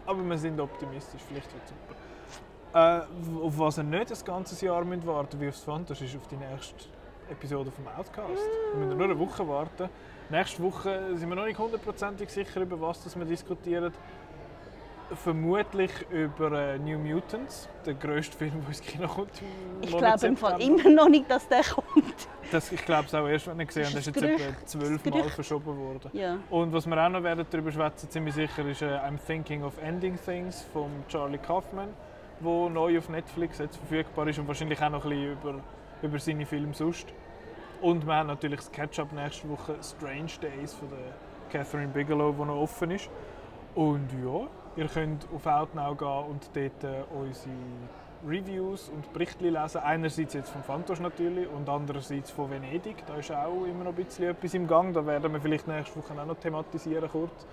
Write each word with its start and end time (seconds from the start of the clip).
Aber 0.07 0.23
wir 0.23 0.37
sind 0.37 0.59
optimistisch, 0.59 1.21
vielleicht 1.27 1.53
wird 1.53 1.63
es 1.63 1.69
super. 1.69 1.95
Äh, 2.73 3.45
auf 3.45 3.59
was 3.59 3.77
ihr 3.77 3.83
nicht 3.83 4.09
das 4.09 4.25
ganze 4.25 4.65
Jahr 4.65 4.83
müsst 4.83 5.05
warten 5.05 5.39
wie 5.39 5.49
aufs 5.49 5.61
Fantas, 5.61 6.01
ist 6.01 6.15
auf 6.15 6.27
die 6.27 6.37
nächste 6.37 6.85
Episode 7.29 7.69
vom 7.69 7.87
Outcast. 7.87 8.49
Wir 8.73 8.85
müssen 8.85 8.97
nur 8.97 9.05
eine 9.05 9.19
Woche 9.19 9.47
warten. 9.47 9.89
Nächste 10.29 10.63
Woche 10.63 11.15
sind 11.15 11.29
wir 11.29 11.35
noch 11.35 11.45
nicht 11.45 11.59
hundertprozentig 11.59 12.29
sicher, 12.29 12.61
über 12.61 12.79
was 12.81 13.15
wir 13.15 13.25
diskutieren. 13.25 13.93
Vermutlich 15.15 15.91
über 16.11 16.51
äh, 16.51 16.77
New 16.77 16.99
Mutants, 16.99 17.67
der 17.85 17.95
grösste 17.95 18.37
Film, 18.37 18.61
der 18.61 18.69
ins 18.69 18.81
Kino 18.81 19.07
kommt. 19.07 19.31
Ich 19.81 19.95
glaube 19.97 20.27
im 20.27 20.37
Fall 20.37 20.61
immer 20.61 20.89
noch 20.89 21.09
nicht, 21.09 21.29
dass 21.29 21.47
der 21.47 21.63
kommt. 21.63 22.27
Das, 22.51 22.71
ich 22.71 22.83
glaube 22.85 23.05
es 23.05 23.13
auch 23.15 23.27
erst, 23.27 23.47
wenn 23.47 23.59
ich 23.59 23.67
gesehen 23.67 23.85
habe, 23.85 23.95
das 23.95 24.07
Ist 24.07 24.15
jetzt 24.15 24.23
etwa 24.23 24.65
zwölf 24.65 25.05
Ein 25.05 25.09
Mal 25.11 25.19
Gerücht. 25.19 25.35
verschoben 25.35 25.77
worden. 25.77 26.09
Ja. 26.13 26.37
Und 26.49 26.73
was 26.73 26.85
wir 26.87 26.97
auch 27.03 27.09
noch 27.09 27.23
werden 27.23 27.45
darüber 27.49 27.71
schwätzen, 27.71 28.09
ziemlich 28.09 28.35
sicher, 28.35 28.65
ist 28.67 28.81
äh, 28.81 28.97
I'm 28.97 29.17
Thinking 29.25 29.63
of 29.63 29.73
Ending 29.81 30.17
Things 30.23 30.63
von 30.73 30.89
Charlie 31.07 31.37
Kaufman, 31.39 31.89
wo 32.39 32.69
neu 32.69 32.97
auf 32.97 33.09
Netflix 33.09 33.57
jetzt 33.59 33.77
verfügbar 33.77 34.27
ist 34.27 34.39
und 34.39 34.47
wahrscheinlich 34.47 34.81
auch 34.81 34.89
noch 34.89 35.05
ein 35.05 35.09
bisschen 35.09 35.31
über, 35.33 35.55
über 36.01 36.19
seine 36.19 36.45
Filme 36.45 36.73
sonst. 36.73 37.07
Und 37.81 38.05
wir 38.05 38.15
haben 38.15 38.27
natürlich 38.27 38.59
das 38.59 38.71
Catch-up 38.71 39.11
nächste 39.13 39.49
Woche 39.49 39.75
Strange 39.81 40.31
Days 40.41 40.73
von 40.73 40.89
der 40.89 41.13
Catherine 41.51 41.87
Bigelow, 41.87 42.37
wo 42.37 42.45
noch 42.45 42.57
offen 42.57 42.91
ist. 42.91 43.09
Und 43.75 44.09
ja, 44.23 44.47
Ihr 44.79 44.87
könnt 44.87 45.27
auf 45.35 45.45
Outnow 45.45 45.97
gehen 45.97 46.23
und 46.29 46.49
dort 46.53 46.83
äh, 46.85 47.03
unsere 47.13 47.53
Reviews 48.25 48.87
und 48.87 49.11
Berichte 49.11 49.49
lesen. 49.49 49.79
Einerseits 49.79 50.33
jetzt 50.33 50.51
vom 50.51 50.63
Fantosch 50.63 51.01
natürlich 51.01 51.49
und 51.49 51.67
andererseits 51.67 52.31
von 52.31 52.49
Venedig. 52.49 53.05
Da 53.05 53.15
ist 53.17 53.29
auch 53.29 53.65
immer 53.65 53.83
noch 53.83 53.91
ein 53.91 53.95
bisschen 54.05 54.29
etwas 54.29 54.53
im 54.53 54.69
Gang. 54.69 54.93
Da 54.93 55.05
werden 55.05 55.33
wir 55.33 55.41
vielleicht 55.41 55.67
nächste 55.67 55.99
Woche 55.99 56.13
auch 56.13 56.25
noch 56.25 56.37
thematisieren 56.37 57.09
kurz. 57.11 57.45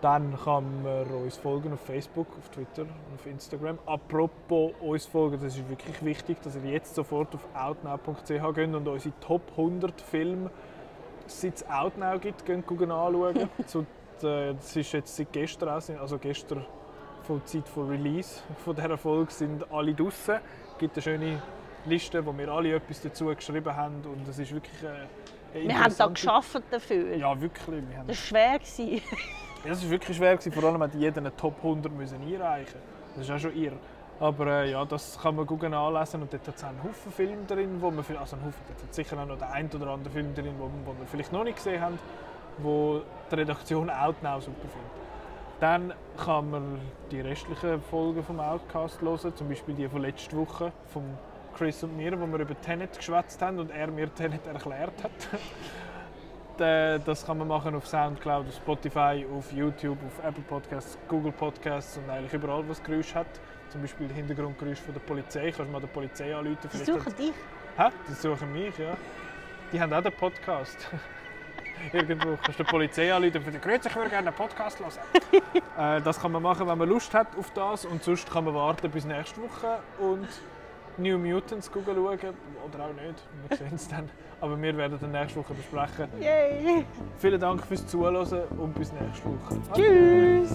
Dann 0.00 0.36
kann 0.36 0.82
man 0.82 1.06
uns 1.06 1.36
folgen 1.36 1.72
auf 1.72 1.80
Facebook, 1.82 2.26
auf 2.36 2.48
Twitter 2.48 2.82
und 2.82 3.14
auf 3.14 3.24
Instagram. 3.24 3.78
Apropos 3.86 4.72
uns 4.80 5.06
folgen, 5.06 5.38
das 5.40 5.56
ist 5.56 5.68
wirklich 5.68 6.04
wichtig, 6.04 6.42
dass 6.42 6.56
ihr 6.56 6.72
jetzt 6.72 6.96
sofort 6.96 7.36
auf 7.36 7.46
outnow.ch 7.54 8.26
geht 8.26 8.74
und 8.74 8.88
unsere 8.88 9.14
Top 9.20 9.42
100 9.52 10.00
Filme, 10.00 10.50
seit 11.28 11.54
es 11.54 11.70
Outnow 11.70 12.20
gibt, 12.20 12.44
gehen 12.44 12.64
anschauen. 12.68 13.48
so, 14.20 14.52
das 14.52 14.76
ist 14.76 14.92
jetzt 14.92 15.16
seit 15.16 15.32
gestern, 15.32 15.68
also 15.68 16.18
gestern 16.18 16.64
von 17.22 17.38
der 17.38 17.46
Zeit 17.46 17.68
von 17.68 17.88
Release 17.88 18.40
von 18.64 18.74
dieser 18.76 18.96
Folge 18.96 19.32
sind 19.32 19.70
alle 19.72 19.94
draußen. 19.94 20.36
Es 20.72 20.78
gibt 20.78 20.96
eine 20.96 21.02
schöne 21.02 21.42
Liste, 21.84 22.24
wo 22.24 22.36
wir 22.36 22.48
alle 22.48 22.74
etwas 22.74 23.00
dazu 23.02 23.26
geschrieben 23.26 23.74
haben 23.74 24.02
und 24.04 24.28
es 24.28 24.38
ist 24.38 24.52
wirklich 24.52 24.82
äh, 24.82 25.66
Wir 25.66 25.78
haben 25.78 25.94
da 25.96 26.06
geschafft 26.06 26.62
dafür. 26.70 27.16
Ja, 27.16 27.40
wirklich. 27.40 27.66
Wir 27.88 27.98
haben 27.98 28.06
das 28.08 28.32
war 28.32 28.60
schwer. 28.60 29.00
Ja, 29.64 29.70
das 29.70 29.82
war 29.82 29.90
wirklich 29.90 30.16
schwer, 30.16 30.38
vor 30.38 30.64
allem 30.64 30.82
hat 30.82 30.94
jeder 30.94 31.16
eine 31.16 31.34
Top 31.34 31.56
100 31.56 31.90
müssen 31.90 32.20
einreichen 32.22 32.78
Das 33.16 33.24
ist 33.24 33.30
auch 33.32 33.38
schon 33.38 33.56
irre. 33.56 33.76
Aber 34.20 34.46
äh, 34.46 34.70
ja, 34.70 34.84
das 34.84 35.18
kann 35.20 35.34
man 35.34 35.44
gut 35.44 35.64
anlesen 35.64 36.22
und 36.22 36.32
dort 36.32 36.46
hat 36.46 36.56
es 36.56 36.62
einen 36.62 36.82
Haufen 36.84 37.10
Filme 37.10 37.44
drin, 37.46 37.76
wo 37.80 37.90
man, 37.90 38.04
also 38.16 38.36
einen 38.36 38.46
Haufen, 38.46 38.62
dort 38.68 38.82
hat 38.82 38.94
sicher 38.94 39.18
auch 39.18 39.26
noch 39.26 39.36
den 39.36 39.48
einen 39.48 39.70
oder 39.70 39.88
anderen 39.88 40.12
Film 40.12 40.34
drin, 40.34 40.54
wo, 40.58 40.70
wo 40.84 40.96
wir 40.96 41.06
vielleicht 41.10 41.32
noch 41.32 41.42
nicht 41.42 41.56
gesehen 41.56 41.80
haben, 41.80 41.98
wo 42.58 43.02
die 43.30 43.34
Redaktion 43.36 43.90
Outnow 43.90 44.40
super 44.40 44.68
findet. 44.68 45.06
Dann 45.60 45.94
kann 46.22 46.50
man 46.50 46.80
die 47.10 47.20
restlichen 47.20 47.80
Folgen 47.82 48.22
vom 48.22 48.40
Outcast 48.40 49.00
hören, 49.00 49.34
zum 49.34 49.48
Beispiel 49.48 49.74
die 49.74 49.88
von 49.88 50.02
letzter 50.02 50.36
Woche 50.36 50.72
von 50.86 51.02
Chris 51.56 51.82
und 51.82 51.96
mir, 51.96 52.20
wo 52.20 52.26
wir 52.26 52.40
über 52.40 52.60
Tenet 52.60 52.94
geschwätzt 52.96 53.40
haben 53.40 53.58
und 53.58 53.70
er 53.70 53.90
mir 53.90 54.12
Tenet 54.14 54.46
erklärt 54.46 55.02
hat. 55.02 55.10
Das 56.58 57.26
kann 57.26 57.36
man 57.36 57.48
machen 57.48 57.74
auf 57.74 57.86
Soundcloud, 57.86 58.48
auf 58.48 58.54
Spotify, 58.54 59.26
auf 59.30 59.52
YouTube, 59.52 59.98
auf 60.06 60.24
Apple 60.24 60.42
Podcasts, 60.42 60.96
Google 61.06 61.32
Podcasts 61.32 61.98
und 61.98 62.08
eigentlich 62.08 62.32
überall, 62.32 62.66
was 62.66 62.82
Geräusch 62.82 63.14
hat. 63.14 63.26
Zum 63.68 63.82
Beispiel 63.82 64.08
Hintergrundgeräusch 64.08 64.78
von 64.78 64.94
der 64.94 65.02
Polizei. 65.02 65.50
Kannst 65.50 65.58
du 65.58 65.64
mal 65.64 65.80
der 65.82 65.88
Polizei 65.88 66.34
anrufen? 66.34 66.56
Die 66.72 66.78
suchen 66.78 67.14
dich? 67.14 67.34
Hä? 67.76 67.90
Die 68.08 68.14
suchen 68.14 68.50
mich, 68.54 68.78
ja. 68.78 68.96
Die 69.70 69.78
haben 69.78 69.92
auch 69.92 70.02
den 70.02 70.14
Podcast. 70.14 70.88
Irgendwo 71.92 72.36
kannst 72.42 72.58
du 72.58 72.64
die 72.64 72.70
Polizei 72.70 73.12
anrufen 73.12 73.42
und 73.44 73.52
sagen, 73.52 73.80
ich 73.86 73.96
würde 73.96 74.10
gerne 74.10 74.28
einen 74.28 74.36
Podcast 74.36 74.78
hören. 74.80 74.92
äh, 75.98 76.02
das 76.02 76.20
kann 76.20 76.32
man 76.32 76.42
machen, 76.42 76.66
wenn 76.66 76.78
man 76.78 76.88
Lust 76.88 77.12
hat 77.14 77.28
auf 77.38 77.50
das. 77.52 77.84
Und 77.84 78.02
sonst 78.02 78.30
kann 78.30 78.44
man 78.44 78.54
warten 78.54 78.90
bis 78.90 79.04
nächste 79.04 79.40
Woche 79.40 79.78
und 79.98 80.28
New 80.98 81.18
Mutants 81.18 81.70
schauen. 81.72 81.84
Oder 81.86 82.04
auch 82.04 82.92
nicht, 82.94 83.22
wir 83.48 83.56
sehen 83.56 83.74
es 83.74 83.88
dann. 83.88 84.08
Aber 84.40 84.60
wir 84.60 84.76
werden 84.76 84.98
dann 85.00 85.12
nächste 85.12 85.38
Woche 85.40 85.54
besprechen. 85.54 86.08
Yay! 86.20 86.84
Vielen 87.18 87.40
Dank 87.40 87.64
fürs 87.64 87.86
Zuhören 87.86 88.42
und 88.58 88.74
bis 88.74 88.92
nächste 88.92 89.24
Woche. 89.24 89.58
Tschüss! 89.74 90.52